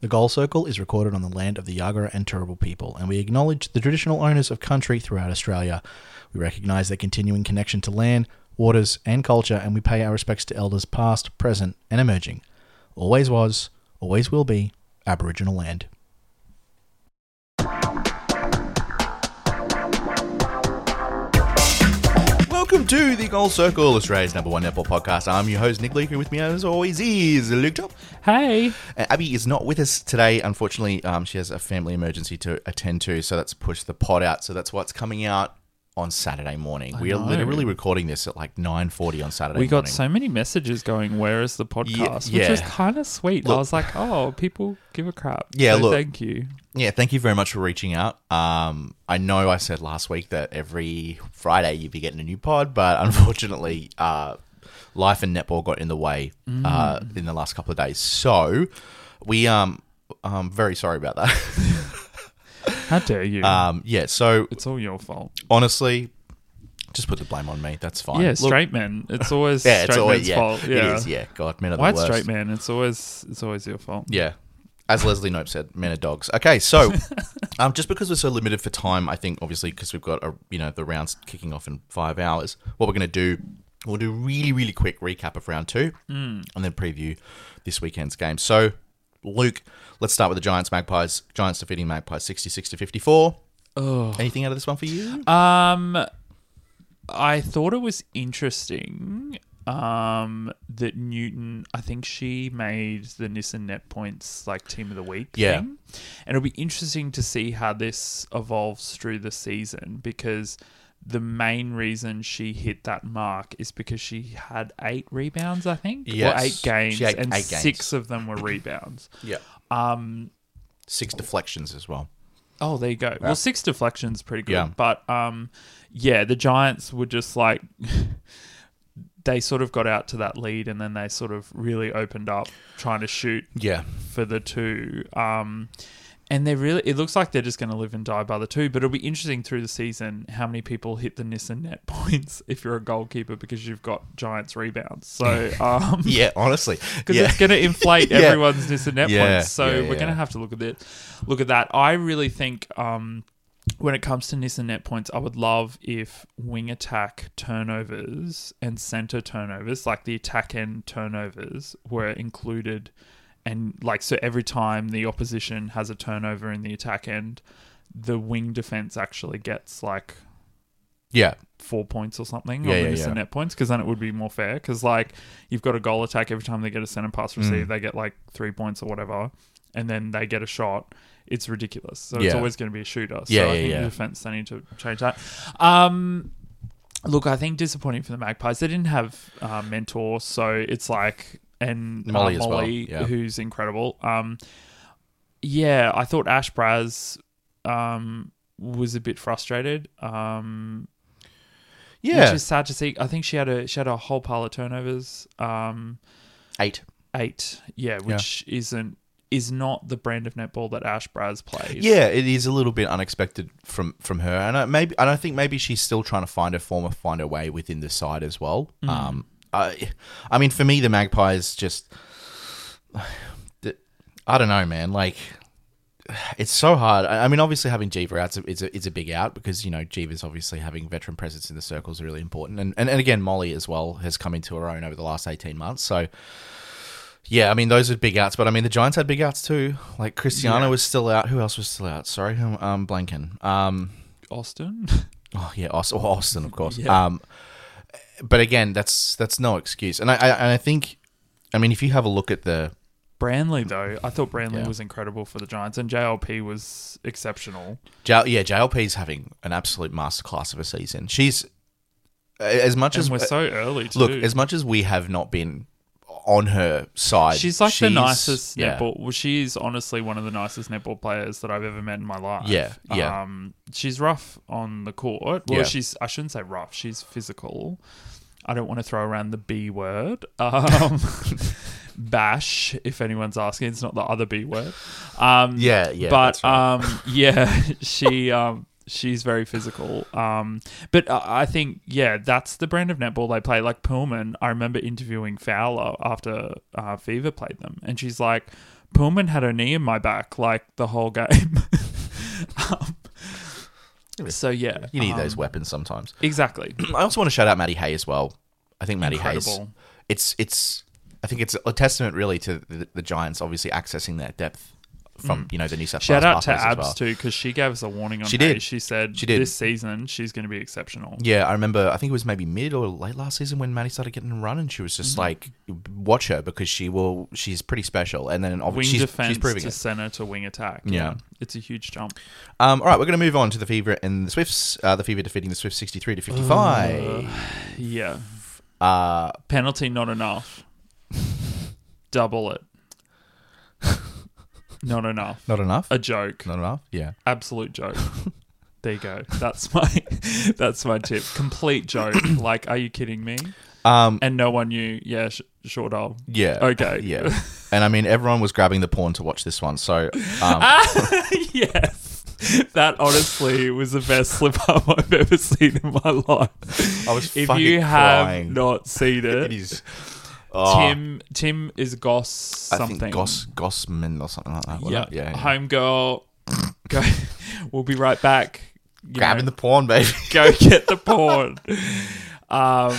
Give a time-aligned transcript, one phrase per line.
[0.00, 3.08] The Goal Circle is recorded on the land of the Yagara and Turrbal people, and
[3.08, 5.82] we acknowledge the traditional owners of country throughout Australia.
[6.32, 10.44] We recognise their continuing connection to land, waters, and culture, and we pay our respects
[10.46, 12.42] to elders past, present, and emerging.
[12.94, 14.70] Always was, always will be,
[15.04, 15.86] Aboriginal land.
[22.70, 25.26] Welcome to the Goal Circle, Australia's number one netball podcast.
[25.26, 26.18] I'm your host, Nick Leaker.
[26.18, 27.92] With me, as always, is Luke Top.
[28.22, 28.68] Hey.
[28.94, 30.42] Uh, Abby is not with us today.
[30.42, 34.22] Unfortunately, um, she has a family emergency to attend to, so that's pushed the pod
[34.22, 34.44] out.
[34.44, 35.56] So that's what's coming out
[35.98, 36.98] on Saturday morning.
[37.00, 37.26] we are know.
[37.26, 39.90] literally recording this at like 9.40 on Saturday We got morning.
[39.92, 42.30] so many messages going, Where is the podcast?
[42.32, 42.42] yeah.
[42.42, 43.46] Which was kind of sweet.
[43.48, 45.48] I was like, Oh, people give a crap.
[45.54, 45.92] Yeah, So look.
[45.94, 46.46] Thank you.
[46.74, 48.18] Yeah, thank you very much for reaching out.
[48.30, 52.38] Um, I know I said last week that every Friday you'd be getting a new
[52.38, 54.36] pod, but unfortunately, uh,
[54.94, 56.30] life and netball got in the way
[56.64, 57.98] uh, in the last couple of days.
[57.98, 58.66] So
[59.24, 59.82] we um,
[60.22, 61.34] um very sorry about that.
[62.88, 63.42] How dare you?
[63.44, 64.06] um, yeah.
[64.06, 65.32] So it's all your fault.
[65.50, 66.10] honestly,
[66.94, 67.76] just put the blame on me.
[67.80, 68.20] That's fine.
[68.22, 69.06] Yeah, Look, straight men.
[69.08, 70.64] It's always yeah, straight it's always men's yeah, fault.
[70.66, 70.76] Yeah.
[70.76, 71.06] it is.
[71.06, 72.06] Yeah, God, men are the White worst.
[72.06, 72.50] straight man.
[72.50, 74.06] It's always it's always your fault.
[74.08, 74.32] Yeah.
[74.90, 76.30] As Leslie Knope said, men are dogs.
[76.32, 76.90] Okay, so
[77.58, 80.34] um, just because we're so limited for time, I think obviously because we've got a,
[80.50, 83.36] you know the rounds kicking off in five hours, what we're going to do,
[83.84, 87.18] we'll do a really really quick recap of round two, and then preview
[87.64, 88.38] this weekend's game.
[88.38, 88.72] So,
[89.24, 89.62] Luke,
[90.00, 91.22] let's start with the Giants Magpies.
[91.34, 93.36] Giants defeating Magpies sixty six to fifty four.
[93.76, 94.14] Oh.
[94.18, 95.24] Anything out of this one for you?
[95.26, 95.96] Um,
[97.08, 99.38] I thought it was interesting.
[99.66, 105.02] Um, that Newton, I think she made the Nissan Net Points like Team of the
[105.02, 105.28] Week.
[105.36, 105.58] Yeah.
[105.58, 105.76] thing.
[106.26, 110.56] and it'll be interesting to see how this evolves through the season because
[111.04, 116.06] the main reason she hit that mark is because she had eight rebounds, I think,
[116.06, 116.34] Yes.
[116.40, 117.62] or eight games, and eight games.
[117.62, 119.08] six of them were rebounds.
[119.22, 119.38] Yeah,
[119.70, 120.30] Um,
[120.86, 122.08] six deflections as well.
[122.60, 123.16] Oh, there you go.
[123.20, 124.52] Well, six deflections, pretty good.
[124.52, 124.70] Yeah.
[124.76, 125.48] But um,
[125.92, 127.62] yeah, the Giants were just like
[129.24, 132.28] they sort of got out to that lead, and then they sort of really opened
[132.28, 135.04] up trying to shoot Yeah, for the two.
[135.14, 135.68] Um,
[136.30, 138.46] and they're really, it looks like they're just going to live and die by the
[138.46, 138.68] two.
[138.68, 142.42] But it'll be interesting through the season how many people hit the Nissan net points
[142.46, 145.06] if you're a goalkeeper because you've got Giants rebounds.
[145.06, 146.30] So, um, yeah.
[146.36, 147.24] Honestly, because yeah.
[147.24, 148.18] it's going to inflate Yeah.
[148.18, 149.50] everyone's Nissan net Yeah, points.
[149.52, 150.86] So we're going to have to look at it.
[151.26, 151.68] Look at that.
[151.72, 153.24] I really think um,
[153.78, 158.78] when it comes to Nissan net points, I would love if wing attack turnovers and
[158.78, 162.90] center turnovers, like the attack end turnovers, were included.
[163.50, 167.40] And like so, every time the opposition has a turnover in the attack end,
[167.94, 170.14] the wing defense actually gets like
[171.10, 173.12] yeah, four points or something Yeah, on the yeah, yeah.
[173.14, 174.54] net points because then it would be more fair.
[174.54, 175.14] Because like
[175.48, 177.68] you've got a goal attack every time they get a center pass receive, Mm.
[177.68, 179.30] they get like three points or whatever,
[179.74, 180.94] and then they get a shot.
[181.26, 181.98] It's ridiculous.
[182.00, 183.20] So it's always going to be a shooter.
[183.24, 183.80] So Yeah, I yeah, think yeah.
[183.80, 185.18] the defense they need to change that.
[185.58, 186.32] Um,
[187.06, 188.58] look, I think disappointing for the Magpies.
[188.58, 193.04] They didn't have uh, mentor, so it's like and uh, Molly as well, Molly, yeah.
[193.04, 193.98] who's incredible.
[194.02, 194.38] Um,
[195.42, 197.18] yeah, I thought Ash Braz
[197.64, 199.88] um, was a bit frustrated.
[200.00, 200.88] Um,
[202.02, 202.26] yeah.
[202.26, 202.96] which is sad to see.
[202.98, 205.26] I think she had a she had a whole pile of turnovers.
[205.38, 205.98] Um,
[206.60, 206.82] Eight.
[207.14, 208.96] eight, yeah, which isn't
[209.30, 211.84] is not the brand of netball that Ash Braz plays.
[211.84, 215.16] Yeah, it is a little bit unexpected from from her, and I, maybe and I
[215.16, 217.90] think maybe she's still trying to find her form, of find her way within the
[217.90, 218.72] side as well.
[218.82, 218.88] Mm.
[218.88, 219.90] Um, I,
[220.30, 221.92] I mean, for me, the Magpies just,
[224.26, 224.92] I don't know, man.
[224.92, 225.16] Like,
[226.36, 227.06] it's so hard.
[227.06, 229.84] I mean, obviously having Geva out is a, is a big out because you know
[229.84, 233.20] Geva's obviously having veteran presence in the circles is really important, and, and and again
[233.20, 235.82] Molly as well has come into her own over the last eighteen months.
[235.82, 236.08] So.
[237.30, 239.42] Yeah, I mean those are big outs, but I mean the Giants had big outs
[239.42, 239.74] too.
[239.98, 240.68] Like Cristiano Yeah.
[240.68, 241.28] was still out.
[241.28, 242.06] Who else was still out?
[242.06, 243.44] Sorry, um, um blanking.
[243.44, 243.90] Um,
[244.30, 244.88] Austin.
[245.34, 246.78] oh yeah, Austin, Austin of course.
[246.78, 247.04] Yeah.
[247.04, 247.20] Um,
[248.22, 250.00] but again, that's that's no excuse.
[250.00, 250.98] And I, I and I think,
[251.54, 252.72] I mean, if you have a look at the
[253.20, 254.68] Brandley though, I thought Brandley Yeah.
[254.68, 257.78] was incredible for the Giants, and JLP was exceptional.
[258.04, 261.06] J- yeah, JLP's having an absolute masterclass of a season.
[261.08, 261.44] She's
[262.40, 263.98] as much And as we're so early too.
[263.98, 265.66] look as much as we have not been
[266.26, 267.36] on her side.
[267.38, 268.78] She's like the nicest yeah.
[268.78, 269.00] netball.
[269.00, 272.18] Well, she's honestly one of the nicest netball players that I've ever met in my
[272.18, 272.46] life.
[272.46, 273.22] Yeah, yeah.
[273.22, 275.44] Um, she's rough on the court.
[275.48, 275.64] Well, Yeah.
[275.64, 276.72] she's I shouldn't say rough.
[276.74, 277.80] She's physical.
[278.48, 280.24] I don't want to throw around the B word.
[280.38, 280.98] Um,
[281.98, 284.72] bash, if anyone's asking, it's not the other B word.
[285.18, 286.74] Um, Yeah, yeah, But right.
[286.74, 290.06] um, yeah, she um, she's very physical.
[290.14, 290.60] Um,
[290.90, 293.60] but I think yeah, that's the brand of netball they play.
[293.60, 298.50] Like Poolman, I remember interviewing Fowler after uh, Fever played them, and she's like,
[298.94, 301.28] Poolman had her knee in my back like the whole game.
[302.70, 302.96] um,
[304.28, 306.14] so yeah, You need um, those weapons sometimes.
[306.22, 306.74] exactly.
[306.94, 308.36] I also want to shout out Maddie Hay as well.
[308.80, 309.60] I think Maddie Hayes.
[310.08, 310.84] It's it's.
[311.22, 314.72] I think it's a testament really to the, the Giants obviously accessing that depth
[315.18, 316.04] from you know the New South Mm.
[316.04, 316.94] Shout Wales out to Abs well.
[316.94, 318.62] too because she gave us a warning on She did.
[318.62, 319.40] She said She did.
[319.40, 321.16] this season she's going to be exceptional.
[321.20, 321.90] Yeah, I remember.
[321.92, 324.36] I think it was maybe mid or late last season when Maddie started getting a
[324.36, 325.02] run, and she was Mm-hmm.
[325.02, 325.50] just like,
[325.94, 327.28] "Watch her because she will.
[327.34, 329.72] She's pretty special." And then Wing obviously she's, defense she's proving to it.
[329.72, 330.82] center to wing attack.
[330.84, 331.14] Yeah.
[331.40, 332.18] it's a huge jump.
[332.60, 334.78] Um, all right, we're going to move on to the Fever and the Swifts.
[334.82, 337.28] Uh, the Fever defeating the Swifts sixty-three to fifty-five.
[337.76, 338.18] Yeah,
[338.80, 340.64] Uh, penalty not enough.
[342.10, 342.62] Double it.
[344.82, 345.42] not enough.
[345.48, 345.86] not enough.
[345.90, 346.46] A joke.
[346.46, 346.80] Not enough.
[346.92, 347.12] Yeah.
[347.26, 347.96] Absolute joke.
[348.82, 349.22] there you go.
[349.38, 349.88] That's my
[350.56, 351.22] that's my tip.
[351.34, 352.14] Complete joke.
[352.38, 353.38] like, are you kidding me?
[353.84, 355.00] Um, And no one knew.
[355.04, 356.16] Yeah, sh- short of.
[356.26, 356.58] yeah.
[356.60, 357.00] Okay.
[357.02, 357.38] Yeah.
[357.72, 359.76] And I mean, everyone was grabbing the porn to watch this one.
[359.78, 360.10] So,
[360.42, 360.62] um,
[361.52, 362.24] yes.
[362.74, 367.08] That honestly was the best slip up I've ever seen in my life.
[367.08, 368.52] I was If fucking you have crying.
[368.52, 369.82] not seen it it, is.
[370.58, 372.98] Oh, Tim Tim is Goss I something.
[372.98, 374.80] think Goss Gossman or something like that.
[374.82, 375.02] yeah.
[375.02, 375.12] it?
[375.12, 375.30] yeah.
[375.30, 375.36] yeah.
[375.36, 376.26] Home girl.
[376.88, 377.02] Go.
[377.72, 378.60] we'll be right back.
[379.12, 380.08] Grabbing know, the porn, baby.
[380.30, 381.58] go get the porn.
[382.50, 382.96] Um,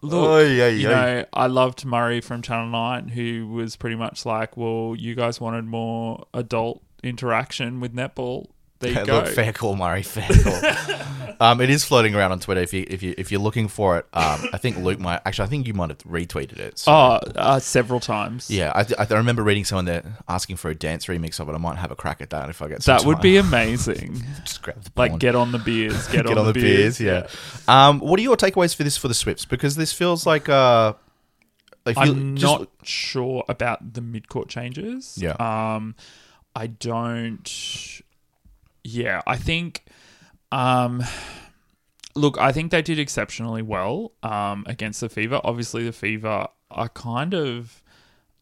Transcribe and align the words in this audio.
look, 0.00 0.28
Oh, 0.30 0.38
yeah, 0.40 0.68
you 0.68 0.88
know, 0.88 1.24
I 1.32 1.46
loved 1.46 1.84
Murray 1.84 2.20
from 2.20 2.42
Channel 2.42 2.68
Nine, 2.68 3.08
who 3.08 3.48
was 3.48 3.76
pretty 3.76 3.96
much 3.96 4.24
like, 4.24 4.56
"Well, 4.56 4.94
you 4.96 5.14
guys 5.14 5.40
wanted 5.40 5.64
more 5.64 6.24
adult 6.32 6.82
interaction 7.02 7.80
with 7.80 7.94
netball. 7.94 8.46
There 8.80 8.92
you 8.92 9.04
go." 9.06 9.16
Look, 9.20 9.28
fair 9.28 9.52
call, 9.52 9.76
Murray. 9.76 10.02
Fair 10.02 10.28
call. 10.28 11.36
um, 11.40 11.60
it 11.60 11.70
is 11.70 11.84
floating 11.84 12.14
around 12.14 12.32
on 12.32 12.40
Twitter. 12.40 12.60
If 12.60 12.72
you 12.72 12.84
if 12.88 13.02
you 13.02 13.14
if 13.16 13.30
you're 13.32 13.40
looking 13.40 13.68
for 13.68 13.98
it, 13.98 14.06
um, 14.12 14.48
I 14.52 14.58
think 14.58 14.78
Luke 14.78 14.98
might 14.98 15.20
actually. 15.24 15.46
I 15.46 15.48
think 15.48 15.66
you 15.66 15.74
might 15.74 15.90
have 15.90 15.98
retweeted 16.00 16.58
it. 16.58 16.78
So, 16.78 16.92
Oh, 16.92 17.18
uh, 17.36 17.58
several 17.58 18.00
times. 18.00 18.50
yeah. 18.50 18.72
I, 18.74 18.86
I 18.98 19.14
remember 19.14 19.42
reading 19.42 19.64
someone 19.64 19.84
there 19.86 20.02
asking 20.28 20.56
for 20.56 20.70
a 20.70 20.74
dance 20.74 21.06
remix 21.06 21.40
of 21.40 21.48
it. 21.48 21.52
I 21.52 21.58
might 21.58 21.76
have 21.78 21.90
a 21.90 21.96
crack 21.96 22.20
at 22.20 22.30
that 22.30 22.48
if 22.50 22.60
I 22.62 22.68
get. 22.68 22.82
Some 22.82 22.98
that 22.98 23.06
would 23.06 23.14
time. 23.16 23.22
be 23.22 23.36
amazing. 23.38 24.22
just 24.44 24.62
grab 24.62 24.82
the 24.82 24.90
Like, 24.96 25.18
get 25.18 25.34
on 25.34 25.52
the 25.52 25.58
beers. 25.58 26.06
Get, 26.08 26.26
Get 26.26 26.36
on 26.38 26.46
the 26.46 26.52
beers. 26.52 27.00
Yeah. 27.00 27.28
Um, 27.68 28.00
what 28.00 28.18
are 28.18 28.22
your 28.22 28.36
takeaways 28.36 28.74
for 28.74 28.84
this 28.84 28.96
for 28.96 29.08
the 29.08 29.14
Swifts? 29.14 29.44
Because 29.44 29.76
this 29.76 29.92
feels 29.92 30.26
like 30.26 30.48
uh, 30.48 30.92
I 31.84 31.92
feel 31.92 32.02
I'm 32.02 32.36
just- 32.36 32.60
not 32.60 32.68
sure 32.82 33.44
about 33.48 33.94
the 33.94 34.00
mid-court 34.00 34.48
changes. 34.48 35.16
Yeah. 35.20 35.32
Um, 35.38 35.94
I 36.54 36.66
don't. 36.66 38.00
Yeah, 38.86 39.22
I 39.26 39.36
think. 39.36 39.84
Um, 40.52 41.02
look, 42.14 42.38
I 42.38 42.52
think 42.52 42.70
they 42.70 42.82
did 42.82 42.98
exceptionally 42.98 43.62
well 43.62 44.12
um, 44.22 44.64
against 44.66 45.00
the 45.00 45.08
Fever. 45.08 45.40
Obviously, 45.42 45.84
the 45.84 45.92
Fever 45.92 46.46
are 46.70 46.88
kind 46.90 47.34
of 47.34 47.82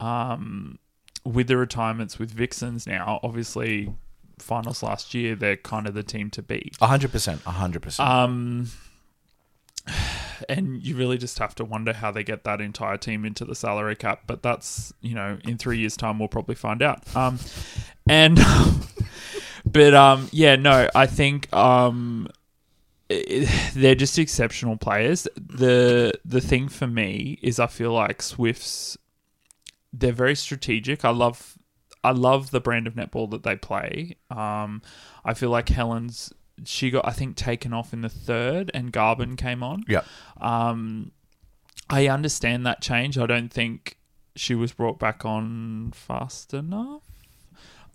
um, 0.00 0.78
with 1.24 1.48
the 1.48 1.56
retirements 1.56 2.18
with 2.18 2.30
Vixens 2.30 2.86
now. 2.86 3.20
Obviously, 3.22 3.94
finals 4.38 4.82
last 4.82 5.14
year, 5.14 5.34
they're 5.34 5.56
kind 5.56 5.86
of 5.86 5.94
the 5.94 6.02
team 6.02 6.30
to 6.30 6.42
beat. 6.42 6.76
A 6.80 6.86
hundred 6.86 7.10
percent, 7.10 7.40
a 7.46 7.52
hundred 7.52 7.82
percent. 7.82 8.08
Um, 8.08 8.68
and 10.48 10.84
you 10.84 10.96
really 10.96 11.18
just 11.18 11.38
have 11.38 11.54
to 11.56 11.64
wonder 11.64 11.92
how 11.92 12.10
they 12.10 12.24
get 12.24 12.44
that 12.44 12.60
entire 12.60 12.96
team 12.96 13.24
into 13.24 13.44
the 13.44 13.54
salary 13.54 13.96
cap. 13.96 14.22
But 14.26 14.42
that's 14.42 14.92
you 15.00 15.14
know, 15.14 15.38
in 15.44 15.58
three 15.58 15.78
years' 15.78 15.96
time, 15.96 16.18
we'll 16.18 16.28
probably 16.28 16.54
find 16.54 16.82
out. 16.82 17.14
Um, 17.16 17.38
and 18.08 18.38
but 19.66 19.94
um, 19.94 20.28
yeah, 20.32 20.56
no, 20.56 20.88
I 20.94 21.06
think 21.06 21.52
um, 21.54 22.28
it, 23.08 23.48
they're 23.74 23.94
just 23.94 24.18
exceptional 24.18 24.76
players. 24.76 25.26
the 25.36 26.12
The 26.24 26.40
thing 26.40 26.68
for 26.68 26.86
me 26.86 27.38
is, 27.42 27.58
I 27.58 27.66
feel 27.66 27.92
like 27.92 28.22
Swifts, 28.22 28.96
they're 29.92 30.12
very 30.12 30.34
strategic. 30.34 31.04
I 31.04 31.10
love. 31.10 31.58
I 32.02 32.10
love 32.10 32.50
the 32.50 32.60
brand 32.60 32.86
of 32.86 32.96
netball 32.96 33.30
that 33.30 33.44
they 33.44 33.56
play. 33.56 34.16
Um, 34.30 34.82
I 35.24 35.32
feel 35.32 35.48
like 35.48 35.70
Helen's 35.70 36.34
she 36.64 36.90
got 36.90 37.06
I 37.06 37.10
think 37.10 37.36
taken 37.36 37.72
off 37.72 37.92
in 37.92 38.00
the 38.02 38.08
third, 38.08 38.70
and 38.74 38.92
Garbin 38.92 39.36
came 39.36 39.62
on. 39.62 39.84
yeah. 39.88 40.02
Um, 40.40 41.12
I 41.90 42.08
understand 42.08 42.66
that 42.66 42.80
change. 42.80 43.18
I 43.18 43.26
don't 43.26 43.52
think 43.52 43.98
she 44.36 44.54
was 44.54 44.72
brought 44.72 44.98
back 44.98 45.24
on 45.24 45.92
fast 45.94 46.54
enough. 46.54 47.02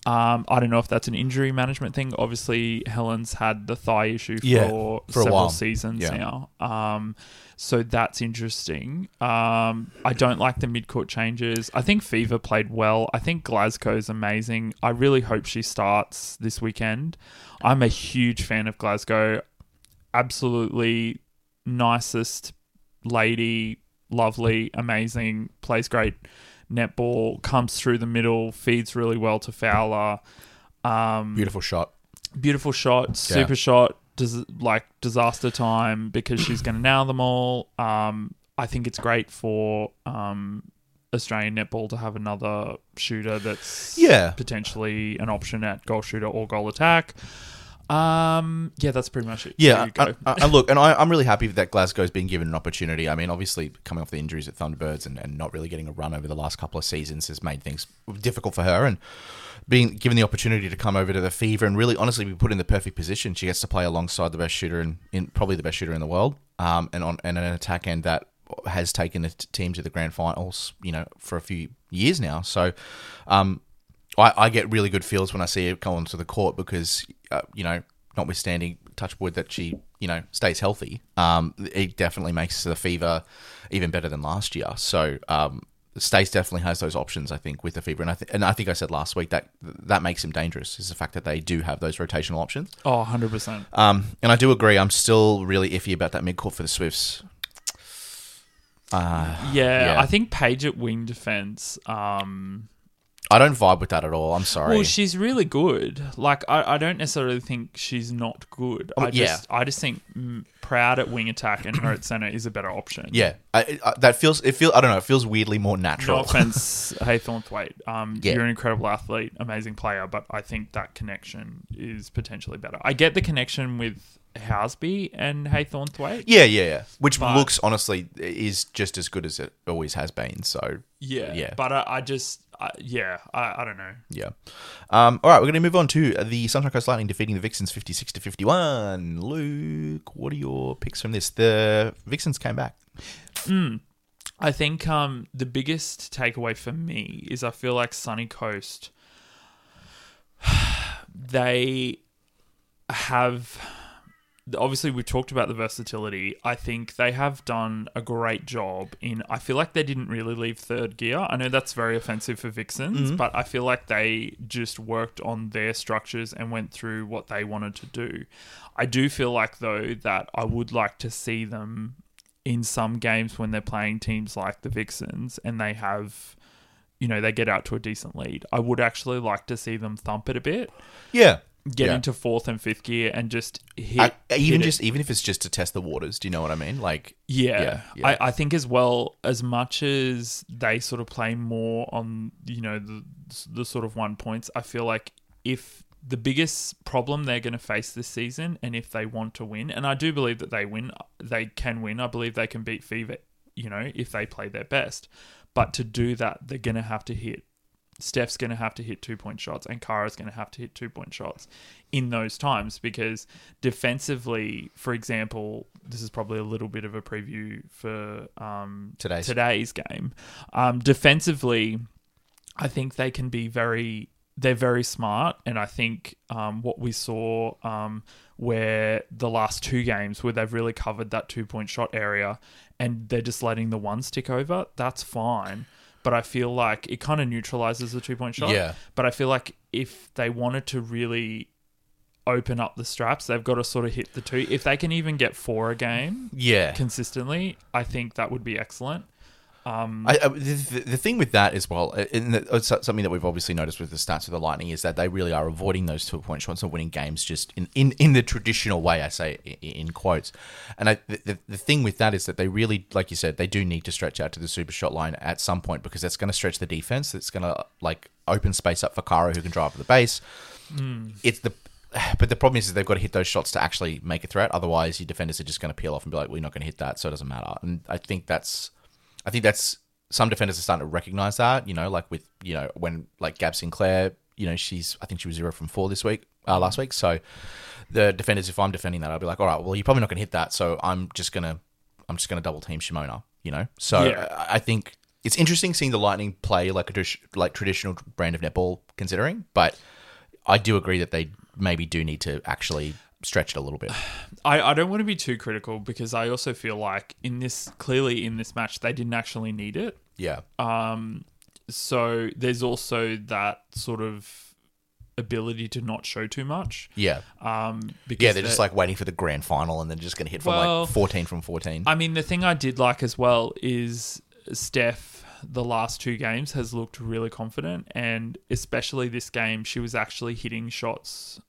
Um, 0.06 0.46
I 0.48 0.60
don't 0.60 0.70
know 0.70 0.80
if 0.80 0.88
that's 0.88 1.08
an 1.08 1.14
injury 1.16 1.52
management 1.52 1.94
thing. 1.94 2.14
Obviously, 2.18 2.84
Helen's 2.88 3.34
had 3.34 3.68
the 3.68 3.76
thigh 3.76 4.06
issue 4.06 4.38
for, 4.40 4.46
Yeah, 4.46 4.70
for 4.70 5.24
several 5.24 5.50
seasons 5.50 6.02
Yeah. 6.02 6.18
now. 6.18 6.50
Um, 6.60 7.16
so 7.58 7.84
that's 7.84 8.22
interesting. 8.22 9.10
Um, 9.20 9.92
I 10.06 10.14
don't 10.14 10.40
like 10.40 10.60
the 10.60 10.68
mid-court 10.68 11.10
changes. 11.10 11.70
I 11.74 11.82
think 11.82 12.02
Fever 12.02 12.40
played 12.40 12.70
well. 12.70 13.10
I 13.14 13.20
think 13.20 13.44
Glasgow's 13.44 14.08
amazing. 14.08 14.74
I 14.82 14.90
really 14.92 15.22
hope 15.22 15.46
she 15.46 15.62
starts 15.62 16.38
this 16.38 16.62
weekend. 16.62 17.18
I'm 17.62 17.84
a 17.84 17.88
huge 17.88 18.44
fan 18.44 18.68
of 18.68 18.78
Glasgow. 18.78 19.42
Absolutely 20.14 21.20
nicest 21.66 22.54
lady, 23.04 23.80
lovely, 24.10 24.72
amazing, 24.74 25.50
plays 25.62 25.88
great 25.88 26.14
netball, 26.72 27.42
comes 27.42 27.80
through 27.80 27.98
the 27.98 28.06
middle, 28.06 28.52
feeds 28.52 28.96
really 28.96 29.18
well 29.18 29.40
to 29.40 29.52
Fowler. 29.52 30.20
Um, 30.84 31.36
Beautiful 31.36 31.62
shot. 31.62 31.92
beautiful 32.40 32.72
shot, 32.72 33.18
super 33.18 33.56
shot, 33.56 33.98
dis- 34.16 34.46
like 34.60 34.86
disaster 35.02 35.50
time 35.52 36.10
because 36.10 36.40
she's 36.40 36.62
going 36.62 36.76
to 36.76 36.82
nail 36.82 37.06
them 37.06 37.20
all. 37.20 37.70
Um, 37.78 38.34
I 38.58 38.66
think 38.66 38.88
it's 38.88 39.00
great 39.00 39.30
for 39.32 39.92
um, 40.06 40.64
Australian 41.14 41.56
netball 41.56 41.90
to 41.90 41.98
have 41.98 42.16
another 42.16 42.76
shooter 42.98 43.40
that's 43.40 43.98
Yeah. 43.98 44.32
potentially 44.32 45.18
an 45.20 45.30
option 45.30 45.64
at 45.64 45.86
goal 45.86 46.02
shooter 46.02 46.28
or 46.28 46.46
goal 46.48 46.68
attack. 46.68 47.16
Um, 47.90 48.72
yeah, 48.78 48.92
that's 48.92 49.10
pretty 49.10 49.28
much 49.28 49.46
it. 49.48 49.56
Yeah, 49.58 49.88
There 49.96 50.10
you. 50.10 50.16
I, 50.26 50.32
I, 50.32 50.36
I- 50.42 50.46
look, 50.48 50.70
and 50.70 50.78
I, 50.78 50.94
I'm 50.94 51.10
really 51.10 51.26
happy 51.26 51.48
that 51.48 51.72
Glasgow's 51.72 52.12
been 52.12 52.28
given 52.28 52.48
an 52.50 52.56
opportunity. 52.56 53.10
I 53.10 53.16
mean, 53.16 53.30
obviously, 53.30 53.72
coming 53.84 54.02
off 54.02 54.12
the 54.12 54.20
injuries 54.20 54.48
at 54.48 54.56
Thunderbirds 54.56 55.06
and, 55.06 55.18
and 55.18 55.38
not 55.38 55.54
really 55.54 55.70
getting 55.70 55.88
a 55.88 55.92
run 55.92 56.14
over 56.14 56.28
the 56.28 56.36
last 56.36 56.58
couple 56.58 56.78
of 56.78 56.86
seasons 56.86 57.28
has 57.28 57.42
made 57.42 57.64
things 57.64 57.88
difficult 58.22 58.54
for 58.56 58.64
her. 58.64 58.86
And 58.86 58.98
being 59.68 59.96
given 59.96 60.16
the 60.16 60.24
opportunity 60.24 60.70
to 60.70 60.76
come 60.76 60.96
over 60.96 61.14
to 61.14 61.22
the 61.22 61.32
Fever 61.32 61.66
and 61.66 61.78
really, 61.78 61.96
honestly, 61.96 62.26
be 62.26 62.34
put 62.34 62.52
in 62.52 62.58
the 62.58 62.64
perfect 62.64 62.96
position, 62.96 63.34
she 63.34 63.46
gets 63.48 63.60
to 63.62 63.68
play 63.68 63.86
alongside 63.86 64.32
the 64.32 64.38
best 64.38 64.54
shooter 64.54 64.82
in, 64.82 65.00
in 65.12 65.28
probably 65.28 65.56
the 65.56 65.64
best 65.64 65.78
shooter 65.78 65.94
in 65.94 66.00
the 66.00 66.08
world, 66.08 66.36
um, 66.60 66.90
and 66.94 67.04
on 67.04 67.18
and 67.24 67.38
an 67.38 67.54
attack 67.54 67.88
end 67.88 68.04
that 68.04 68.26
has 68.66 68.92
taken 68.92 69.22
the 69.22 69.30
t- 69.30 69.48
team 69.52 69.74
to 69.74 69.82
the 69.84 69.92
grand 69.92 70.14
finals, 70.14 70.74
you 70.82 70.92
know, 70.92 71.06
for 71.20 71.38
a 71.38 71.42
few 71.42 71.70
years 71.92 72.20
now. 72.20 72.42
So, 72.42 72.74
um, 73.28 73.62
I, 74.20 74.34
I 74.46 74.50
get 74.50 74.72
really 74.72 74.90
good 74.90 75.06
feels 75.06 75.34
when 75.34 75.42
I 75.42 75.46
see 75.46 75.70
her 75.70 75.76
come 75.76 75.94
onto 75.94 76.18
the 76.18 76.26
court 76.26 76.56
because, 76.56 77.06
uh, 77.32 77.42
you 77.54 77.64
know, 77.64 77.84
notwithstanding 78.18 78.78
touch 78.96 79.20
wood 79.20 79.34
that 79.36 79.52
she, 79.52 79.80
you 80.00 80.08
know, 80.08 80.24
stays 80.32 80.60
healthy, 80.60 81.02
um, 81.18 81.54
it 81.74 81.96
definitely 81.96 82.32
makes 82.34 82.64
the 82.64 82.76
fever 82.76 83.24
even 83.72 83.92
better 83.92 84.10
than 84.10 84.22
last 84.22 84.56
year. 84.56 84.74
So, 84.78 85.20
um, 85.28 85.64
Stace 85.98 86.30
definitely 86.32 86.62
has 86.64 86.80
those 86.80 86.96
options, 86.96 87.32
I 87.32 87.38
think, 87.38 87.64
with 87.64 87.74
the 87.74 87.82
fever, 87.82 88.02
and 88.04 88.12
I 88.12 88.14
th- 88.14 88.30
and 88.34 88.46
I 88.46 88.54
think 88.54 88.70
I 88.70 88.74
said 88.74 88.90
last 88.92 89.16
week 89.16 89.32
that 89.32 89.50
that 89.62 90.02
makes 90.02 90.24
him 90.24 90.32
dangerous 90.32 90.80
is 90.80 90.88
the 90.88 90.96
fact 90.96 91.14
that 91.14 91.26
they 91.26 91.40
do 91.42 91.62
have 91.62 91.80
those 91.82 91.98
rotational 91.98 92.38
options. 92.38 92.72
oh, 92.86 93.04
100%. 93.04 93.66
Um, 93.74 94.06
and 94.22 94.32
I 94.32 94.36
do 94.38 94.52
agree. 94.52 94.78
I'm 94.78 94.92
still 94.92 95.46
really 95.46 95.72
iffy 95.72 95.92
about 95.94 96.12
that 96.14 96.24
mid 96.24 96.38
court 96.38 96.54
for 96.54 96.62
the 96.62 96.70
Swifts. 96.70 97.24
Uh, 98.92 99.36
Yeah, 99.52 99.94
Yeah. 99.94 100.00
I 100.00 100.06
think 100.06 100.32
Page 100.32 100.64
at 100.66 100.78
wing 100.78 101.06
defense. 101.06 101.78
Um, 101.86 102.70
I 103.32 103.38
don't 103.38 103.54
vibe 103.54 103.80
with 103.80 103.90
that 103.92 104.04
at 104.04 104.12
all. 104.12 104.34
I'm 104.34 104.44
sorry. 104.44 104.76
well, 104.76 104.84
she's 104.84 105.16
really 105.16 105.46
good. 105.46 106.02
Like, 106.18 106.44
I, 106.50 106.76
I 106.76 106.78
don't 106.80 106.98
necessarily 106.98 107.40
think 107.40 107.78
she's 107.78 108.12
not 108.12 108.50
good. 108.50 108.92
I 108.98 109.04
Oh, 109.04 109.10
yeah. 109.14 109.26
just, 109.28 109.48
I 109.52 109.64
just 109.66 109.80
think 109.80 110.02
mm, 110.18 110.46
Proud 110.62 110.98
at 111.00 111.10
wing 111.10 111.30
attack 111.30 111.66
and 111.66 111.76
her 111.78 111.92
at 111.92 112.04
center 112.04 112.28
is 112.28 112.46
a 112.48 112.52
better 112.52 112.70
option. 112.72 113.10
Yeah, 113.12 113.34
I, 113.54 113.80
I, 113.86 113.94
that 114.00 114.16
feels 114.16 114.42
it 114.42 114.54
feel 114.54 114.72
I 114.74 114.82
don't 114.82 114.90
know. 114.92 114.98
It 114.98 115.04
feels 115.04 115.26
weirdly 115.28 115.58
more 115.60 115.78
natural. 115.78 116.18
No 116.18 116.24
offense, 116.26 116.94
Haythornthwaite. 117.02 117.88
Um, 117.88 118.20
Yeah. 118.22 118.34
You're 118.34 118.44
an 118.44 118.50
incredible 118.50 118.88
athlete, 118.88 119.34
amazing 119.40 119.76
player, 119.76 120.06
but 120.08 120.26
I 120.32 120.42
think 120.42 120.72
that 120.74 120.94
connection 120.96 121.68
is 121.76 122.10
potentially 122.10 122.58
better. 122.58 122.78
I 122.82 122.94
get 122.94 123.14
the 123.14 123.22
connection 123.22 123.78
with 123.78 124.18
Housby 124.36 125.10
and 125.14 125.48
Haythornthwaite. 125.48 126.24
yeah, 126.28 126.44
yeah, 126.44 126.64
yeah. 126.64 126.84
Which 127.00 127.20
But- 127.20 127.36
looks 127.36 127.60
honestly 127.64 128.08
is 128.18 128.66
just 128.66 128.98
as 128.98 129.10
good 129.10 129.26
as 129.26 129.40
it 129.40 129.54
always 129.68 129.94
has 129.96 130.12
been. 130.12 130.44
So 130.44 130.80
Yeah. 131.00 131.34
Yeah. 131.34 131.54
But 131.56 131.72
I, 131.72 131.84
I 131.88 132.02
just, 132.02 132.42
I, 132.60 132.72
yeah, 132.80 133.20
I, 133.34 133.62
I 133.62 133.66
don't 133.66 133.78
know. 133.78 133.94
yeah. 134.10 134.30
Um, 134.90 135.20
all 135.24 135.30
right, 135.32 135.40
we're 135.40 135.46
going 135.46 135.54
to 135.54 135.60
move 135.62 135.76
on 135.76 135.88
to 135.90 136.12
the 136.14 136.48
Sunshine 136.50 136.72
Coast 136.72 136.88
Lightning 136.88 137.08
defeating 137.08 137.36
the 137.36 137.42
Vixens 137.42 137.72
fifty 137.72 137.94
six 137.94 138.12
to 138.14 138.20
fifty 138.20 138.44
one. 138.44 139.22
Luke, 139.22 140.16
what 140.16 140.34
are 140.34 140.38
your 140.38 140.76
picks 140.76 141.02
from 141.02 141.12
this? 141.14 141.30
The 141.30 141.94
Vixens 142.06 142.38
came 142.38 142.56
back. 142.56 142.76
I 144.40 144.52
think 144.52 144.88
um, 144.88 145.28
the 145.34 145.46
biggest 145.46 146.14
takeaway 146.14 146.56
for 146.56 146.72
me 146.72 147.28
is 147.30 147.44
I 147.44 147.52
feel 147.52 147.74
like 147.74 147.94
Sunny 147.94 148.26
Coast, 148.26 148.92
they 151.14 152.00
have. 152.90 153.58
Obviously, 154.58 154.92
we've 154.92 155.06
talked 155.06 155.32
about 155.32 155.48
the 155.48 155.54
versatility. 155.54 156.36
I 156.44 156.56
think 156.56 156.96
they 156.96 157.12
have 157.12 157.44
done 157.46 157.88
a 157.96 158.02
great 158.02 158.46
job 158.46 158.94
in. 159.02 159.24
I 159.30 159.40
feel 159.40 159.56
like 159.56 159.74
they 159.74 159.84
didn't 159.84 160.08
really 160.08 160.36
leave 160.36 160.58
third 160.58 160.98
gear. 160.98 161.28
I 161.30 161.36
know 161.36 161.50
that's 161.50 161.74
very 161.74 161.96
offensive 161.96 162.40
for 162.40 162.50
Vixens, 162.50 163.12
mm. 163.12 163.18
but 163.18 163.36
I 163.36 163.44
feel 163.44 163.64
like 163.64 163.88
they 163.88 164.36
just 164.48 164.80
worked 164.80 165.22
on 165.22 165.50
their 165.50 165.74
structures 165.74 166.34
and 166.34 166.52
went 166.52 166.72
through 166.72 167.06
what 167.06 167.28
they 167.28 167.44
wanted 167.44 167.76
to 167.76 167.86
do. 167.88 168.26
I 168.76 168.86
do 168.86 169.10
feel 169.10 169.32
like, 169.32 169.60
though, 169.60 169.94
that 169.94 170.30
I 170.34 170.46
would 170.46 170.72
like 170.72 170.98
to 171.00 171.10
see 171.10 171.46
them 171.46 171.96
in 172.46 172.64
some 172.64 172.98
games 172.98 173.38
when 173.38 173.52
they're 173.52 173.62
playing 173.62 174.00
teams 174.00 174.36
like 174.36 174.62
the 174.62 174.70
Vixens 174.70 175.38
and 175.44 175.60
they 175.60 175.74
have, 175.74 176.36
you 177.00 177.08
know, 177.08 177.22
they 177.22 177.32
get 177.32 177.50
out 177.50 177.66
to 177.66 177.76
a 177.76 177.80
decent 177.80 178.16
lead. 178.16 178.46
I 178.52 178.60
would 178.60 178.80
actually 178.80 179.20
like 179.20 179.46
to 179.48 179.58
see 179.58 179.78
them 179.78 179.98
thump 179.98 180.30
it 180.30 180.38
a 180.38 180.42
bit, 180.42 180.72
Yeah, 181.12 181.40
get 181.76 181.88
Yeah. 181.88 181.96
into 181.96 182.14
fourth 182.14 182.48
and 182.48 182.60
fifth 182.62 182.84
gear, 182.84 183.12
and 183.14 183.30
just 183.30 183.62
hit. 183.78 184.00
I, 184.30 184.36
even 184.36 184.60
hit 184.60 184.62
it. 184.62 184.64
just 184.66 184.82
even 184.84 185.02
if 185.02 185.10
it's 185.10 185.22
just 185.22 185.42
to 185.44 185.50
test 185.50 185.74
the 185.74 185.82
waters. 185.82 186.20
Do 186.20 186.28
you 186.28 186.32
know 186.32 186.42
what 186.42 186.52
I 186.52 186.56
mean? 186.56 186.80
Like, 186.82 187.16
Yeah, 187.28 187.62
Yeah, 187.62 187.82
yeah. 187.96 188.08
I, 188.08 188.28
I 188.28 188.32
think 188.32 188.54
as 188.54 188.66
well 188.68 189.18
as 189.24 189.42
much 189.44 189.84
as 189.84 190.46
they 190.50 190.80
sort 190.80 191.02
of 191.02 191.08
play 191.08 191.36
more 191.36 191.88
on 191.94 192.32
you 192.46 192.62
know 192.62 192.80
the 192.80 193.04
the 193.52 193.66
sort 193.66 193.86
of 193.86 193.96
one 193.96 194.16
points. 194.16 194.50
I 194.56 194.62
feel 194.62 194.86
like 194.86 195.12
if 195.44 195.84
the 196.08 196.18
biggest 196.18 196.84
problem 196.86 197.26
they're 197.26 197.42
going 197.42 197.52
to 197.54 197.58
face 197.60 197.92
this 197.92 198.08
season, 198.08 198.58
and 198.64 198.74
if 198.76 198.90
they 198.90 199.06
want 199.06 199.34
to 199.36 199.46
win, 199.46 199.70
and 199.70 199.86
I 199.86 199.96
do 199.96 200.14
believe 200.14 200.40
that 200.40 200.50
they 200.50 200.66
win, 200.66 200.92
they 201.22 201.48
can 201.48 201.82
win. 201.82 202.00
I 202.00 202.08
believe 202.08 202.36
they 202.36 202.48
can 202.48 202.64
beat 202.64 202.84
Fever, 202.86 203.18
you 203.56 203.70
know, 203.70 203.92
if 203.94 204.12
they 204.12 204.26
play 204.26 204.48
their 204.48 204.64
best. 204.64 205.10
But 205.54 205.74
to 205.74 205.84
do 205.84 206.16
that, 206.16 206.48
they're 206.48 206.58
going 206.58 206.76
to 206.76 206.82
have 206.84 207.04
to 207.06 207.14
hit. 207.14 207.44
Steph's 208.00 208.38
going 208.38 208.50
to 208.50 208.56
have 208.56 208.74
to 208.76 208.84
hit 208.84 209.02
two 209.02 209.18
point 209.18 209.40
shots, 209.40 209.66
and 209.66 209.82
Cara's 209.82 210.16
going 210.16 210.30
to 210.30 210.36
have 210.36 210.50
to 210.52 210.62
hit 210.62 210.74
two 210.74 210.90
point 210.90 211.14
shots 211.14 211.48
in 211.92 212.10
those 212.10 212.38
times 212.38 212.80
because 212.80 213.28
defensively, 213.62 214.72
for 214.76 214.94
example, 214.94 215.68
this 215.88 216.02
is 216.02 216.10
probably 216.10 216.40
a 216.40 216.44
little 216.44 216.68
bit 216.70 216.86
of 216.86 216.96
a 216.96 217.02
preview 217.02 217.62
for 217.70 218.28
um, 218.38 218.94
Today's. 218.98 219.26
today's 219.26 219.72
game. 219.72 220.14
Um, 220.54 220.80
defensively, 220.80 221.80
I 222.58 222.68
think 222.68 222.96
they 222.96 223.12
can 223.12 223.30
be 223.30 223.48
very. 223.48 224.10
They're 224.38 224.56
very 224.56 224.84
smart, 224.84 225.36
and 225.46 225.60
I 225.60 225.66
think 225.66 226.16
um, 226.30 226.62
what 226.62 226.80
we 226.80 226.94
saw 226.94 227.56
um, 227.62 228.04
where 228.38 229.04
the 229.12 229.30
last 229.30 229.62
two 229.64 229.84
games 229.84 230.24
where 230.24 230.32
they've 230.32 230.54
really 230.54 230.72
covered 230.72 231.12
that 231.12 231.28
two 231.28 231.46
point 231.46 231.70
shot 231.70 231.90
area, 231.92 232.40
and 232.80 233.10
they're 233.10 233.22
just 233.22 233.44
letting 233.44 233.70
the 233.70 233.78
ones 233.78 234.10
tick 234.10 234.30
over. 234.30 234.66
That's 234.78 235.04
fine, 235.04 235.66
but 236.04 236.14
I 236.14 236.22
feel 236.22 236.54
like 236.54 236.88
it 236.88 237.00
kind 237.00 237.22
of 237.22 237.28
neutralizes 237.28 237.92
the 237.92 238.02
two 238.02 238.16
point 238.16 238.36
shot. 238.36 238.50
Yeah. 238.50 238.74
But 238.96 239.06
I 239.06 239.12
feel 239.12 239.28
like 239.28 239.56
if 239.72 240.14
they 240.16 240.30
wanted 240.30 240.66
to 240.68 240.82
really 240.82 241.50
open 242.26 242.60
up 242.60 242.76
the 242.76 242.86
straps, 242.86 243.28
they've 243.28 243.44
got 243.44 243.56
to 243.56 243.64
sort 243.64 243.86
of 243.86 243.94
hit 243.94 244.14
the 244.14 244.22
two. 244.22 244.46
If 244.50 244.64
they 244.64 244.78
can 244.78 244.92
even 244.92 245.18
get 245.18 245.36
four 245.36 245.72
a 245.72 245.76
game 245.76 246.30
yeah. 246.34 246.72
consistently, 246.74 247.58
I 247.74 247.84
think 247.84 248.16
that 248.16 248.32
would 248.32 248.44
be 248.44 248.58
excellent. 248.58 249.06
Um, 249.70 250.06
I, 250.08 250.18
I, 250.24 250.28
the, 250.30 250.84
the 250.86 250.98
thing 250.98 251.18
with 251.18 251.32
that 251.34 251.54
as 251.54 251.70
well, 251.70 251.94
uh, 251.96 252.06
and 252.12 252.34
that- 252.34 252.48
it's 252.52 252.68
something 252.68 253.04
that 253.04 253.10
we've 253.10 253.24
obviously 253.26 253.54
noticed 253.54 253.80
with 253.80 253.92
the 253.92 253.98
stats 253.98 254.28
of 254.28 254.32
the 254.32 254.40
Lightning 254.40 254.70
is 254.70 254.82
that 254.82 254.96
they 254.96 255.08
really 255.08 255.32
are 255.32 255.48
avoiding 255.48 255.86
those 255.86 256.06
two 256.06 256.20
point 256.20 256.42
shots 256.42 256.64
and 256.64 256.72
winning 256.72 256.90
games 256.90 257.24
just 257.24 257.54
in, 257.56 257.68
in, 257.76 257.92
in 258.00 258.14
the 258.14 258.24
traditional 258.24 258.82
way. 258.82 259.02
I 259.02 259.10
say 259.10 259.38
i- 259.46 259.58
in 259.66 259.92
quotes, 259.92 260.32
and 260.78 260.90
I, 260.90 260.98
the, 261.08 261.38
the 261.48 261.58
thing 261.58 261.84
with 261.84 261.98
that 262.00 262.14
is 262.14 262.26
that 262.26 262.38
they 262.38 262.48
really, 262.48 262.88
like 262.94 263.12
you 263.12 263.16
said, 263.18 263.38
they 263.38 263.48
do 263.48 263.64
need 263.64 263.84
to 263.86 263.92
stretch 263.92 264.20
out 264.20 264.32
to 264.34 264.40
the 264.40 264.48
super 264.48 264.72
shot 264.72 264.94
line 264.94 265.16
at 265.16 265.40
some 265.40 265.62
point 265.62 265.84
because 265.84 266.02
that's 266.02 266.18
going 266.18 266.30
to 266.30 266.34
stretch 266.34 266.60
the 266.60 266.66
defense. 266.66 267.14
It's 267.14 267.30
going 267.30 267.44
to 267.44 267.66
like 267.82 268.10
open 268.28 268.54
space 268.54 268.84
up 268.84 268.96
for 268.96 269.02
Cara 269.04 269.34
who 269.34 269.42
can 269.42 269.52
drive 269.52 269.74
to 269.74 269.78
the 269.78 269.84
base. 269.84 270.22
It's 271.24 271.40
the 271.40 271.54
but 272.20 272.30
the 272.30 272.36
problem 272.36 272.58
is, 272.58 272.68
is 272.68 272.74
they've 272.74 272.86
got 272.86 272.94
to 272.96 273.00
hit 273.00 273.12
those 273.12 273.28
shots 273.28 273.52
to 273.52 273.62
actually 273.62 274.00
make 274.04 274.24
a 274.24 274.28
threat. 274.28 274.52
Otherwise, 274.52 275.00
your 275.00 275.08
defenders 275.08 275.40
are 275.40 275.44
just 275.44 275.60
going 275.60 275.70
to 275.74 275.76
peel 275.76 275.96
off 275.96 276.04
and 276.04 276.12
be 276.12 276.18
like, 276.18 276.30
"We're 276.30 276.42
not 276.42 276.54
going 276.54 276.62
to 276.62 276.66
hit 276.66 276.78
that, 276.78 277.00
so 277.00 277.10
it 277.10 277.12
doesn't 277.12 277.28
matter." 277.28 277.54
And 277.64 277.82
I 277.90 277.98
think 277.98 278.28
that's, 278.28 278.70
I 279.30 279.32
think 279.32 279.44
that's 279.44 279.78
some 280.10 280.28
defenders 280.28 280.58
are 280.58 280.64
starting 280.64 280.82
to 280.82 280.88
recognize 280.88 281.38
that. 281.38 281.68
You 281.68 281.76
know, 281.76 281.88
like 281.88 282.10
with 282.10 282.28
you 282.44 282.56
know 282.56 282.72
when 282.74 283.06
like 283.20 283.38
Gab 283.38 283.54
Sinclair, 283.54 284.14
you 284.38 284.48
know, 284.48 284.56
she's 284.56 284.98
I 285.04 285.06
think 285.06 285.22
she 285.22 285.28
was 285.28 285.36
zero 285.36 285.52
from 285.52 285.68
four 285.68 285.88
this 285.88 286.04
week, 286.04 286.24
uh, 286.48 286.58
last 286.58 286.80
week. 286.80 286.94
So 286.94 287.20
the 287.92 288.12
defenders, 288.12 288.50
if 288.50 288.58
I'm 288.58 288.72
defending 288.72 289.02
that, 289.02 289.12
I'll 289.12 289.20
be 289.20 289.28
like, 289.28 289.40
"All 289.40 289.46
right, 289.46 289.64
well, 289.64 289.76
you're 289.76 289.84
probably 289.84 290.02
not 290.02 290.10
going 290.10 290.16
to 290.16 290.22
hit 290.22 290.32
that, 290.32 290.52
so 290.52 290.80
I'm 290.82 291.10
just 291.14 291.32
gonna, 291.32 291.60
I'm 292.10 292.18
just 292.18 292.28
going 292.28 292.42
to 292.42 292.44
double 292.44 292.60
team 292.60 292.80
Shimona." 292.80 293.22
You 293.44 293.52
know, 293.52 293.68
so 293.78 294.04
Yeah. 294.04 294.28
I, 294.32 294.56
I 294.56 294.60
think 294.60 294.98
it's 295.24 295.38
interesting 295.38 295.76
seeing 295.76 295.92
the 295.92 296.00
Lightning 296.00 296.36
play 296.42 296.72
like 296.72 296.90
a 296.98 297.06
like 297.36 297.54
traditional 297.54 297.96
brand 298.16 298.34
of 298.36 298.42
netball, 298.42 298.80
considering, 298.98 299.46
but. 299.54 299.78
I 300.46 300.58
do 300.58 300.78
agree 300.78 300.98
that 301.00 301.12
they 301.12 301.30
maybe 301.56 301.86
do 301.86 302.04
need 302.04 302.22
to 302.22 302.42
actually 302.44 302.96
stretch 303.24 303.56
it 303.56 303.58
a 303.58 303.62
little 303.62 303.80
bit. 303.80 303.92
I, 304.46 304.62
I 304.62 304.74
don't 304.74 304.90
want 304.90 305.02
to 305.02 305.06
be 305.06 305.16
too 305.16 305.38
critical 305.38 305.80
because 305.80 306.14
I 306.14 306.30
also 306.30 306.54
feel 306.54 306.78
like 306.78 307.16
in 307.24 307.40
this 307.40 307.70
clearly 307.78 308.26
in 308.26 308.38
this 308.38 308.56
match 308.56 308.80
they 308.80 308.94
didn't 308.94 309.14
actually 309.14 309.52
need 309.52 309.76
it. 309.76 309.98
Yeah. 310.18 310.42
Um, 310.58 311.26
so 311.70 312.30
there's 312.36 312.64
also 312.64 313.16
that 313.28 313.62
sort 313.72 314.02
of 314.02 314.56
ability 315.18 315.68
to 315.68 315.82
not 315.82 316.06
show 316.06 316.28
too 316.28 316.46
much. 316.46 316.90
Yeah. 316.96 317.22
Um, 317.42 317.92
because 318.08 318.24
Yeah, 318.24 318.32
they're 318.34 318.44
just 318.44 318.60
like 318.60 318.74
waiting 318.74 318.96
for 318.96 319.06
the 319.06 319.12
grand 319.12 319.46
final 319.46 319.82
and 319.82 319.92
then 319.92 320.00
just 320.00 320.18
going 320.18 320.26
to 320.26 320.32
hit 320.32 320.42
from 320.42 320.54
Well, 320.54 320.82
like 320.82 320.90
14 320.90 321.26
from 321.26 321.42
14. 321.42 321.84
I 321.86 321.96
mean, 321.96 322.14
the 322.14 322.24
thing 322.24 322.44
I 322.44 322.54
did 322.54 322.80
like 322.80 323.04
as 323.04 323.18
well 323.18 323.54
is 323.62 324.22
Steph. 324.54 325.26
The 325.42 325.64
last 325.64 326.02
two 326.02 326.18
games 326.18 326.52
has 326.52 326.74
looked 326.74 327.00
really 327.00 327.30
confident, 327.30 327.88
and 327.92 328.38
especially 328.50 329.08
this 329.08 329.30
game, 329.30 329.64
she 329.64 329.80
was 329.80 329.96
actually 329.96 330.36
hitting 330.36 330.68
shots 330.68 331.40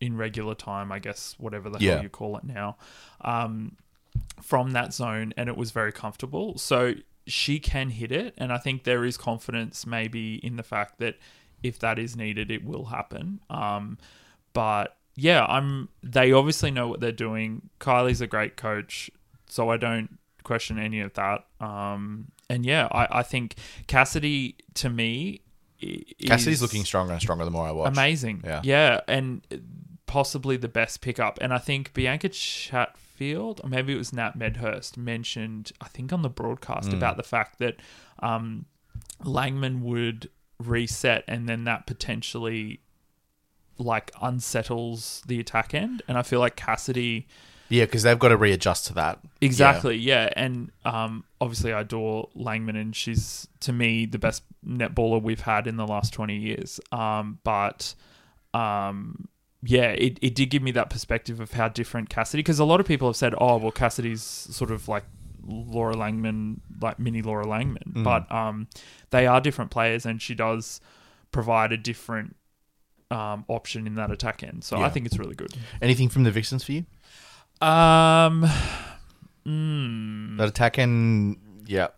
in 0.00 0.16
regular 0.16 0.54
time. 0.54 0.92
I 0.92 0.98
guess 0.98 1.34
whatever 1.38 1.70
the 1.70 1.78
Yeah. 1.78 1.94
hell 1.94 2.02
you 2.02 2.08
call 2.08 2.36
it 2.36 2.44
now, 2.44 2.76
um, 3.22 3.76
from 4.42 4.72
that 4.72 4.92
zone, 4.94 5.32
and 5.36 5.48
it 5.48 5.56
was 5.56 5.70
very 5.70 5.92
comfortable. 5.92 6.58
So 6.58 6.94
she 7.26 7.58
can 7.58 7.90
hit 7.90 8.12
it, 8.12 8.34
and 8.38 8.52
I 8.52 8.58
think 8.58 8.84
there 8.84 9.04
is 9.04 9.16
confidence 9.16 9.86
maybe 9.86 10.36
in 10.36 10.56
the 10.56 10.62
fact 10.62 10.98
that 10.98 11.16
if 11.62 11.78
that 11.80 11.98
is 11.98 12.16
needed, 12.16 12.50
it 12.50 12.64
will 12.64 12.86
happen. 12.86 13.40
Um, 13.50 13.98
but 14.52 14.96
yeah, 15.16 15.44
I'm. 15.46 15.88
They 16.02 16.30
obviously 16.32 16.70
know 16.70 16.88
what 16.88 17.00
they're 17.00 17.10
doing. 17.12 17.70
Kylie's 17.80 18.20
a 18.20 18.26
great 18.26 18.56
coach, 18.56 19.10
so 19.46 19.70
I 19.70 19.76
don't 19.78 20.18
question 20.44 20.78
any 20.78 21.00
of 21.00 21.14
that. 21.14 21.46
Um, 21.60 22.30
and 22.48 22.64
yeah, 22.64 22.86
I, 22.92 23.18
I 23.20 23.22
think 23.22 23.54
Cassidy 23.88 24.56
to 24.74 24.88
me 24.90 25.40
Cassidy's 26.26 26.62
looking 26.62 26.84
stronger 26.84 27.12
and 27.12 27.20
stronger 27.20 27.44
the 27.44 27.50
more 27.50 27.66
I 27.66 27.72
watch. 27.72 27.88
amazing. 27.92 28.42
Yeah. 28.44 28.60
yeah, 28.62 29.00
and 29.08 29.42
possibly 30.06 30.56
the 30.56 30.68
best 30.68 31.00
pickup. 31.00 31.38
And 31.40 31.52
I 31.52 31.58
think 31.58 31.92
Bianca 31.94 32.28
Chatfield, 32.28 33.60
or 33.62 33.68
maybe 33.68 33.92
it 33.92 33.98
was 33.98 34.12
Nat 34.12 34.36
Medhurst, 34.36 34.96
mentioned 34.96 35.72
I 35.80 35.88
think 35.88 36.12
on 36.12 36.22
the 36.22 36.28
broadcast 36.30 36.90
Mm. 36.90 36.94
about 36.94 37.16
the 37.16 37.22
fact 37.22 37.58
that 37.58 37.76
um, 38.20 38.66
Langman 39.22 39.80
would 39.80 40.30
reset, 40.58 41.24
and 41.28 41.48
then 41.48 41.64
that 41.64 41.86
potentially 41.86 42.80
like 43.78 44.10
unsettles 44.22 45.22
the 45.26 45.38
attack 45.40 45.74
end. 45.74 46.02
And 46.08 46.16
I 46.16 46.22
feel 46.22 46.40
like 46.40 46.56
Cassidy. 46.56 47.26
Yeah, 47.68 47.84
because 47.84 48.04
they've 48.04 48.18
got 48.18 48.28
to 48.28 48.36
readjust 48.36 48.86
to 48.86 48.94
that. 48.94 49.18
Exactly, 49.40 49.96
yeah. 49.96 50.30
And 50.36 50.70
um, 50.84 51.24
obviously, 51.40 51.72
I 51.72 51.80
adore 51.80 52.28
Langman, 52.36 52.80
and 52.80 52.94
she's, 52.94 53.48
to 53.60 53.72
me, 53.72 54.06
the 54.06 54.18
best 54.20 54.44
netballer 54.64 55.20
we've 55.20 55.40
had 55.40 55.66
in 55.66 55.76
the 55.76 55.86
last 55.86 56.12
20 56.14 56.36
years. 56.36 56.78
Um, 56.92 57.38
but 57.42 57.94
um, 58.54 59.26
yeah, 59.62 59.90
it, 59.90 60.18
it 60.22 60.34
did 60.34 60.50
give 60.50 60.62
me 60.62 60.70
that 60.72 60.90
perspective 60.90 61.40
of 61.40 61.52
how 61.52 61.68
different 61.68 62.08
Cassidy, 62.08 62.42
because 62.42 62.58
a 62.58 62.64
lot 62.64 62.80
of 62.80 62.86
people 62.86 63.08
have 63.08 63.16
said, 63.16 63.34
oh, 63.38 63.56
well, 63.56 63.72
Cassidy's 63.72 64.22
sort 64.22 64.70
of 64.70 64.88
like 64.88 65.04
Laura 65.46 65.94
Langman, 65.94 66.60
like 66.80 66.98
mini 66.98 67.22
Laura 67.22 67.44
Langman. 67.44 67.92
Mm. 67.92 68.04
But 68.04 68.30
um, 68.32 68.68
they 69.10 69.26
are 69.26 69.40
different 69.40 69.70
players, 69.70 70.04
and 70.06 70.20
she 70.20 70.34
does 70.34 70.80
provide 71.32 71.72
a 71.72 71.76
different 71.76 72.36
um, 73.10 73.44
option 73.48 73.86
in 73.86 73.94
that 73.94 74.10
attack 74.10 74.42
end. 74.42 74.64
So 74.64 74.78
I 74.78 74.88
think 74.88 75.06
it's 75.06 75.18
really 75.18 75.34
good. 75.34 75.54
Anything 75.80 76.08
from 76.08 76.24
the 76.24 76.30
Vixens 76.30 76.64
for 76.64 76.72
you? 76.72 76.84
Um, 77.60 78.44
mm, 79.46 80.36
That 80.36 80.48
attacking, 80.48 81.40
yeah, 81.66 81.88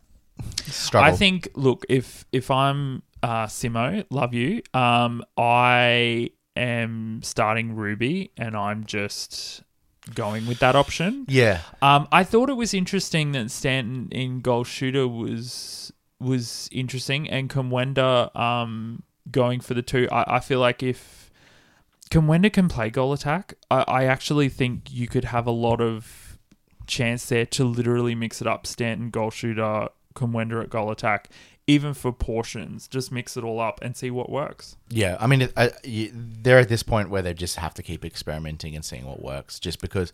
struggle. 0.67 1.13
I 1.13 1.17
think. 1.17 1.49
Look, 1.55 1.85
if 1.89 2.25
if 2.33 2.51
I'm 2.51 3.03
uh, 3.23 3.47
Simo, 3.47 4.05
love 4.11 4.35
you. 4.35 4.63
Um, 4.75 5.25
I 5.37 6.31
am 6.59 7.23
starting 7.23 7.75
Ruby, 7.75 8.31
and 8.37 8.57
I'm 8.57 8.85
just 8.85 9.63
going 10.15 10.47
with 10.47 10.59
that 10.61 10.75
option. 10.75 11.25
yeah, 11.29 11.61
Um, 11.83 12.09
I 12.11 12.25
thought 12.25 12.49
it 12.51 12.55
was 12.55 12.73
interesting 12.75 13.33
that 13.33 13.51
Stanton 13.51 14.09
in 14.11 14.41
goal 14.41 14.65
shooter 14.65 15.07
was 15.07 15.93
was 16.21 16.69
interesting, 16.73 17.29
and 17.29 17.49
Kumwenda 17.49 18.35
um 18.37 19.03
going 19.31 19.61
for 19.61 19.75
the 19.75 19.83
two. 19.83 20.09
I, 20.11 20.37
I 20.37 20.41
feel 20.41 20.61
like 20.61 20.83
if 20.83 21.31
Kumwenda 22.11 22.53
can 22.53 22.69
play 22.69 22.91
goal 22.91 23.13
attack, 23.13 23.55
I, 23.71 23.85
I 23.87 24.05
actually 24.05 24.49
think 24.49 24.91
you 24.91 25.07
could 25.09 25.25
have 25.25 25.47
a 25.47 25.51
lot 25.53 25.81
of 25.81 26.39
chance 26.87 27.27
there 27.27 27.45
to 27.45 27.65
literally 27.65 28.15
mix 28.15 28.41
it 28.41 28.47
up. 28.47 28.67
Stanton 28.67 29.11
goal 29.11 29.31
shooter, 29.31 29.89
Kumwenda 30.15 30.63
at 30.63 30.71
goal 30.71 30.91
attack, 30.91 31.29
even 31.69 31.95
for 31.95 32.11
portions. 32.13 32.89
Just 32.89 33.13
mix 33.13 33.37
it 33.37 33.45
all 33.45 33.61
up 33.61 33.79
and 33.83 33.97
see 33.97 34.11
what 34.11 34.29
works. 34.31 34.77
yeah. 34.89 35.17
I 35.21 35.27
mean, 35.29 35.49
I, 35.57 35.71
you, 35.85 36.11
they're 36.13 36.59
at 36.59 36.69
this 36.69 36.83
point 36.83 37.11
where 37.11 37.23
they 37.23 37.35
just 37.35 37.57
have 37.57 37.75
to 37.75 37.83
keep 37.85 38.05
experimenting 38.05 38.75
and 38.75 38.85
seeing 38.85 39.05
what 39.05 39.23
works. 39.23 39.61
Just 39.61 39.81
because, 39.81 40.13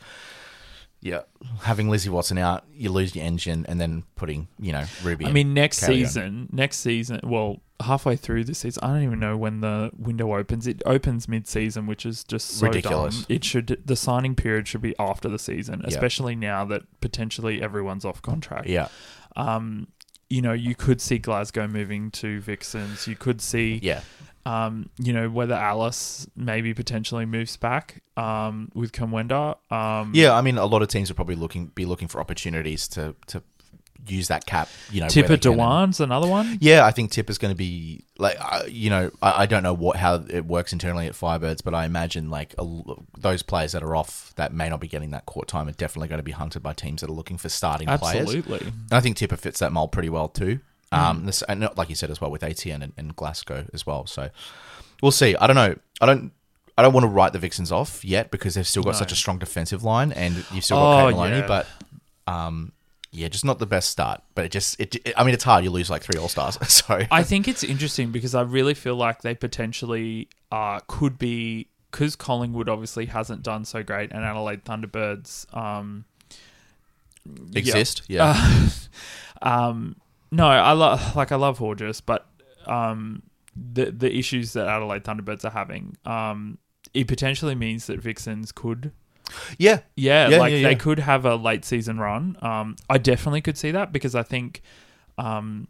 yeah, 1.00 1.20
having 1.62 1.88
Lizzie 1.88 2.10
Watson 2.10 2.36
out, 2.38 2.64
you 2.74 2.90
lose 2.90 3.14
your 3.16 3.24
engine, 3.24 3.64
and 3.68 3.80
then 3.80 4.02
putting 4.16 4.48
you 4.58 4.72
know 4.72 4.84
Ruby. 5.02 5.24
I 5.26 5.32
mean, 5.32 5.54
next 5.54 5.80
carry 5.80 5.94
on. 5.94 5.98
season, 6.06 6.48
next 6.52 6.78
season, 6.78 7.20
well, 7.22 7.60
halfway 7.80 8.16
through 8.16 8.44
the 8.44 8.54
season, 8.54 8.82
I 8.82 8.88
don't 8.88 9.02
even 9.02 9.20
know 9.20 9.36
when 9.36 9.60
the 9.60 9.90
window 9.98 10.34
opens. 10.36 10.66
It 10.66 10.82
opens 10.86 11.28
mid-season, 11.28 11.86
which 11.86 12.06
is 12.06 12.24
just 12.24 12.48
so 12.50 12.66
Ridiculous. 12.66 13.16
dumb. 13.18 13.26
It 13.28 13.44
should 13.44 13.82
the 13.84 13.96
signing 13.96 14.34
period 14.34 14.66
should 14.66 14.80
be 14.82 14.94
after 14.98 15.28
the 15.28 15.38
season, 15.38 15.80
Yeah. 15.82 15.88
especially 15.88 16.34
now 16.36 16.64
that 16.64 16.82
potentially 17.00 17.62
everyone's 17.62 18.04
off 18.04 18.22
contract. 18.22 18.66
yeah, 18.68 18.88
Um, 19.36 19.88
you 20.34 20.42
know, 20.42 20.52
you 20.52 20.74
could 20.74 21.00
see 21.00 21.18
Glasgow 21.18 21.68
moving 21.68 22.10
to 22.10 22.40
Vixens. 22.40 23.06
You 23.06 23.14
could 23.14 23.40
see, 23.40 23.78
yeah, 23.80 24.00
um, 24.44 24.90
you 24.98 25.12
know, 25.12 25.30
whether 25.30 25.54
Alice 25.54 26.26
maybe 26.34 26.74
potentially 26.74 27.24
moves 27.24 27.56
back 27.56 28.02
um, 28.16 28.68
with 28.74 28.90
Kumwenda. 28.90 29.56
Um, 29.70 30.10
yeah. 30.12 30.34
I 30.34 30.40
mean, 30.40 30.58
a 30.58 30.66
lot 30.66 30.82
of 30.82 30.88
teams 30.88 31.08
are 31.08 31.14
probably 31.14 31.36
looking 31.36 31.68
be 31.68 31.84
looking 31.84 32.08
for 32.08 32.20
opportunities 32.20 32.88
to 32.88 33.14
to 33.28 33.44
use 34.06 34.28
that 34.28 34.46
cap. 34.46 34.68
You 34.90 35.00
know, 35.00 35.06
Tippah. 35.06 35.38
Dwan's 35.38 36.00
another 36.00 36.26
one. 36.28 36.58
Yeah, 36.60 36.84
I 36.84 36.90
think 36.90 37.10
Tip 37.10 37.30
is 37.30 37.38
going 37.38 37.52
to 37.52 37.56
be 37.56 38.04
like 38.18 38.36
uh, 38.40 38.62
you 38.68 38.90
know 38.90 39.10
I, 39.22 39.42
I 39.42 39.46
don't 39.46 39.62
know 39.62 39.74
what 39.74 39.96
how 39.96 40.24
it 40.28 40.44
works 40.46 40.72
internally 40.72 41.06
at 41.06 41.14
Firebirds, 41.14 41.62
but 41.64 41.74
I 41.74 41.84
imagine 41.84 42.30
like 42.30 42.54
a 42.58 42.66
those 43.18 43.42
players 43.42 43.72
that 43.72 43.82
are 43.82 43.96
off 43.96 44.32
that 44.36 44.52
may 44.52 44.68
not 44.68 44.80
be 44.80 44.88
getting 44.88 45.10
that 45.12 45.26
court 45.26 45.48
time 45.48 45.68
are 45.68 45.72
definitely 45.72 46.08
going 46.08 46.18
to 46.18 46.22
be 46.24 46.32
hunted 46.32 46.62
by 46.62 46.72
teams 46.72 47.00
that 47.00 47.10
are 47.10 47.14
looking 47.14 47.38
for 47.38 47.48
starting 47.48 47.88
players. 47.88 48.34
Absolutely. 48.34 48.72
I 48.92 49.00
think 49.00 49.16
Tippah 49.16 49.38
fits 49.38 49.60
that 49.60 49.72
mold 49.72 49.92
pretty 49.92 50.08
well 50.10 50.28
too. 50.28 50.60
Um, 50.92 51.26
this, 51.26 51.42
and 51.42 51.68
like 51.76 51.88
you 51.88 51.96
said 51.96 52.10
as 52.10 52.20
well 52.20 52.30
with 52.30 52.42
ATN 52.42 52.80
and, 52.82 52.92
and 52.96 53.16
Glasgow 53.16 53.66
as 53.74 53.84
well. 53.84 54.06
So 54.06 54.28
we'll 55.02 55.10
see. 55.10 55.34
I 55.34 55.46
don't 55.48 55.56
know. 55.56 55.74
I 56.00 56.06
don't. 56.06 56.30
I 56.78 56.82
don't 56.82 56.92
want 56.92 57.04
to 57.04 57.08
write 57.08 57.32
the 57.32 57.38
Vixens 57.38 57.70
off 57.72 58.04
yet 58.04 58.30
because 58.32 58.54
they've 58.54 58.66
still 58.66 58.82
got 58.82 58.90
No. 58.94 58.98
such 58.98 59.12
a 59.12 59.16
strong 59.16 59.38
defensive 59.38 59.82
line, 59.84 60.10
and 60.12 60.34
you've 60.52 60.64
still 60.64 60.76
got 60.76 61.04
Oh, 61.04 61.08
Kate 61.08 61.16
Moloney. 61.16 61.36
yeah. 61.38 61.46
But 61.46 61.66
um, 62.26 62.72
yeah, 63.14 63.28
just 63.28 63.44
not 63.44 63.60
the 63.60 63.66
best 63.66 63.90
start. 63.90 64.22
But 64.34 64.46
it 64.46 64.52
just 64.52 64.78
it. 64.80 64.96
it- 64.96 65.14
I 65.16 65.24
mean, 65.24 65.34
it's 65.34 65.44
hard. 65.44 65.64
You 65.64 65.70
lose 65.70 65.88
like 65.88 66.02
three 66.02 66.18
All 66.18 66.28
Stars. 66.28 66.58
so 66.68 67.02
I 67.10 67.22
think 67.22 67.46
it's 67.48 67.62
interesting 67.62 68.10
because 68.10 68.34
I 68.34 68.42
really 68.42 68.74
feel 68.74 68.96
like 68.96 69.22
they 69.22 69.34
potentially 69.34 70.28
uh, 70.50 70.80
could 70.88 71.18
be 71.18 71.68
because 71.90 72.16
Collingwood 72.16 72.68
obviously 72.68 73.06
hasn't 73.06 73.42
done 73.42 73.64
so 73.64 73.82
great, 73.82 74.10
and 74.10 74.24
Adelaide 74.24 74.64
Thunderbirds 74.64 75.54
um, 75.56 76.04
exist. 77.54 78.02
Yeah. 78.08 78.34
Uh, 78.36 78.68
um, 79.42 79.96
no, 80.32 80.46
I 80.48 80.72
love 80.72 81.14
like 81.14 81.30
I 81.30 81.36
love 81.36 81.58
Horjus, 81.60 82.02
but 82.04 82.26
um, 82.66 83.22
the 83.54 83.92
the 83.92 84.12
issues 84.12 84.54
that 84.54 84.66
Adelaide 84.66 85.04
Thunderbirds 85.04 85.44
are 85.44 85.50
having, 85.50 85.96
um, 86.04 86.58
it 86.92 87.06
potentially 87.06 87.54
means 87.54 87.86
that 87.86 88.00
Vixens 88.00 88.50
could 88.50 88.90
yeah. 89.58 89.80
yeah, 89.96 90.28
Yeah, 90.28 90.38
like 90.38 90.52
yeah, 90.52 90.62
they 90.62 90.70
yeah. 90.72 90.74
could 90.74 90.98
have 90.98 91.24
a 91.24 91.36
late 91.36 91.64
season 91.64 91.98
run. 91.98 92.36
Um, 92.42 92.76
I 92.88 92.98
definitely 92.98 93.40
could 93.40 93.56
see 93.58 93.70
that 93.72 93.92
because 93.92 94.14
I 94.14 94.22
think, 94.22 94.62
um, 95.18 95.68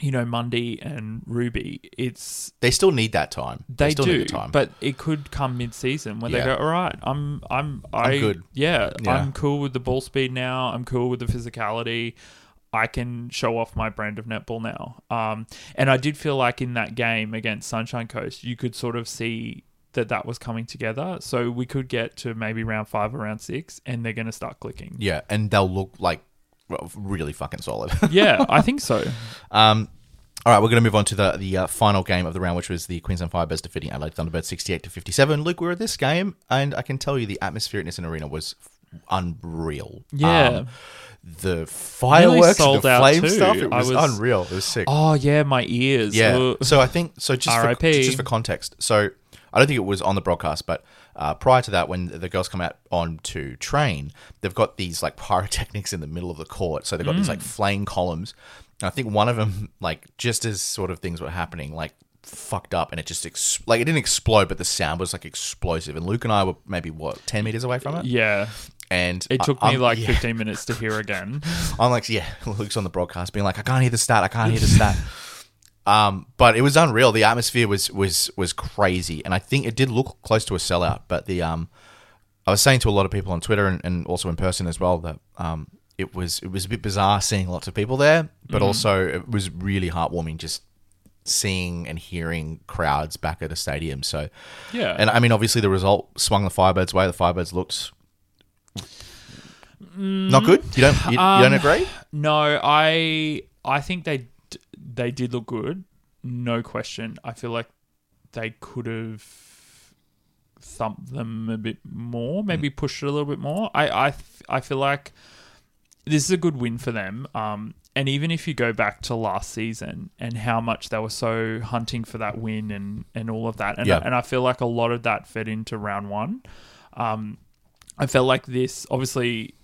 you 0.00 0.10
know, 0.10 0.24
Mundy 0.24 0.80
and 0.82 1.22
Ruby, 1.24 1.80
it's 1.96 2.52
They 2.60 2.70
still 2.72 2.90
need 2.90 3.12
that 3.12 3.30
time. 3.30 3.64
they, 3.68 3.90
still 3.92 4.04
do, 4.04 4.18
need 4.18 4.28
the 4.28 4.32
time. 4.32 4.50
but 4.50 4.70
it 4.80 4.98
could 4.98 5.30
come 5.30 5.56
mid 5.56 5.72
season 5.72 6.18
when 6.20 6.32
Yeah. 6.32 6.38
they 6.40 6.44
go, 6.46 6.56
all 6.56 6.66
right, 6.66 6.96
I'm, 7.02 7.40
I'm, 7.50 7.84
I'm 7.92 8.18
good." 8.20 8.42
Yeah, 8.52 8.90
Yeah. 9.02 9.12
I'm 9.12 9.32
cool 9.32 9.60
with 9.60 9.72
the 9.72 9.80
ball 9.80 10.00
speed 10.00 10.32
now. 10.32 10.68
I'm 10.72 10.84
cool 10.84 11.08
with 11.10 11.20
the 11.20 11.26
physicality. 11.26 12.14
I 12.72 12.88
can 12.88 13.30
show 13.30 13.56
off 13.56 13.76
my 13.76 13.88
brand 13.88 14.18
of 14.18 14.26
netball 14.26 14.60
now. 14.60 15.00
Um, 15.08 15.46
and 15.76 15.88
I 15.88 15.96
did 15.96 16.16
feel 16.16 16.36
like 16.36 16.60
in 16.60 16.74
that 16.74 16.96
game 16.96 17.32
against 17.32 17.68
Sunshine 17.68 18.08
Coast, 18.08 18.42
you 18.42 18.56
could 18.56 18.74
sort 18.74 18.96
of 18.96 19.06
see 19.06 19.62
that 19.94 20.08
that 20.10 20.26
was 20.26 20.38
coming 20.38 20.66
together. 20.66 21.18
So 21.20 21.50
we 21.50 21.66
could 21.66 21.88
get 21.88 22.16
to 22.18 22.34
maybe 22.34 22.62
round 22.64 22.88
five 22.88 23.14
or 23.14 23.18
round 23.18 23.40
six, 23.40 23.80
and 23.86 24.04
they're 24.04 24.12
going 24.12 24.26
to 24.26 24.32
start 24.32 24.60
clicking. 24.60 24.96
yeah, 24.98 25.22
and 25.28 25.50
they'll 25.50 25.70
look 25.70 25.94
like 25.98 26.20
well, 26.68 26.90
really 26.96 27.32
fucking 27.32 27.60
solid. 27.62 27.92
yeah, 28.10 28.44
I 28.48 28.60
think 28.62 28.80
so. 28.80 29.04
Um, 29.50 29.88
all 30.46 30.52
right, 30.52 30.58
we're 30.58 30.68
going 30.68 30.82
to 30.82 30.82
move 30.82 30.94
on 30.94 31.04
to 31.06 31.14
the 31.14 31.32
the 31.38 31.56
uh, 31.56 31.66
final 31.66 32.02
game 32.02 32.26
of 32.26 32.34
the 32.34 32.40
round, 32.40 32.56
which 32.56 32.68
was 32.68 32.86
the 32.86 33.00
Queensland 33.00 33.32
Firebirds 33.32 33.62
defeating 33.62 33.90
Adelaide 33.90 34.14
Thunderbirds 34.14 34.44
sixty 34.44 34.72
eight 34.72 34.82
to 34.82 34.90
fifty 34.90 35.12
seven. 35.12 35.42
Luke, 35.42 35.60
we 35.60 35.66
were 35.66 35.72
at 35.72 35.78
this 35.78 35.96
game, 35.96 36.36
and 36.50 36.74
I 36.74 36.82
can 36.82 36.98
tell 36.98 37.18
you 37.18 37.26
the 37.26 37.38
atmosphere 37.40 37.80
in 37.80 37.86
this 37.86 37.98
arena 37.98 38.26
was 38.26 38.54
unreal. 39.10 40.04
Yeah. 40.12 40.48
Um, 40.48 40.68
the 41.40 41.66
fireworks, 41.66 42.58
sold 42.58 42.82
the 42.82 42.98
flame 42.98 43.22
too. 43.22 43.28
stuff, 43.30 43.56
it 43.56 43.70
was, 43.70 43.90
was- 43.90 44.10
unreal. 44.10 44.42
It 44.42 44.50
was 44.50 44.64
sick. 44.64 44.84
Oh 44.88 45.14
yeah, 45.14 45.42
my 45.42 45.64
ears. 45.66 46.14
Yeah. 46.14 46.54
So 46.62 46.80
I 46.80 46.86
think 46.86 47.14
so. 47.18 47.34
Just 47.36 47.58
for, 47.58 47.74
just 47.74 48.16
for 48.16 48.22
context, 48.22 48.76
so 48.78 49.08
I 49.54 49.58
don't 49.58 49.66
think 49.68 49.76
it 49.78 49.84
was 49.84 50.02
on 50.02 50.14
the 50.16 50.20
broadcast, 50.20 50.66
but 50.66 50.84
uh, 51.16 51.32
prior 51.34 51.62
to 51.62 51.70
that, 51.70 51.88
when 51.88 52.08
the 52.08 52.28
girls 52.28 52.48
come 52.48 52.60
out 52.60 52.76
on 52.90 53.20
to 53.22 53.56
train, 53.56 54.12
they've 54.40 54.54
got 54.54 54.76
these 54.76 55.02
like 55.02 55.16
pyrotechnics 55.16 55.92
in 55.94 56.00
the 56.00 56.06
middle 56.06 56.30
of 56.30 56.36
the 56.36 56.44
court. 56.44 56.86
So 56.86 56.96
they've 56.96 57.06
got 57.06 57.16
these 57.16 57.28
like 57.28 57.40
flame 57.40 57.84
columns. 57.86 58.34
And 58.82 58.88
I 58.88 58.90
think 58.90 59.10
one 59.12 59.28
of 59.28 59.36
them, 59.36 59.70
like 59.80 60.08
just 60.18 60.44
as 60.44 60.60
sort 60.60 60.90
of 60.90 60.98
things 60.98 61.20
were 61.20 61.30
happening, 61.30 61.72
like 61.74 61.94
fucked 62.24 62.74
up, 62.74 62.90
and 62.90 62.98
it 62.98 63.06
just 63.06 63.24
ex- 63.24 63.60
like 63.66 63.80
it 63.80 63.84
didn't 63.84 63.98
explode, 63.98 64.48
but 64.48 64.58
the 64.58 64.64
sound 64.64 64.98
was 64.98 65.12
like 65.12 65.24
explosive. 65.24 65.94
And 65.96 66.04
Luke 66.04 66.24
and 66.24 66.32
I 66.32 66.42
were 66.42 66.56
maybe 66.66 66.90
what 66.90 67.24
ten 67.26 67.44
meters 67.44 67.62
away 67.64 67.78
from 67.78 67.94
it, 67.94 68.06
Yeah. 68.06 68.48
and 68.90 69.24
It 69.30 69.42
took 69.42 69.58
I- 69.62 69.68
me 69.68 69.72
I'm- 69.74 69.82
like 69.82 69.98
yeah. 70.00 70.06
15 70.08 70.36
minutes 70.36 70.64
to 70.64 70.74
hear 70.74 70.98
again. 70.98 71.42
I'm 71.78 71.92
like, 71.92 72.08
yeah, 72.08 72.26
Luke's 72.46 72.76
on 72.76 72.82
the 72.84 72.90
broadcast 72.90 73.32
being 73.32 73.44
like, 73.44 73.58
I 73.58 73.62
can't 73.62 73.82
hear 73.82 73.90
the 73.90 73.98
stat, 73.98 74.24
I 74.24 74.28
can't 74.28 74.50
hear 74.50 74.60
the 74.60 74.66
stat. 74.66 74.96
um, 75.86 76.26
but 76.36 76.56
it 76.56 76.62
was 76.62 76.76
unreal. 76.76 77.12
The 77.12 77.24
atmosphere 77.24 77.68
was 77.68 77.90
was 77.90 78.30
was 78.36 78.52
crazy, 78.52 79.24
and 79.24 79.34
I 79.34 79.38
think 79.38 79.66
it 79.66 79.76
did 79.76 79.90
look 79.90 80.18
close 80.22 80.44
to 80.46 80.54
a 80.54 80.58
sellout. 80.58 81.02
But 81.08 81.26
the 81.26 81.42
um, 81.42 81.68
I 82.46 82.50
was 82.50 82.62
saying 82.62 82.80
to 82.80 82.88
a 82.88 82.92
lot 82.92 83.04
of 83.06 83.12
people 83.12 83.32
on 83.32 83.40
Twitter 83.40 83.66
and, 83.66 83.80
and 83.84 84.06
also 84.06 84.28
in 84.28 84.36
person 84.36 84.66
as 84.66 84.78
well 84.80 84.98
that 84.98 85.18
um, 85.38 85.68
it 85.98 86.14
was 86.14 86.38
it 86.40 86.50
was 86.50 86.64
a 86.64 86.68
bit 86.68 86.82
bizarre 86.82 87.20
seeing 87.20 87.48
lots 87.48 87.68
of 87.68 87.74
people 87.74 87.96
there, 87.96 88.28
but 88.48 88.62
also 88.62 89.06
it 89.06 89.28
was 89.28 89.50
really 89.50 89.90
heartwarming 89.90 90.38
just 90.38 90.62
seeing 91.26 91.88
and 91.88 91.98
hearing 91.98 92.60
crowds 92.66 93.16
back 93.16 93.40
at 93.40 93.50
a 93.50 93.56
stadium. 93.56 94.02
So, 94.02 94.28
Yeah. 94.74 94.94
and 94.98 95.08
I 95.08 95.20
mean, 95.20 95.32
obviously 95.32 95.62
the 95.62 95.70
result 95.70 96.20
swung 96.20 96.44
the 96.44 96.50
Firebirds' 96.50 96.92
way. 96.92 97.06
The 97.06 97.14
Firebirds 97.14 97.54
looked 97.54 97.92
not 99.96 100.44
good. 100.44 100.62
You 100.76 100.82
don't 100.82 101.04
you, 101.06 101.10
you 101.12 101.16
don't 101.16 101.44
Um, 101.44 101.52
agree? 101.54 101.86
No, 102.12 102.60
I 102.62 103.42
I 103.64 103.80
think 103.80 104.04
they 104.04 104.28
they 104.94 105.10
did 105.10 105.32
look 105.32 105.46
good, 105.46 105.84
no 106.22 106.62
question. 106.62 107.16
I 107.24 107.32
feel 107.32 107.50
like 107.50 107.68
they 108.32 108.50
could 108.60 108.86
have 108.86 109.22
thumped 110.60 111.12
them 111.12 111.48
a 111.50 111.58
bit 111.58 111.78
more, 111.84 112.42
maybe 112.42 112.70
Mm. 112.70 112.76
pushed 112.76 113.02
it 113.02 113.06
a 113.06 113.10
little 113.12 113.26
bit 113.28 113.38
more. 113.38 113.70
I, 113.74 113.88
I, 114.08 114.14
I 114.48 114.60
feel 114.60 114.78
like 114.78 115.12
this 116.04 116.24
is 116.24 116.30
a 116.30 116.36
good 116.36 116.56
win 116.56 116.78
for 116.78 116.90
them. 116.92 117.26
Um, 117.34 117.74
and 117.96 118.08
even 118.08 118.30
if 118.30 118.48
you 118.48 118.54
go 118.54 118.72
back 118.72 119.02
to 119.02 119.14
last 119.14 119.50
season 119.50 120.10
and 120.18 120.38
how 120.38 120.60
much 120.60 120.88
they 120.88 120.98
were 120.98 121.10
so 121.10 121.60
hunting 121.60 122.02
for 122.04 122.18
that 122.18 122.38
win 122.38 122.70
and, 122.70 123.04
and 123.14 123.30
all 123.30 123.46
of 123.46 123.56
that, 123.58 123.78
and, 123.78 123.86
Yeah. 123.86 124.00
and 124.04 124.14
I 124.14 124.22
feel 124.22 124.42
like 124.42 124.60
a 124.60 124.66
lot 124.66 124.90
of 124.90 125.02
that 125.04 125.26
fed 125.26 125.48
into 125.48 125.78
round 125.78 126.10
one. 126.10 126.42
Um, 126.94 127.38
I 127.98 128.06
felt 128.06 128.26
like 128.26 128.46
this, 128.46 128.86
obviously, 128.90 129.54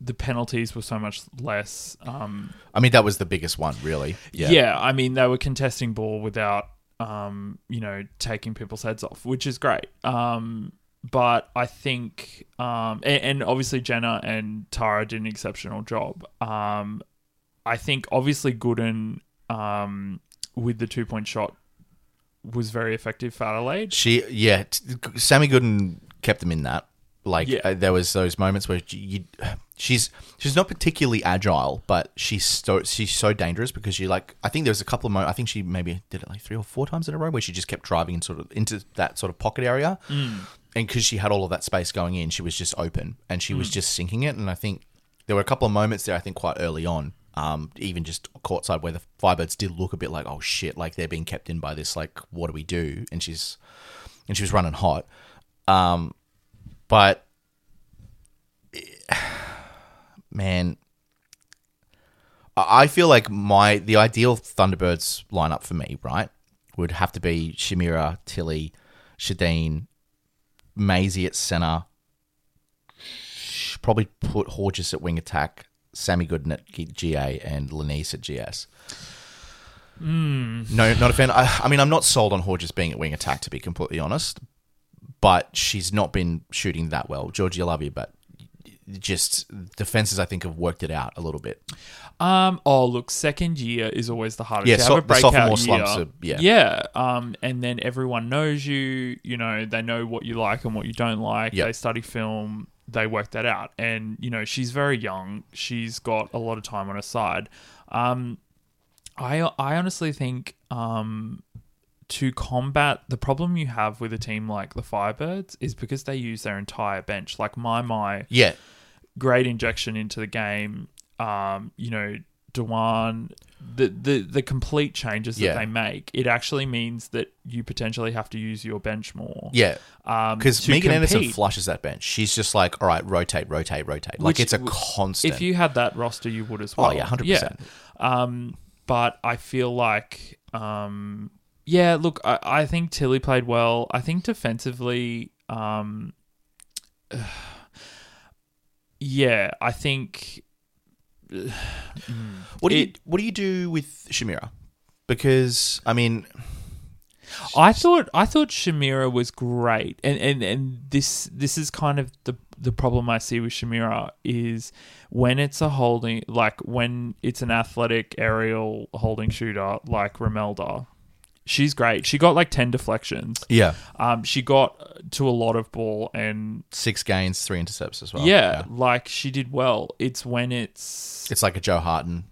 the 0.00 0.14
penalties 0.14 0.74
were 0.74 0.82
so 0.82 0.98
much 0.98 1.22
less. 1.40 1.96
Um, 2.02 2.54
I 2.72 2.80
mean, 2.80 2.92
that 2.92 3.04
was 3.04 3.18
the 3.18 3.26
biggest 3.26 3.58
one, 3.58 3.74
really. 3.82 4.16
yeah. 4.32 4.50
Yeah. 4.50 4.78
I 4.78 4.92
mean, 4.92 5.14
they 5.14 5.26
were 5.26 5.38
contesting 5.38 5.92
ball 5.92 6.20
without, 6.20 6.68
um, 6.98 7.58
you 7.68 7.80
know, 7.80 8.04
taking 8.18 8.54
people's 8.54 8.82
heads 8.82 9.04
off, 9.04 9.24
which 9.24 9.46
is 9.46 9.58
great. 9.58 9.86
Um, 10.02 10.72
but 11.10 11.50
I 11.54 11.66
think, 11.66 12.46
um, 12.58 13.00
and, 13.02 13.22
and 13.22 13.42
obviously 13.42 13.80
Jenner 13.80 14.20
and 14.22 14.70
Tara 14.70 15.06
did 15.06 15.20
an 15.20 15.26
exceptional 15.26 15.82
job. 15.82 16.26
Um, 16.40 17.02
I 17.66 17.76
think 17.76 18.06
obviously 18.10 18.52
Gooden, 18.52 19.20
um, 19.48 20.20
with 20.56 20.78
the 20.78 20.86
two 20.86 21.06
point 21.06 21.26
shot 21.26 21.56
was 22.42 22.70
very 22.70 22.94
effective 22.94 23.34
for 23.34 23.44
Adelaide. 23.44 23.92
She, 23.92 24.24
yeah, 24.28 24.64
t- 24.64 24.84
Sammy 25.16 25.48
Gooden 25.48 26.00
kept 26.22 26.40
them 26.40 26.52
in 26.52 26.62
that. 26.64 26.86
Like 27.24 27.48
Yeah. 27.48 27.60
uh, 27.64 27.74
there 27.74 27.92
was 27.92 28.12
those 28.12 28.38
moments 28.38 28.68
where 28.68 28.80
you, 28.88 29.24
she's 29.76 30.10
she's 30.38 30.56
not 30.56 30.68
particularly 30.68 31.22
agile, 31.24 31.82
but 31.86 32.12
she's 32.16 32.44
so 32.44 32.82
she's 32.82 33.10
so 33.14 33.32
dangerous 33.32 33.72
because 33.72 33.98
you 33.98 34.08
like. 34.08 34.36
I 34.42 34.48
think 34.48 34.64
there 34.64 34.70
was 34.70 34.80
a 34.80 34.84
couple 34.86 35.06
of 35.06 35.12
moments. 35.12 35.30
I 35.30 35.34
think 35.34 35.48
she 35.48 35.62
maybe 35.62 36.02
did 36.10 36.22
it 36.22 36.28
like 36.30 36.40
three 36.40 36.56
or 36.56 36.64
four 36.64 36.86
times 36.86 37.08
in 37.08 37.14
a 37.14 37.18
row 37.18 37.30
where 37.30 37.42
she 37.42 37.52
just 37.52 37.68
kept 37.68 37.82
driving 37.84 38.14
in 38.16 38.22
sort 38.22 38.40
of 38.40 38.46
into 38.52 38.84
that 38.94 39.18
sort 39.18 39.28
of 39.30 39.38
pocket 39.38 39.64
area, 39.64 39.98
and 40.08 40.46
because 40.74 41.04
she 41.04 41.18
had 41.18 41.30
all 41.30 41.44
of 41.44 41.50
that 41.50 41.62
space 41.64 41.92
going 41.92 42.14
in, 42.14 42.30
she 42.30 42.42
was 42.42 42.56
just 42.56 42.74
open 42.78 43.16
and 43.28 43.42
she 43.42 43.52
was 43.54 43.68
just 43.70 43.92
sinking 43.94 44.22
it. 44.22 44.36
And 44.36 44.48
I 44.48 44.54
think 44.54 44.82
there 45.26 45.36
were 45.36 45.42
a 45.42 45.44
couple 45.44 45.66
of 45.66 45.72
moments 45.72 46.04
there. 46.06 46.16
I 46.16 46.20
think 46.20 46.36
quite 46.36 46.56
early 46.58 46.86
on. 46.86 47.12
Um, 47.34 47.70
even 47.76 48.02
just 48.02 48.30
courtside 48.42 48.82
where 48.82 48.92
the 48.92 49.00
Firebirds 49.22 49.56
did 49.56 49.70
look 49.70 49.92
a 49.92 49.96
bit 49.96 50.10
like, 50.10 50.26
oh 50.26 50.40
shit, 50.40 50.76
like 50.76 50.96
they're 50.96 51.06
being 51.08 51.24
kept 51.24 51.48
in 51.48 51.60
by 51.60 51.74
this. 51.74 51.96
Like, 51.96 52.18
what 52.30 52.48
do 52.48 52.52
we 52.52 52.64
do? 52.64 53.04
And 53.12 53.22
she's 53.22 53.56
and 54.26 54.36
she 54.36 54.42
was 54.42 54.52
running 54.52 54.72
hot. 54.72 55.06
Um, 55.68 56.12
but 56.90 57.24
man, 60.32 60.76
I 62.56 62.88
feel 62.88 63.08
like 63.08 63.30
my 63.30 63.78
the 63.78 63.96
ideal 63.96 64.36
Thunderbirds 64.36 65.24
lineup 65.32 65.62
for 65.62 65.74
me, 65.74 65.96
right, 66.02 66.28
would 66.76 66.90
have 66.90 67.12
to 67.12 67.20
be 67.20 67.54
Shamera, 67.56 68.18
Tilly, 68.26 68.74
Shadine, 69.18 69.86
Maisie 70.76 71.26
at 71.26 71.34
center. 71.34 71.84
Probably 73.80 74.08
put 74.20 74.48
Horjus 74.48 74.92
at 74.92 75.00
wing 75.00 75.16
attack, 75.16 75.68
Sammy 75.94 76.26
Gooden 76.26 76.52
at 76.52 76.66
GA, 76.66 77.40
and 77.42 77.70
Lenize 77.70 78.12
at 78.12 78.20
GS. 78.20 78.66
Hmm. 79.98 80.64
No, 80.70 80.92
not 80.94 81.10
a 81.10 81.14
fan. 81.14 81.30
I, 81.30 81.60
I 81.62 81.68
mean, 81.68 81.78
I'm 81.78 81.88
not 81.88 82.04
sold 82.04 82.32
on 82.32 82.42
Horjus 82.42 82.74
being 82.74 82.90
at 82.90 82.98
wing 82.98 83.14
attack, 83.14 83.40
to 83.42 83.50
be 83.50 83.60
completely 83.60 83.98
honest. 83.98 84.40
But 85.20 85.50
she's 85.54 85.92
not 85.92 86.12
been 86.12 86.42
shooting 86.50 86.88
that 86.90 87.08
well. 87.10 87.30
Georgie, 87.30 87.60
I 87.62 87.64
love 87.66 87.82
you, 87.82 87.90
but 87.90 88.12
just 88.98 89.46
defenses, 89.76 90.18
I 90.18 90.24
think, 90.24 90.42
have 90.44 90.56
worked 90.56 90.82
it 90.82 90.90
out 90.90 91.12
a 91.16 91.20
little 91.20 91.40
bit. 91.40 91.62
Um. 92.18 92.60
Oh, 92.66 92.84
look, 92.86 93.10
second 93.10 93.58
year 93.58 93.86
is 93.88 94.10
always 94.10 94.36
the 94.36 94.44
hardest. 94.44 94.68
Yeah, 94.68 94.76
so- 94.78 94.96
have 94.96 94.98
a 94.98 95.00
the 95.00 95.06
breakout 95.06 95.32
sophomore 95.32 95.48
year. 95.48 95.86
slumps 95.86 95.96
are- 95.96 96.12
yeah. 96.22 96.38
Yeah. 96.40 96.82
Um. 96.94 97.34
And 97.42 97.62
then 97.62 97.78
everyone 97.82 98.28
knows 98.28 98.64
you. 98.66 99.18
You 99.22 99.36
know, 99.36 99.64
they 99.64 99.80
know 99.82 100.04
what 100.06 100.24
you 100.24 100.34
like 100.34 100.64
and 100.64 100.74
what 100.74 100.86
you 100.86 100.92
don't 100.92 101.20
like. 101.20 101.52
Yeah. 101.54 101.66
They 101.66 101.72
study 101.72 102.00
film. 102.00 102.66
They 102.88 103.06
work 103.06 103.30
that 103.30 103.46
out. 103.46 103.72
And 103.78 104.16
you 104.20 104.28
know, 104.30 104.44
she's 104.44 104.70
very 104.72 104.98
young. 104.98 105.44
She's 105.52 105.98
got 105.98 106.30
a 106.34 106.38
lot 106.38 106.58
of 106.58 106.64
time 106.64 106.88
on 106.88 106.96
her 106.96 107.02
side. 107.02 107.48
Um. 107.88 108.38
I 109.16 109.40
I 109.58 109.76
honestly 109.76 110.12
think 110.12 110.56
um 110.70 111.42
to 112.10 112.32
combat 112.32 113.00
the 113.08 113.16
problem 113.16 113.56
you 113.56 113.66
have 113.66 114.00
with 114.00 114.12
a 114.12 114.18
team 114.18 114.48
like 114.48 114.74
the 114.74 114.82
Firebirds 114.82 115.56
is 115.60 115.74
because 115.74 116.04
they 116.04 116.16
use 116.16 116.42
their 116.42 116.58
entire 116.58 117.02
bench. 117.02 117.38
Like 117.38 117.56
my 117.56 117.82
my 117.82 118.26
Yeah, 118.28 118.52
great 119.18 119.46
injection 119.46 119.96
into 119.96 120.20
the 120.20 120.26
game. 120.26 120.88
Um, 121.18 121.72
you 121.76 121.90
know, 121.90 122.16
Dwan, 122.52 123.30
the 123.76 123.88
the 123.88 124.20
the 124.22 124.42
complete 124.42 124.92
changes 124.94 125.36
that 125.36 125.44
Yeah. 125.44 125.54
they 125.58 125.66
make, 125.66 126.10
it 126.14 126.26
actually 126.26 126.66
means 126.66 127.08
that 127.08 127.32
you 127.46 127.62
potentially 127.62 128.10
have 128.12 128.28
to 128.30 128.38
use 128.38 128.64
your 128.64 128.80
bench 128.80 129.14
more. 129.14 129.50
yeah. 129.52 129.78
Um, 130.04 130.38
Because 130.38 130.60
to 130.62 130.70
Megan 130.72 130.90
Anderson 130.90 131.30
flushes 131.30 131.66
that 131.66 131.80
bench. 131.82 132.02
She's 132.02 132.34
just 132.34 132.54
like, 132.54 132.80
all 132.82 132.88
right, 132.88 133.04
rotate, 133.08 133.48
rotate, 133.48 133.86
rotate. 133.86 134.18
Like 134.18 134.40
it's 134.40 134.52
a 134.52 134.58
constant. 134.58 135.32
If 135.34 135.40
you 135.40 135.54
had 135.54 135.74
that 135.74 135.94
roster, 135.96 136.28
you 136.28 136.44
would 136.46 136.60
as 136.62 136.74
oh 136.76 136.82
well. 136.82 136.94
yeah, 136.94 137.04
hundred 137.04 137.28
percent. 137.28 137.60
Um, 138.00 138.56
but 138.86 139.20
I 139.22 139.36
feel 139.36 139.72
like, 139.72 140.40
um, 140.52 141.30
yeah, 141.70 141.96
look, 142.00 142.20
I, 142.24 142.38
I 142.42 142.66
think 142.66 142.90
Tilly 142.90 143.20
played 143.20 143.44
well. 143.46 143.86
I 143.92 144.00
think 144.00 144.24
defensively, 144.24 145.30
um, 145.48 146.12
yeah, 149.00 149.50
I 149.60 149.72
think. 149.72 150.42
What 152.60 152.70
do 152.70 152.76
you 152.76 152.82
It- 152.84 153.00
What 153.04 153.18
do 153.18 153.24
you 153.24 153.32
do 153.32 153.70
with 153.70 154.08
Shamera? 154.10 154.50
Because 155.06 155.80
I 155.86 155.92
mean, 155.92 156.26
I 157.56 157.72
thought 157.72 158.08
I 158.12 158.26
thought 158.26 158.48
Shamera 158.48 159.10
was 159.12 159.30
great, 159.30 160.00
and 160.02 160.18
and 160.18 160.42
and 160.42 160.78
this 160.90 161.30
this 161.32 161.56
is 161.56 161.70
kind 161.70 161.98
of 162.00 162.10
the 162.24 162.34
the 162.58 162.72
problem 162.72 163.08
I 163.08 163.18
see 163.18 163.40
with 163.40 163.52
Shamera 163.52 164.10
is 164.24 164.72
when 165.10 165.38
it's 165.38 165.60
a 165.60 165.68
holding 165.70 166.22
like 166.28 166.60
when 166.60 167.14
it's 167.22 167.42
an 167.42 167.50
athletic 167.50 168.14
aerial 168.18 168.88
holding 168.94 169.30
shooter 169.30 169.78
like 169.86 170.14
Romelda. 170.18 170.86
She's 171.50 171.74
great. 171.74 172.06
She 172.06 172.16
got 172.16 172.36
like 172.36 172.50
ten 172.50 172.70
deflections. 172.70 173.42
yeah, 173.48 173.74
Um, 173.98 174.22
she 174.22 174.40
got 174.40 175.10
to 175.12 175.28
a 175.28 175.30
lot 175.30 175.56
of 175.56 175.72
ball, 175.72 176.10
and 176.14 176.62
six 176.70 177.02
gains, 177.02 177.42
three 177.44 177.58
intercepts 177.58 178.04
as 178.04 178.14
well. 178.14 178.24
yeah, 178.24 178.64
like 178.68 179.08
she 179.08 179.32
did 179.32 179.50
well. 179.50 179.88
It's 179.98 180.24
when 180.24 180.52
it's 180.52 181.28
it's 181.28 181.42
like 181.42 181.56
a 181.56 181.60
Jo 181.60 181.78
Harten. 181.80 182.24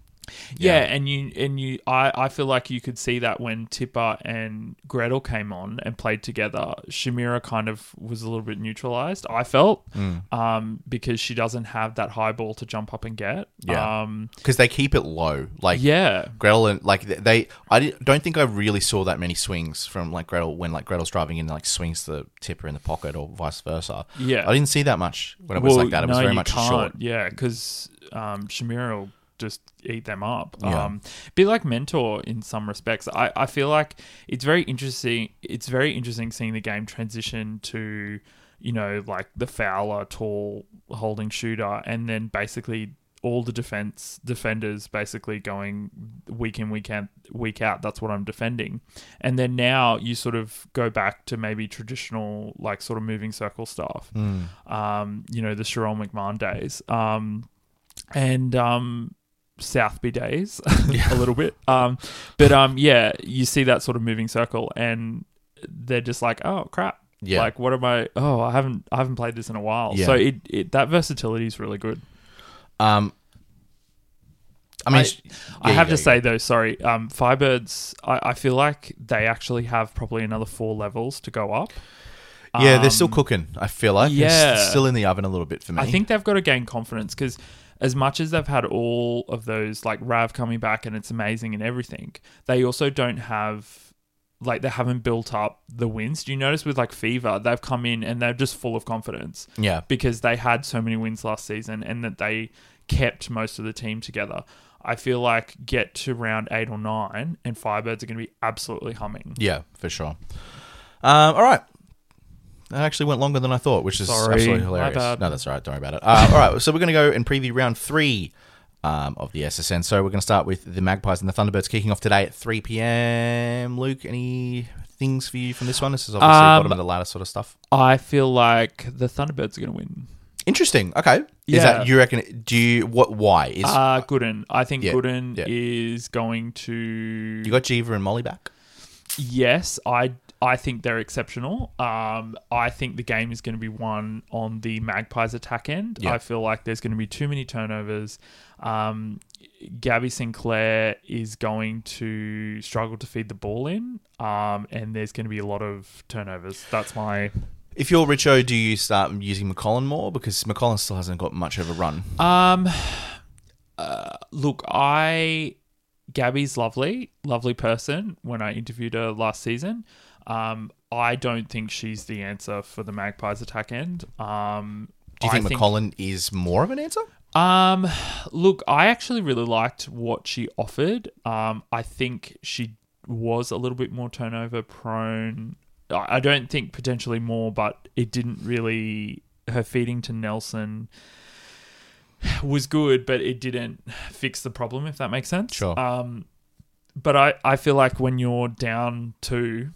Yeah, 0.57 0.79
and 0.79 1.07
you 1.07 1.31
and 1.35 1.59
you 1.59 1.79
I, 1.87 2.11
I 2.15 2.29
feel 2.29 2.45
like 2.45 2.69
you 2.69 2.81
could 2.81 2.97
see 2.97 3.19
that 3.19 3.39
when 3.39 3.67
Tippah 3.67 4.17
and 4.23 4.75
Gretel 4.87 5.21
came 5.21 5.51
on 5.51 5.79
and 5.83 5.97
played 5.97 6.23
together, 6.23 6.73
Shamera 6.89 7.41
kind 7.41 7.67
of 7.67 7.91
was 7.97 8.21
a 8.21 8.29
little 8.29 8.41
bit 8.43 8.59
neutralized, 8.59 9.25
I 9.29 9.43
felt. 9.43 9.89
Mm. 9.91 10.31
Um, 10.33 10.79
because 10.87 11.19
she 11.19 11.33
doesn't 11.35 11.65
have 11.65 11.95
that 11.95 12.11
high 12.11 12.31
ball 12.31 12.53
to 12.55 12.65
jump 12.65 12.93
up 12.93 13.05
and 13.05 13.15
get. 13.17 13.49
Yeah. 13.59 14.01
Um 14.01 14.29
because 14.37 14.57
they 14.57 14.67
keep 14.67 14.95
it 14.95 15.01
low. 15.01 15.47
Like 15.61 15.81
yeah. 15.81 16.27
Gretel 16.37 16.67
and 16.67 16.83
like 16.83 17.01
they, 17.03 17.47
I 17.69 17.91
don't 18.03 18.23
think 18.23 18.37
I 18.37 18.43
really 18.43 18.79
saw 18.79 19.03
that 19.03 19.19
many 19.19 19.33
swings 19.33 19.85
from 19.85 20.11
like 20.11 20.27
Gretel 20.27 20.55
when 20.55 20.71
like 20.71 20.85
Gretel's 20.85 21.09
driving 21.09 21.37
in 21.37 21.41
and 21.45 21.49
like 21.49 21.65
swings 21.65 22.05
the 22.05 22.25
tipper 22.39 22.67
in 22.67 22.73
the 22.73 22.79
pocket 22.79 23.15
or 23.15 23.27
vice 23.29 23.61
versa. 23.61 24.05
Yeah. 24.17 24.49
I 24.49 24.53
didn't 24.53 24.69
see 24.69 24.83
that 24.83 24.99
much 24.99 25.37
when 25.45 25.57
it 25.57 25.63
was 25.63 25.75
Well, 25.75 25.85
like 25.85 25.91
that. 25.91 26.03
It 26.03 26.07
was 26.07 26.17
no, 26.17 26.23
very 26.23 26.35
much 26.35 26.51
can't. 26.53 26.69
short. 26.69 26.91
Yeah, 26.97 27.29
because 27.29 27.89
um, 28.11 28.47
Shamira 28.47 28.97
will 28.99 29.09
just 29.39 29.61
eat 29.83 30.05
them 30.05 30.21
up. 30.23 30.57
Yeah. 30.61 30.85
Um, 30.85 31.01
bit 31.35 31.47
like 31.47 31.65
Mentor 31.65 32.21
in 32.21 32.41
some 32.41 32.67
respects. 32.67 33.07
I, 33.07 33.31
I 33.35 33.45
feel 33.45 33.69
like 33.69 33.99
it's 34.27 34.43
very 34.43 34.63
interesting. 34.63 35.29
It's 35.41 35.67
very 35.67 35.93
interesting 35.93 36.31
seeing 36.31 36.53
the 36.53 36.61
game 36.61 36.85
transition 36.85 37.59
to, 37.63 38.19
you 38.59 38.71
know, 38.71 39.03
like 39.07 39.29
the 39.35 39.47
Fowler 39.47 40.05
tall 40.05 40.65
holding 40.89 41.29
shooter, 41.29 41.81
and 41.85 42.07
then 42.07 42.27
basically 42.27 42.95
all 43.21 43.43
the 43.43 43.51
defense 43.51 44.17
defenders 44.23 44.87
basically 44.87 45.39
going 45.39 45.91
week 46.29 46.57
in 46.57 46.69
week 46.69 46.89
out 46.89 47.03
week 47.33 47.61
out 47.61 47.81
that's 47.81 48.01
what 48.01 48.09
i'm 48.11 48.23
defending 48.23 48.79
and 49.19 49.37
then 49.37 49.57
now 49.57 49.97
you 49.97 50.15
sort 50.15 50.35
of 50.35 50.65
go 50.71 50.89
back 50.89 51.25
to 51.25 51.35
maybe 51.35 51.67
traditional 51.67 52.53
like 52.57 52.81
sort 52.81 52.95
of 52.95 53.03
moving 53.03 53.33
circle 53.33 53.65
stuff 53.65 54.09
um, 54.67 55.25
you 55.29 55.41
know, 55.41 55.53
the 55.53 55.63
Sharelle 55.63 55.97
McMahon 56.01 56.37
days, 56.37 56.81
um, 56.87 57.49
and 58.13 58.55
um, 58.55 59.13
Southby 59.59 60.11
days 60.11 60.59
a 61.11 61.15
little 61.15 61.35
bit. 61.35 61.55
Um, 61.67 61.97
but 62.37 62.51
um, 62.51 62.77
yeah, 62.77 63.11
you 63.23 63.45
see 63.45 63.63
that 63.65 63.83
sort 63.83 63.95
of 63.95 64.01
moving 64.01 64.27
circle, 64.27 64.71
and 64.75 65.25
they're 65.67 66.01
just 66.01 66.21
like, 66.21 66.43
oh 66.45 66.67
crap. 66.71 66.97
Yeah. 67.21 67.39
Like, 67.39 67.59
what 67.59 67.73
am 67.73 67.83
I? 67.83 68.07
Oh, 68.15 68.39
I 68.39 68.51
haven't, 68.51 68.87
I 68.93 68.95
haven't 68.97 69.17
played 69.17 69.35
this 69.35 69.49
in 69.49 69.57
a 69.57 69.61
while. 69.61 69.91
Yeah. 69.93 70.05
So 70.05 70.13
it, 70.13 70.35
it, 70.49 70.71
that 70.71 70.87
versatility 70.87 71.45
is 71.47 71.59
really 71.59 71.77
good. 71.77 71.99
Um, 72.79 73.11
I 74.87 74.91
mean, 74.91 74.99
I- 75.01 75.03
sh- 75.03 75.21
I 75.61 75.71
have 75.73 75.89
to 75.89 75.97
say 75.97 76.21
though, 76.21 76.37
sorry, 76.37 76.79
um, 76.81 77.09
Firebirds. 77.09 77.93
I, 78.03 78.29
I 78.29 78.33
feel 78.33 78.55
like 78.55 78.95
they 79.05 79.27
actually 79.27 79.63
have 79.63 79.93
probably 79.93 80.23
another 80.23 80.45
four 80.45 80.75
levels 80.75 81.19
to 81.21 81.31
go 81.31 81.51
up. 81.51 81.73
yeah, 82.57 82.77
they're 82.77 82.85
Um, 82.85 82.89
still 82.89 83.09
cooking. 83.09 83.47
I 83.57 83.67
feel 83.67 83.93
like 83.93 84.13
yeah. 84.13 84.53
s- 84.55 84.69
still 84.69 84.85
in 84.85 84.93
the 84.95 85.03
oven 85.05 85.25
a 85.25 85.29
little 85.29 85.45
bit 85.45 85.61
for 85.61 85.73
me. 85.73 85.81
I 85.81 85.91
think 85.91 86.07
they've 86.07 86.23
got 86.23 86.33
to 86.33 86.41
gain 86.41 86.65
confidence 86.65 87.13
because 87.13 87.37
as 87.81 87.95
much 87.95 88.19
as 88.19 88.31
they've 88.31 88.47
had 88.47 88.65
all 88.65 89.25
of 89.29 89.45
those 89.45 89.85
like 89.85 89.99
Rav 90.01 90.33
coming 90.33 90.59
back 90.59 90.85
and 90.85 90.95
it's 90.95 91.11
amazing 91.11 91.53
and 91.53 91.63
everything, 91.63 92.15
they 92.45 92.63
also 92.63 92.89
don't 92.89 93.17
have 93.17 93.93
like 94.41 94.61
they 94.61 94.69
haven't 94.69 94.99
built 94.99 95.33
up 95.33 95.63
the 95.67 95.87
wins. 95.87 96.23
Do 96.23 96.31
you 96.31 96.37
notice 96.37 96.65
with 96.65 96.77
like 96.77 96.91
Fever, 96.91 97.39
they've 97.43 97.61
come 97.61 97.85
in 97.85 98.03
and 98.03 98.21
they're 98.21 98.33
just 98.33 98.55
full 98.55 98.75
of 98.75 98.85
confidence 98.85 99.47
yeah, 99.57 99.81
because 99.87 100.21
they 100.21 100.35
had 100.35 100.65
so 100.65 100.81
many 100.81 100.95
wins 100.95 101.23
last 101.23 101.45
season 101.45 101.83
and 101.83 102.03
that 102.03 102.17
they 102.17 102.51
kept 102.87 103.29
most 103.29 103.59
of 103.59 103.65
the 103.65 103.73
team 103.73 104.01
together. 104.01 104.43
I 104.81 104.95
feel 104.95 105.19
like 105.19 105.65
get 105.65 105.93
to 105.95 106.15
round 106.15 106.47
eight 106.51 106.69
or 106.69 106.77
nine 106.77 107.37
and 107.43 107.57
Firebirds 107.57 108.01
are 108.01 108.05
going 108.05 108.17
to 108.17 108.25
be 108.25 108.31
absolutely 108.41 108.93
humming. 108.93 109.35
yeah, 109.37 109.63
for 109.77 109.89
sure. 109.89 110.15
Um, 111.03 111.35
all 111.35 111.43
right. 111.43 111.61
That 112.69 112.81
actually 112.81 113.07
went 113.07 113.19
longer 113.19 113.39
than 113.39 113.51
I 113.51 113.57
thought, 113.57 113.83
which 113.83 113.99
is 113.99 114.07
Sorry, 114.07 114.33
absolutely 114.35 114.59
my 114.59 114.65
hilarious. 114.65 114.95
bad. 114.95 115.19
No, 115.19 115.29
that's 115.29 115.47
all 115.47 115.53
right. 115.53 115.63
Don't 115.63 115.73
worry 115.73 115.79
about 115.79 115.93
it. 115.95 115.99
Uh, 116.03 116.29
all 116.31 116.37
right, 116.53 116.61
so 116.61 116.71
we're 116.71 116.79
going 116.79 116.87
to 116.87 116.93
go 116.93 117.09
and 117.11 117.25
preview 117.25 117.53
round 117.53 117.77
three 117.77 118.31
um, 118.83 119.15
of 119.17 119.31
the 119.31 119.41
SSN. 119.41 119.83
So 119.83 120.03
we're 120.03 120.09
going 120.09 120.19
to 120.19 120.23
start 120.25 120.45
with 120.45 120.65
the 120.75 120.81
Magpies 120.81 121.19
and 121.21 121.27
the 121.29 121.33
Thunderbirds 121.33 121.67
kicking 121.67 121.91
off 121.91 121.99
today 121.99 122.23
at 122.23 122.33
3 122.35 122.61
p.m. 122.61 123.79
Luke, 123.79 124.05
any 124.05 124.67
things 124.99 125.27
for 125.27 125.37
you 125.37 125.53
from 125.55 125.65
this 125.67 125.81
one? 125.81 125.91
This 125.93 126.07
is 126.09 126.15
obviously 126.15 126.35
Um, 126.35 126.59
bottom 126.59 126.71
of 126.73 126.77
the 126.77 126.83
ladder 126.85 127.05
sort 127.05 127.21
of 127.21 127.27
stuff. 127.27 127.57
I 127.71 127.97
feel 127.97 128.31
like 128.31 128.85
the 128.95 129.07
Thunderbirds 129.07 129.57
are 129.57 129.61
going 129.61 129.71
to 129.71 129.77
win. 129.77 130.07
Interesting. 130.45 130.93
Okay. 130.95 131.17
Is 131.17 131.25
Yeah. 131.47 131.63
that 131.63 131.87
you 131.87 131.97
reckon? 131.97 132.43
Do 132.45 132.55
you 132.55 132.85
what? 132.85 133.11
Why 133.13 133.47
is 133.47 133.65
Uh, 133.65 134.01
Gooden. 134.07 134.45
I 134.49 134.63
think 134.63 134.83
Yeah, 134.83 134.93
Gooden 134.93 135.37
yeah. 135.37 135.45
is 135.47 136.07
going 136.07 136.51
to. 136.53 136.71
you 136.71 137.51
got 137.51 137.63
Geva 137.63 137.93
and 137.93 138.03
Molly 138.03 138.21
back? 138.21 138.51
yes, 139.17 139.79
I 139.85 140.13
I 140.41 140.55
think 140.55 140.83
they're 140.83 140.99
exceptional. 140.99 141.73
Um, 141.79 142.37
I 142.49 142.69
think 142.69 142.95
the 142.95 143.03
game 143.03 143.31
is 143.31 143.41
going 143.41 143.55
to 143.55 143.59
be 143.59 143.67
won 143.67 144.23
on 144.31 144.61
the 144.61 144.79
Magpies 144.79 145.33
attack 145.33 145.67
end. 145.67 145.99
Yeah. 146.01 146.13
I 146.13 146.17
feel 146.17 146.39
like 146.39 146.63
there's 146.63 146.79
going 146.79 146.91
to 146.91 146.97
be 146.97 147.07
too 147.07 147.27
many 147.27 147.43
turnovers. 147.43 148.19
Um, 148.61 149.19
Gabby 149.81 150.09
Sinclair 150.09 150.95
is 151.07 151.35
going 151.35 151.81
to 151.83 152.61
struggle 152.61 152.95
to 152.97 153.05
feed 153.05 153.27
the 153.27 153.35
ball 153.35 153.67
in, 153.67 153.99
um, 154.19 154.65
and 154.71 154.95
there's 154.95 155.11
going 155.11 155.25
to 155.25 155.29
be 155.29 155.39
a 155.39 155.45
lot 155.45 155.61
of 155.61 156.03
turnovers. 156.07 156.65
That's 156.71 156.95
my. 156.95 157.31
If 157.75 157.91
you're 157.91 158.07
Richo, 158.07 158.45
do 158.45 158.55
you 158.55 158.77
start 158.77 159.11
using 159.11 159.53
McCollum 159.53 159.85
more 159.85 160.09
because 160.09 160.45
McCollum 160.45 160.79
still 160.79 160.95
hasn't 160.95 161.17
got 161.17 161.33
much 161.33 161.57
of 161.57 161.69
a 161.69 161.73
run? 161.73 162.03
Um, 162.17 162.69
uh, 163.77 164.17
look, 164.31 164.63
I 164.69 165.55
Gabby's 166.13 166.57
lovely, 166.57 167.11
lovely 167.25 167.53
person. 167.53 168.17
When 168.21 168.41
I 168.41 168.53
interviewed 168.53 168.93
her 168.93 169.11
last 169.11 169.41
season, 169.41 169.85
um, 170.29 170.71
I 170.91 171.15
don't 171.15 171.49
think 171.49 171.71
she's 171.71 172.05
the 172.05 172.21
answer 172.21 172.61
for 172.61 172.83
the 172.83 172.91
Magpies 172.91 173.41
attack 173.41 173.71
end. 173.71 174.05
Um, 174.17 174.89
Do 175.19 175.27
you 175.27 175.31
I 175.31 175.41
think 175.41 175.49
McCollum 175.51 175.93
is 175.97 176.31
more 176.31 176.63
of 176.63 176.71
an 176.71 176.79
answer? 176.79 177.01
Um, 177.35 177.87
look, 178.31 178.63
I 178.67 178.87
actually 178.87 179.21
really 179.21 179.45
liked 179.45 179.89
what 179.89 180.27
she 180.27 180.47
offered. 180.57 181.11
Um, 181.25 181.63
I 181.71 181.81
think 181.81 182.37
she 182.41 182.75
was 183.07 183.51
a 183.51 183.57
little 183.57 183.75
bit 183.75 183.91
more 183.91 184.09
turnover 184.09 184.61
prone. 184.61 185.55
I 185.89 186.05
I 186.17 186.19
don't 186.19 186.49
think 186.49 186.73
potentially 186.73 187.19
more, 187.19 187.51
but 187.51 187.87
it 187.95 188.11
didn't 188.11 188.39
really. 188.43 189.23
Her 189.47 189.63
feeding 189.63 190.01
to 190.03 190.13
Nelson 190.13 190.89
was 192.43 192.67
good, 192.67 193.05
but 193.05 193.21
it 193.21 193.39
didn't 193.41 193.83
fix 194.09 194.41
the 194.41 194.51
problem. 194.51 194.85
If 194.85 194.97
that 194.97 195.09
makes 195.09 195.27
sense. 195.27 195.55
Sure. 195.55 195.79
Um, 195.79 196.25
but 196.95 197.15
I 197.15 197.33
I 197.43 197.55
feel 197.55 197.75
like 197.75 197.99
when 197.99 198.19
you're 198.19 198.47
down 198.47 199.13
two, 199.21 199.69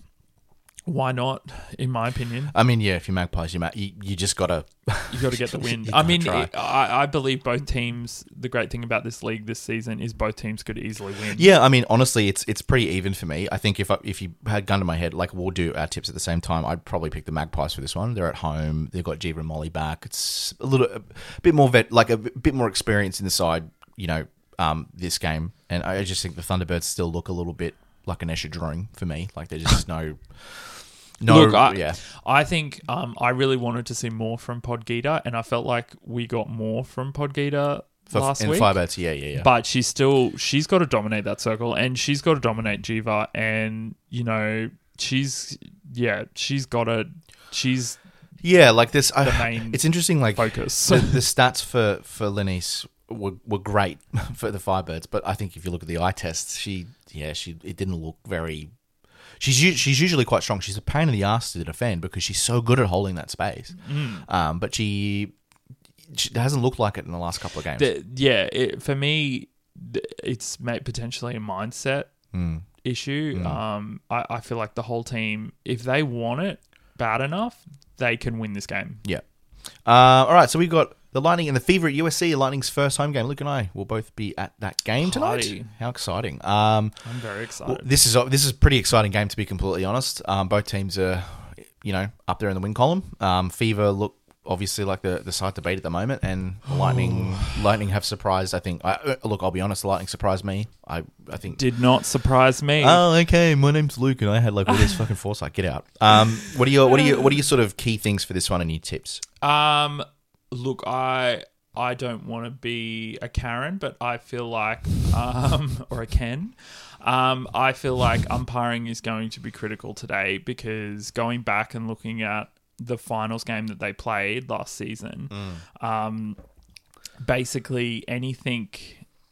why 0.85 1.11
not? 1.13 1.49
In 1.79 1.89
my 1.91 2.09
opinion, 2.09 2.51
I 2.53 2.63
mean, 2.63 2.81
yeah, 2.81 2.95
if 2.95 3.07
you're 3.07 3.15
Magpies, 3.15 3.53
you 3.53 3.59
ma- 3.59 3.69
you, 3.73 3.91
you 4.01 4.15
just 4.15 4.35
gotta. 4.35 4.65
you 5.13 5.19
got 5.21 5.31
to 5.31 5.37
get 5.37 5.51
the 5.51 5.59
win. 5.67 5.87
I 5.93 6.03
mean, 6.03 6.25
it- 6.27 6.55
I, 6.55 7.03
I 7.03 7.05
believe 7.05 7.41
both 7.43 7.65
teams. 7.65 8.25
The 8.37 8.49
great 8.49 8.69
thing 8.69 8.83
about 8.83 9.03
this 9.03 9.23
league 9.23 9.45
this 9.45 9.59
season 9.59 10.01
is 10.01 10.13
both 10.13 10.35
teams 10.35 10.61
could 10.61 10.77
easily 10.77 11.13
win. 11.21 11.35
Yeah, 11.37 11.61
I 11.61 11.69
mean, 11.69 11.85
honestly, 11.89 12.27
it's 12.27 12.43
it's 12.47 12.61
pretty 12.61 12.87
even 12.89 13.13
for 13.13 13.25
me. 13.25 13.47
I 13.51 13.57
think 13.57 13.79
if 13.79 13.89
I, 13.89 13.97
if 14.03 14.21
you 14.21 14.33
had 14.45 14.65
gun 14.65 14.79
to 14.79 14.85
my 14.85 14.97
head, 14.97 15.13
like 15.13 15.33
we'll 15.33 15.51
do 15.51 15.73
our 15.75 15.87
tips 15.87 16.09
at 16.09 16.15
the 16.15 16.19
same 16.19 16.41
time, 16.41 16.65
I'd 16.65 16.83
probably 16.83 17.09
pick 17.09 17.25
the 17.25 17.31
Magpies 17.31 17.73
for 17.73 17.81
this 17.81 17.95
one. 17.95 18.13
They're 18.13 18.27
at 18.27 18.35
home. 18.35 18.89
They've 18.91 19.03
got 19.03 19.19
Geva 19.19 19.39
and 19.39 19.47
Molly 19.47 19.69
back. 19.69 20.05
It's 20.05 20.53
a 20.59 20.65
little 20.65 20.87
a 20.87 21.01
bit 21.41 21.53
more 21.55 21.69
vet, 21.69 21.91
like 21.93 22.09
a 22.09 22.17
bit 22.17 22.53
more 22.53 22.67
experience 22.67 23.19
in 23.19 23.23
the 23.25 23.31
side. 23.31 23.69
You 23.95 24.07
know, 24.07 24.25
um, 24.59 24.87
this 24.93 25.17
game, 25.17 25.53
and 25.69 25.81
I 25.83 26.03
just 26.03 26.21
think 26.21 26.35
the 26.35 26.41
Thunderbirds 26.41 26.83
still 26.83 27.11
look 27.11 27.29
a 27.29 27.33
little 27.33 27.53
bit 27.53 27.75
like 28.05 28.21
an 28.21 28.27
Escher 28.27 28.49
drawing 28.51 28.89
for 28.91 29.05
me. 29.05 29.29
Like 29.33 29.47
there's 29.47 29.63
just 29.63 29.87
no, 29.87 30.17
no, 31.21 31.45
Look, 31.45 31.53
I, 31.53 31.73
yeah, 31.73 31.95
I 32.25 32.43
think 32.43 32.81
um, 32.89 33.15
I 33.19 33.29
really 33.29 33.57
wanted 33.57 33.85
to 33.87 33.95
see 33.95 34.09
more 34.09 34.37
from 34.37 34.61
Potgieter, 34.61 35.21
and 35.25 35.35
I 35.35 35.41
felt 35.41 35.65
like 35.65 35.93
we 36.03 36.27
got 36.27 36.49
more 36.49 36.83
from 36.83 37.13
Potgieter 37.13 37.81
for, 38.05 38.19
last 38.19 38.41
in 38.41 38.49
week. 38.49 38.61
Firebirds, 38.61 38.97
yeah, 38.97 39.11
yeah, 39.11 39.37
yeah. 39.37 39.41
But 39.43 39.65
she's 39.65 39.87
still 39.87 40.35
she's 40.37 40.67
got 40.67 40.79
to 40.79 40.85
dominate 40.85 41.23
that 41.25 41.41
circle, 41.41 41.73
and 41.73 41.97
she's 41.97 42.21
got 42.21 42.35
to 42.35 42.39
dominate 42.39 42.81
Geva, 42.81 43.29
and 43.33 43.95
you 44.09 44.23
know 44.23 44.69
she's 44.97 45.57
yeah 45.93 46.25
she's 46.35 46.65
got 46.65 46.85
to 46.85 47.05
she's 47.51 47.97
yeah, 48.41 48.71
like 48.71 48.91
this. 48.91 49.11
I, 49.15 49.23
the 49.23 49.31
main 49.31 49.73
it's 49.73 49.85
interesting, 49.85 50.19
like 50.19 50.35
focus. 50.35 50.87
the, 50.87 50.97
the 51.13 51.19
stats 51.19 51.63
for 51.63 51.99
for 52.03 52.25
Lenize 52.27 52.85
were, 53.09 53.33
were 53.45 53.59
great 53.59 53.99
for 54.35 54.51
the 54.51 54.59
Firebirds, 54.59 55.07
but 55.09 55.25
I 55.25 55.33
think 55.33 55.55
if 55.55 55.65
you 55.65 55.71
look 55.71 55.81
at 55.81 55.87
the 55.87 55.97
eye 55.97 56.11
tests, 56.11 56.57
she 56.57 56.87
yeah 57.11 57.33
she 57.33 57.57
it 57.63 57.77
didn't 57.77 57.95
look 57.95 58.17
very. 58.27 58.69
She's 59.43 59.77
she's 59.77 59.99
usually 59.99 60.23
quite 60.23 60.41
strong. 60.41 60.61
She's 60.61 60.77
a 60.77 60.81
pain 60.81 61.09
in 61.09 61.13
the 61.13 61.23
ass 61.23 61.51
to 61.51 61.63
defend 61.65 61.99
because 62.01 62.23
she's 62.23 62.41
so 62.41 62.61
good 62.61 62.79
at 62.79 62.85
holding 62.85 63.15
that 63.15 63.29
space. 63.29 63.75
Mm. 63.91 64.31
Um, 64.33 64.59
but 64.59 64.73
she, 64.73 65.33
she 66.15 66.29
hasn't 66.33 66.63
looked 66.63 66.79
like 66.79 66.97
it 66.97 67.05
in 67.05 67.11
the 67.11 67.17
last 67.17 67.41
couple 67.41 67.59
of 67.59 67.65
games. 67.65 67.79
The- 67.79 68.05
yeah, 68.15 68.47
it, 68.53 68.81
for 68.81 68.95
me, 68.95 69.49
it's 70.23 70.55
potentially 70.57 71.35
a 71.35 71.39
mindset 71.39 72.05
Mm. 72.33 72.61
issue. 72.85 73.39
Mm. 73.41 73.45
Um, 73.45 73.99
I, 74.09 74.25
I 74.29 74.39
feel 74.39 74.57
like 74.57 74.75
the 74.75 74.81
whole 74.81 75.03
team, 75.03 75.51
if 75.65 75.83
they 75.83 76.03
want 76.03 76.39
it 76.41 76.59
bad 76.97 77.19
enough, 77.19 77.61
they 77.97 78.15
can 78.15 78.39
win 78.39 78.53
this 78.53 78.65
game. 78.65 78.99
Yeah. 79.05 79.19
Uh, 79.85 80.23
all 80.27 80.33
right, 80.33 80.49
so 80.49 80.57
we've 80.57 80.69
got 80.69 80.95
the 81.13 81.21
Lightning 81.21 81.47
and 81.47 81.55
the 81.55 81.61
Fever 81.61 81.87
at 81.87 81.93
USC. 81.93 82.35
Lightning's 82.35 82.69
first 82.69 82.97
home 82.97 83.11
game. 83.13 83.25
Luke 83.27 83.39
and 83.39 83.49
I 83.49 83.69
will 83.73 83.85
both 83.85 84.15
be 84.15 84.37
at 84.37 84.53
that 84.59 84.83
game 84.83 85.11
tonight. 85.11 85.29
Party. 85.43 85.65
How 85.79 85.89
exciting! 85.89 86.43
Um, 86.43 86.91
I'm 87.05 87.15
very 87.21 87.35
Well, 87.35 87.43
excited. 87.43 87.79
this 87.83 88.05
is 88.05 88.15
a, 88.15 88.25
this 88.25 88.43
is 88.43 88.51
a 88.51 88.55
pretty 88.55 88.77
exciting 88.77 89.11
game 89.11 89.27
to 89.29 89.37
be 89.37 89.45
completely 89.45 89.85
honest. 89.85 90.21
Um, 90.25 90.47
both 90.49 90.65
teams 90.65 90.97
are, 90.97 91.23
you 91.83 91.93
know, 91.93 92.07
up 92.27 92.39
there 92.39 92.49
in 92.49 92.55
the 92.55 92.61
win 92.61 92.73
column. 92.73 93.15
Um, 93.21 93.49
Fever 93.49 93.91
look 93.91 94.15
obviously 94.45 94.83
like 94.83 95.01
the 95.01 95.21
the 95.23 95.31
side 95.31 95.55
to 95.55 95.61
beat 95.61 95.77
at 95.77 95.83
the 95.83 95.89
moment, 95.89 96.21
and 96.23 96.55
the 96.67 96.73
Lightning 96.75 97.33
Lightning 97.61 97.89
have 97.89 98.03
surprised. 98.03 98.53
I 98.53 98.59
think. 98.59 98.81
I, 98.83 98.93
uh, 98.93 99.15
look, 99.23 99.41
I'll 99.43 99.51
be 99.51 99.61
honest. 99.61 99.83
The 99.83 99.87
Lightning 99.87 100.07
surprised 100.07 100.43
me. 100.43 100.67
I 100.87 101.03
I 101.31 101.37
think. 101.37 101.57
Did 101.59 101.79
not 101.79 102.05
surprise 102.05 102.61
me. 102.61 102.83
Oh, 102.85 103.13
okay. 103.21 103.55
My 103.55 103.71
name's 103.71 103.97
Luke, 103.97 104.21
and 104.21 104.29
I 104.29 104.39
had 104.39 104.53
like 104.53 104.67
all 104.67 104.75
this 104.75 104.93
fucking 104.97 105.15
foresight. 105.15 105.53
Get 105.53 105.65
out. 105.65 105.85
Um, 106.01 106.37
what 106.57 106.67
are 106.67 106.71
your 106.71 106.89
what 106.89 106.99
are 106.99 107.03
your 107.03 107.21
what 107.21 107.31
are 107.31 107.35
your 107.35 107.43
sort 107.43 107.61
of 107.61 107.77
key 107.77 107.97
things 107.97 108.23
for 108.25 108.33
this 108.33 108.49
one 108.49 108.59
and 108.61 108.69
your 108.71 108.81
tips? 108.81 109.21
Um, 109.41 110.03
look, 110.53 110.83
I 110.85 111.43
I 111.75 111.95
don't 111.95 112.27
want 112.27 112.45
to 112.45 112.51
be 112.51 113.17
a 113.21 113.29
Karen, 113.29 113.77
but 113.77 113.97
I 113.99 114.17
feel 114.17 114.47
like 114.47 114.85
um 115.15 115.85
or 115.89 116.01
a 116.01 116.07
Ken. 116.07 116.55
Um, 117.01 117.47
I 117.53 117.73
feel 117.73 117.97
like 117.97 118.29
umpiring 118.29 118.87
is 118.87 119.01
going 119.01 119.29
to 119.31 119.41
be 119.41 119.51
critical 119.51 119.93
today 119.93 120.37
because 120.37 121.11
going 121.11 121.41
back 121.41 121.73
and 121.75 121.85
looking 121.85 122.21
at 122.21 122.49
the 122.79 122.97
finals 122.97 123.43
game 123.43 123.67
that 123.67 123.79
they 123.79 123.91
played 123.91 124.49
last 124.49 124.75
season, 124.75 125.27
um, 125.81 126.37
basically 127.25 128.05
anything 128.07 128.69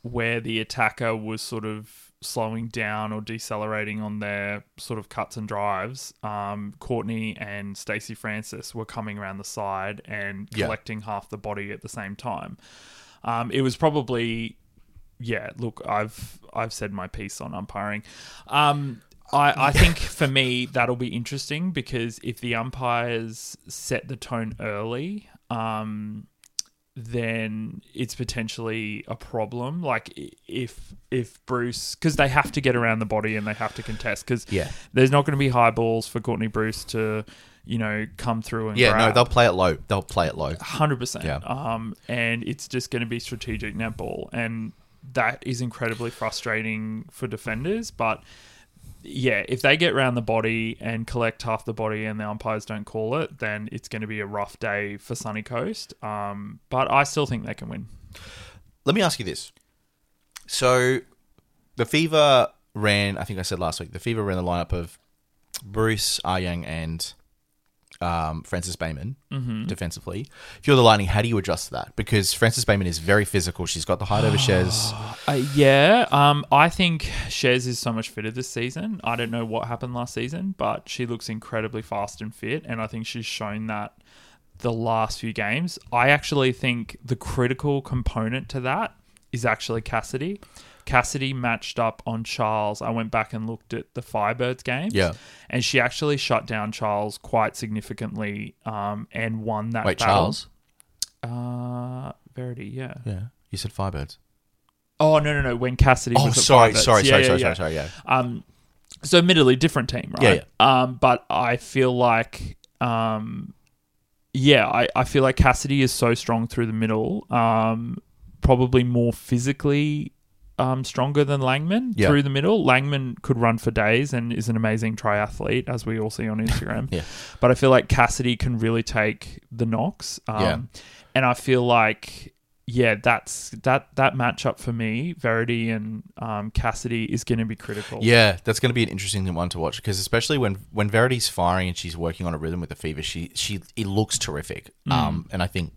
where 0.02 0.42
the 0.42 0.60
attacker 0.60 1.16
was 1.16 1.42
sort 1.42 1.64
of 1.64 2.11
slowing 2.22 2.68
down 2.68 3.12
or 3.12 3.20
decelerating 3.22 4.00
on 4.00 4.20
their 4.20 4.64
sort 4.78 5.00
of 5.00 5.10
cuts 5.10 5.38
and 5.38 5.48
drives, 5.48 6.14
um, 6.24 6.74
Courtney 6.80 7.36
and 7.38 7.76
Stacey 7.76 8.14
Francis 8.14 8.76
were 8.76 8.86
coming 8.86 9.18
around 9.18 9.38
the 9.40 9.44
side 9.44 10.02
and 10.06 10.48
Yeah. 10.56 10.66
collecting 10.66 11.02
half 11.02 11.30
the 11.30 11.38
body 11.38 11.72
at 11.72 11.82
the 11.82 11.90
same 11.90 12.16
time. 12.16 12.58
Um, 13.24 13.50
it 13.52 13.62
was 13.62 13.76
probably, 13.76 14.58
yeah. 15.20 15.50
Look, 15.58 15.82
I've 15.88 16.40
I've 16.54 16.74
said 16.74 16.92
my 16.94 17.08
piece 17.08 17.42
on 17.42 17.54
umpiring. 17.54 18.04
Um, 18.48 19.02
I, 19.34 19.68
I 19.68 19.72
think 19.82 19.98
for 19.98 20.28
me 20.28 20.66
that'll 20.66 20.96
be 20.96 21.08
interesting 21.08 21.72
because 21.72 22.20
if 22.24 22.40
the 22.42 22.56
umpires 22.56 23.58
set 23.68 24.08
the 24.08 24.16
tone 24.16 24.56
early, 24.60 25.30
um, 25.50 26.28
then 26.96 27.82
it's 27.94 28.16
potentially 28.16 29.04
a 29.08 29.16
problem. 29.16 29.82
Like 29.82 30.14
if 30.48 30.94
if 31.10 31.44
Bruce, 31.46 31.96
because 31.96 32.18
they 32.18 32.28
have 32.28 32.52
to 32.54 32.62
get 32.62 32.76
around 32.76 33.00
the 33.00 33.06
body 33.06 33.36
and 33.36 33.48
they 33.48 33.54
have 33.54 33.74
to 33.76 33.84
contest, 33.84 34.26
because 34.26 34.46
Yeah. 34.50 34.70
there's 34.94 35.12
not 35.12 35.26
going 35.26 35.32
to 35.34 35.38
be 35.38 35.50
high 35.50 35.72
balls 35.72 36.08
for 36.08 36.20
Courtney 36.20 36.48
Bruce 36.48 36.84
to, 36.86 37.24
you 37.66 37.78
know, 37.78 38.08
come 38.18 38.42
through 38.42 38.70
and 38.70 38.78
Yeah, 38.78 38.98
no, 38.98 39.12
they'll 39.14 39.26
play 39.26 39.46
it 39.46 39.54
low. 39.54 39.78
They'll 39.88 40.02
play 40.02 40.28
it 40.28 40.36
low. 40.36 40.56
Hundred 40.60 41.00
percent. 41.00 41.24
Yeah. 41.26 41.38
Um, 41.46 41.96
and 42.08 42.44
it's 42.44 42.68
just 42.68 42.92
going 42.92 43.02
to 43.02 43.06
be 43.06 43.20
strategic 43.20 43.74
netball, 43.76 44.30
and 44.34 44.74
that 45.14 45.42
is 45.48 45.62
incredibly 45.62 46.10
frustrating 46.10 47.06
for 47.10 47.26
defenders. 47.28 47.90
But 47.90 48.22
yeah, 49.04 49.44
if 49.48 49.62
they 49.62 49.78
get 49.78 49.96
round 49.96 50.16
the 50.16 50.22
body 50.22 50.78
and 50.80 51.08
collect 51.08 51.42
half 51.44 51.66
the 51.66 51.74
body, 51.74 52.06
and 52.06 52.20
the 52.20 52.28
umpires 52.28 52.66
don't 52.66 52.86
call 52.86 53.18
it, 53.18 53.40
then 53.40 53.70
it's 53.72 53.88
going 53.88 54.02
to 54.02 54.08
be 54.08 54.20
a 54.20 54.26
rough 54.26 54.60
day 54.60 54.98
for 54.98 55.16
Sunny 55.16 55.44
Coast. 55.44 55.94
Um, 56.04 56.60
but 56.70 56.92
I 56.92 57.04
still 57.04 57.26
think 57.26 57.46
they 57.46 57.54
can 57.54 57.70
win. 57.70 57.88
Let 58.86 58.96
me 58.96 59.02
ask 59.02 59.20
you 59.20 59.26
this. 59.26 59.52
So, 60.48 61.00
the 61.76 61.86
Fever 61.86 62.50
ran, 62.74 63.18
I 63.18 63.24
think 63.24 63.40
I 63.40 63.44
said 63.44 63.60
last 63.60 63.80
week, 63.80 63.92
the 63.92 64.00
Fever 64.00 64.24
ran 64.24 64.38
the 64.38 64.44
lineup 64.44 64.74
of 64.74 65.00
Bruce, 65.64 66.20
Aryang, 66.26 66.66
and 66.66 67.14
um, 68.02 68.44
Francis 68.44 68.76
Bayman 68.76 69.16
Mm-hmm. 69.32 69.66
defensively. 69.68 70.28
If 70.60 70.68
you're 70.68 70.76
the 70.76 70.82
Lightning, 70.84 71.08
how 71.08 71.22
do 71.22 71.28
you 71.30 71.38
adjust 71.38 71.68
to 71.68 71.72
that? 71.76 71.96
Because 71.96 72.34
Francis 72.34 72.66
Bayman 72.66 72.86
is 72.86 73.00
very 73.00 73.24
physical. 73.24 73.66
She's 73.66 73.86
got 73.86 74.00
the 74.00 74.06
height 74.06 74.24
over 74.26 74.38
Shez. 74.38 74.94
Uh, 75.28 75.34
yeah, 75.56 76.08
um, 76.12 76.44
I 76.52 76.68
think 76.68 77.04
Shez 77.30 77.68
is 77.68 77.78
so 77.80 77.94
much 77.94 78.10
fitter 78.10 78.32
this 78.32 78.50
season. 78.50 79.00
I 79.04 79.16
don't 79.16 79.30
know 79.32 79.46
what 79.46 79.68
happened 79.68 79.94
last 79.94 80.14
season, 80.16 80.56
but 80.58 80.90
she 80.90 81.06
looks 81.06 81.30
incredibly 81.30 81.82
fast 81.84 82.22
and 82.22 82.34
fit, 82.36 82.66
and 82.66 82.82
I 82.82 82.88
think 82.88 83.06
she's 83.06 83.26
shown 83.26 83.68
that 83.68 83.94
the 84.58 84.74
last 84.74 85.20
few 85.20 85.32
games. 85.32 85.78
I 85.94 86.10
actually 86.10 86.52
think 86.52 86.98
the 87.06 87.16
critical 87.16 87.82
component 87.82 88.50
to 88.50 88.60
that 88.62 88.96
is 89.32 89.46
actually 89.46 89.82
Cassidy. 89.82 90.42
Cassidy 90.86 91.34
matched 91.34 91.80
up 91.80 92.02
on 92.06 92.24
Charles. 92.24 92.82
I 92.82 92.90
went 92.90 93.12
back 93.12 93.34
and 93.34 93.48
looked 93.48 93.74
at 93.74 93.94
the 93.94 94.02
Firebirds 94.02 94.64
games. 94.64 94.94
Yeah. 94.94 95.14
And 95.50 95.64
she 95.64 95.80
actually 95.80 96.18
shut 96.18 96.46
down 96.46 96.72
Charles 96.72 97.18
quite 97.18 97.56
significantly 97.56 98.56
um, 98.66 99.08
and 99.12 99.44
won 99.44 99.72
that 99.72 99.86
Wait, 99.86 100.00
battle. 100.00 100.16
Charles? 100.16 100.48
Uh, 101.24 102.12
Verity, 102.36 102.66
yeah. 102.68 102.96
Yeah. 103.06 103.22
You 103.50 103.58
said 103.58 103.74
Firebirds. 103.74 104.18
Oh, 105.00 105.20
no, 105.20 105.34
no, 105.34 105.42
no. 105.42 105.56
When 105.56 105.76
Cassidy 105.76 106.16
Oh, 106.18 106.26
was 106.26 106.38
at 106.38 106.44
sorry, 106.44 106.72
Firebirds. 106.74 106.78
sorry, 106.84 107.04
Yeah, 107.04 107.10
sorry, 107.10 107.22
yeah, 107.22 107.28
sorry, 107.28 107.42
yeah. 107.42 107.54
sorry, 107.54 107.56
sorry, 107.56 107.74
yeah. 107.76 107.90
Um, 108.06 108.44
So, 109.04 109.18
admittedly, 109.18 109.56
different 109.56 109.90
team, 109.90 110.14
Yeah, 110.22 110.30
right? 110.30 110.44
Um, 110.60 110.96
but 111.02 111.26
I 111.30 111.58
feel 111.58 111.96
like, 111.96 112.58
um, 112.80 113.54
yeah, 114.34 114.68
I, 114.68 114.88
I 114.96 115.04
feel 115.04 115.24
like 115.24 115.36
Cassidy 115.36 115.82
is 115.82 115.92
so 115.92 116.14
strong 116.14 116.48
through 116.48 116.68
the 116.68 116.74
middle. 116.74 117.26
Um, 117.30 117.98
probably 118.42 118.84
more 118.84 119.12
physically 119.14 120.14
um, 120.62 120.84
stronger 120.84 121.24
than 121.24 121.42
Langman 121.42 121.94
Yeah. 121.96 122.08
through 122.08 122.24
the 122.24 122.30
middle. 122.30 122.66
Langman 122.66 123.22
could 123.22 123.38
run 123.38 123.58
for 123.58 123.72
days 123.72 124.14
and 124.14 124.32
is 124.32 124.48
an 124.50 124.56
amazing 124.56 124.96
triathlete, 124.96 125.68
as 125.70 125.86
we 125.86 126.00
all 126.00 126.10
see 126.10 126.28
on 126.30 126.38
Instagram. 126.40 126.88
Yeah. 126.92 127.02
But 127.40 127.52
I 127.52 127.56
feel 127.56 127.70
like 127.70 127.88
Cassidy 127.88 128.36
can 128.38 128.58
really 128.60 128.84
take 128.84 129.40
the 129.52 129.66
knocks. 129.66 130.20
Um, 130.28 130.42
Yeah. 130.42 130.58
And 131.16 131.26
I 131.26 131.34
feel 131.34 131.66
like, 131.66 132.34
yeah, 132.68 132.96
that's 133.04 133.50
that 133.64 133.90
that 133.96 134.14
matchup 134.14 134.58
for 134.60 134.72
me, 134.72 135.12
Verity 135.14 135.70
and 135.72 136.04
um, 136.18 136.52
Cassidy, 136.52 137.04
is 137.04 137.26
going 137.26 137.40
to 137.40 137.46
be 137.46 137.56
critical. 137.56 138.00
Yeah, 138.02 138.38
that's 138.46 138.62
going 138.62 138.70
to 138.70 138.74
be 138.74 138.84
an 138.84 138.88
interesting 138.90 139.34
one 139.34 139.50
to 139.50 139.60
watch 139.60 139.76
because 139.78 140.00
especially 140.00 140.38
when 140.38 140.56
when 140.72 140.90
Verity's 140.90 141.28
firing 141.28 141.68
and 141.68 141.76
she's 141.76 141.98
working 141.98 142.26
on 142.28 142.34
a 142.34 142.38
rhythm 142.38 142.62
with 142.62 142.70
the 142.70 142.76
fever, 142.76 143.02
she 143.02 143.32
she 143.36 143.60
it 143.76 143.88
looks 143.88 144.18
terrific. 144.18 144.72
Mm. 144.88 144.92
Um, 144.94 145.28
and 145.32 145.44
I 145.44 145.48
think 145.48 145.74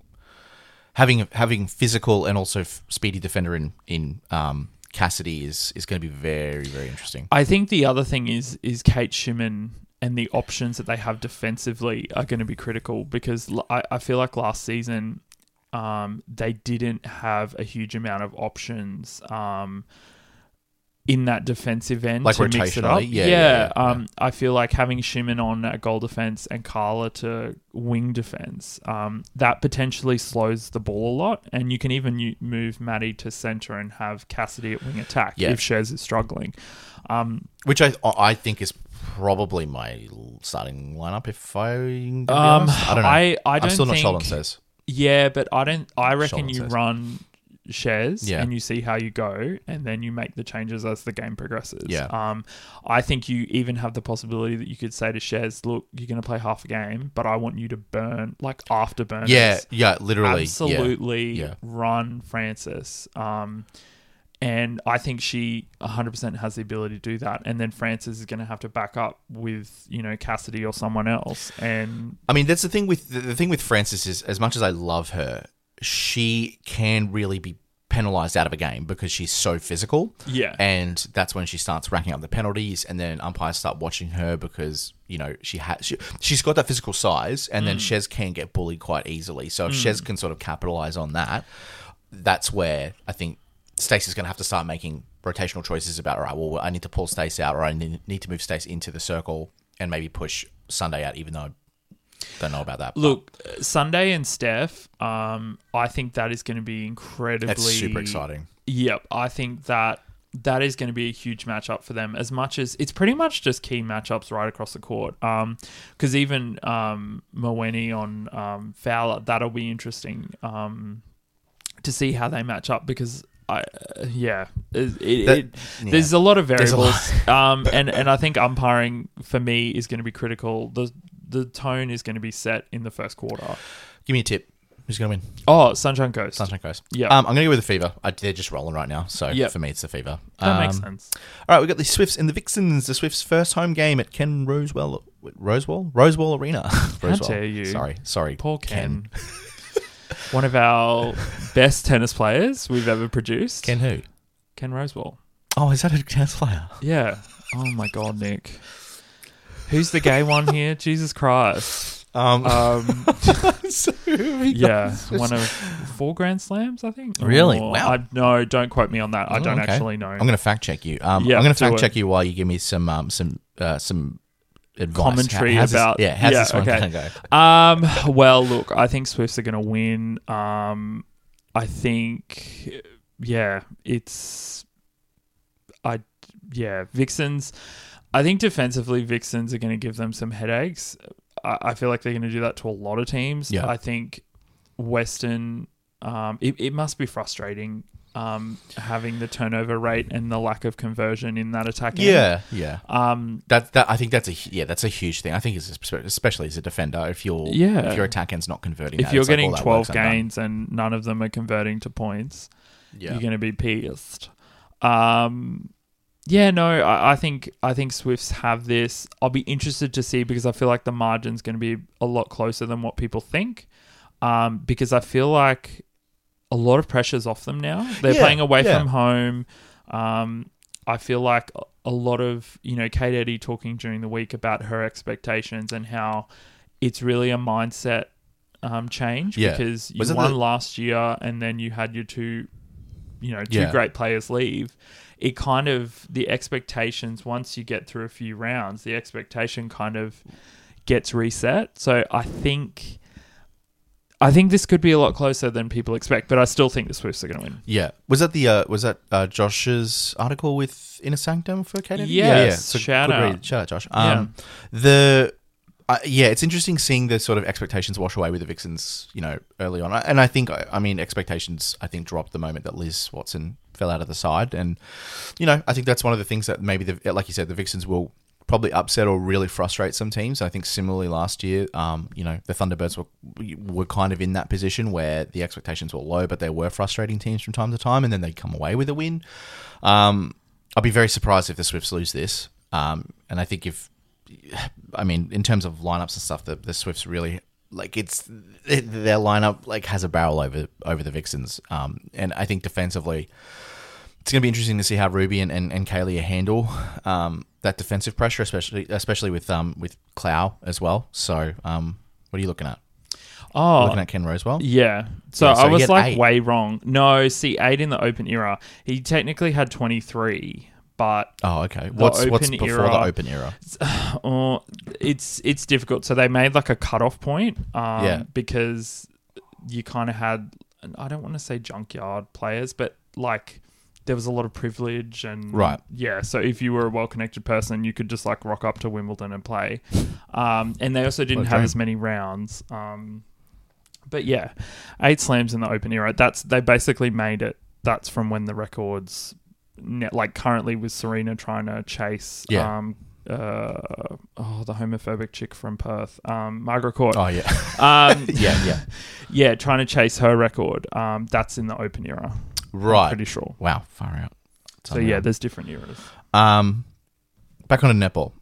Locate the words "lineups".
295.77-296.15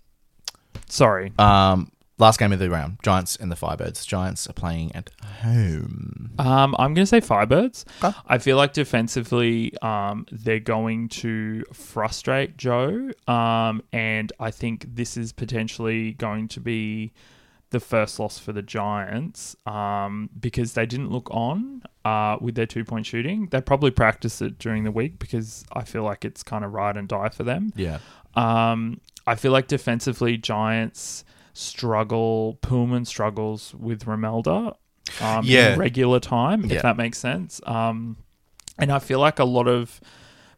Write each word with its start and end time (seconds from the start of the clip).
sorry 0.89 1.33
Um, 1.39 1.92
last 2.23 2.39
game 2.39 2.53
of 2.53 2.59
the 2.59 2.71
round, 2.71 2.99
Giants 3.03 3.37
and 3.37 3.51
the 3.51 3.57
Firebirds. 3.57 4.07
Giants 4.07 4.49
are 4.49 4.53
playing 4.53 4.95
at 4.95 5.11
home. 5.43 6.31
Um, 6.39 6.75
I'm 6.79 6.95
going 6.95 7.05
to 7.05 7.07
say 7.07 7.21
Firebirds. 7.21 7.85
Okay. 8.03 8.17
I 8.27 8.39
feel 8.39 8.57
like 8.57 8.73
defensively, 8.73 9.77
um, 9.83 10.27
they're 10.31 10.61
going 10.61 11.09
to 11.09 11.65
frustrate 11.73 12.57
Jo. 12.57 13.11
Um, 13.27 13.83
and 13.93 14.33
I 14.39 14.53
think 14.53 14.87
this 14.95 15.17
is 15.17 15.33
potentially 15.33 16.13
going 16.13 16.49
to 16.49 16.61
be 16.61 17.13
the 17.71 17.81
first 17.81 18.21
loss 18.21 18.39
for 18.39 18.53
the 18.53 18.63
Giants 18.63 19.57
um, 19.67 20.31
because 20.39 20.75
they 20.75 20.87
didn't 20.87 21.11
look 21.11 21.29
on 21.33 21.83
uh, 22.05 22.37
with 22.41 22.55
their 22.55 22.67
two 22.67 22.85
point 22.85 23.05
shooting. 23.05 23.49
They 23.51 23.61
probably 23.61 23.91
practiced 23.91 24.41
it 24.41 24.59
during 24.59 24.85
the 24.85 24.93
week 24.93 25.19
because 25.19 25.65
I 25.73 25.83
feel 25.83 26.05
like 26.05 26.25
it's 26.25 26.43
kind 26.45 26.65
of 26.65 26.73
ride 26.73 26.97
and 26.97 27.09
die 27.09 27.31
for 27.31 27.43
them. 27.43 27.73
Yeah. 27.75 27.99
Um, 28.35 29.01
I 29.27 29.35
feel 29.35 29.53
like 29.53 29.67
defensively, 29.67 30.37
Giants 30.37 31.25
struggle. 31.53 32.59
Poolman 32.63 33.07
struggles 33.07 33.75
with 33.75 34.05
Romelda. 34.05 34.77
Um, 35.21 35.45
Yeah. 35.45 35.73
in 35.75 35.79
regular 35.79 36.21
time, 36.21 36.65
Yeah. 36.65 36.77
if 36.77 36.83
that 36.83 36.97
makes 36.97 37.19
sense. 37.19 37.61
Um, 37.67 38.17
and 38.79 38.91
I 38.93 38.99
feel 38.99 39.19
like 39.19 39.39
a 39.39 39.45
lot 39.45 39.69
of 39.69 40.01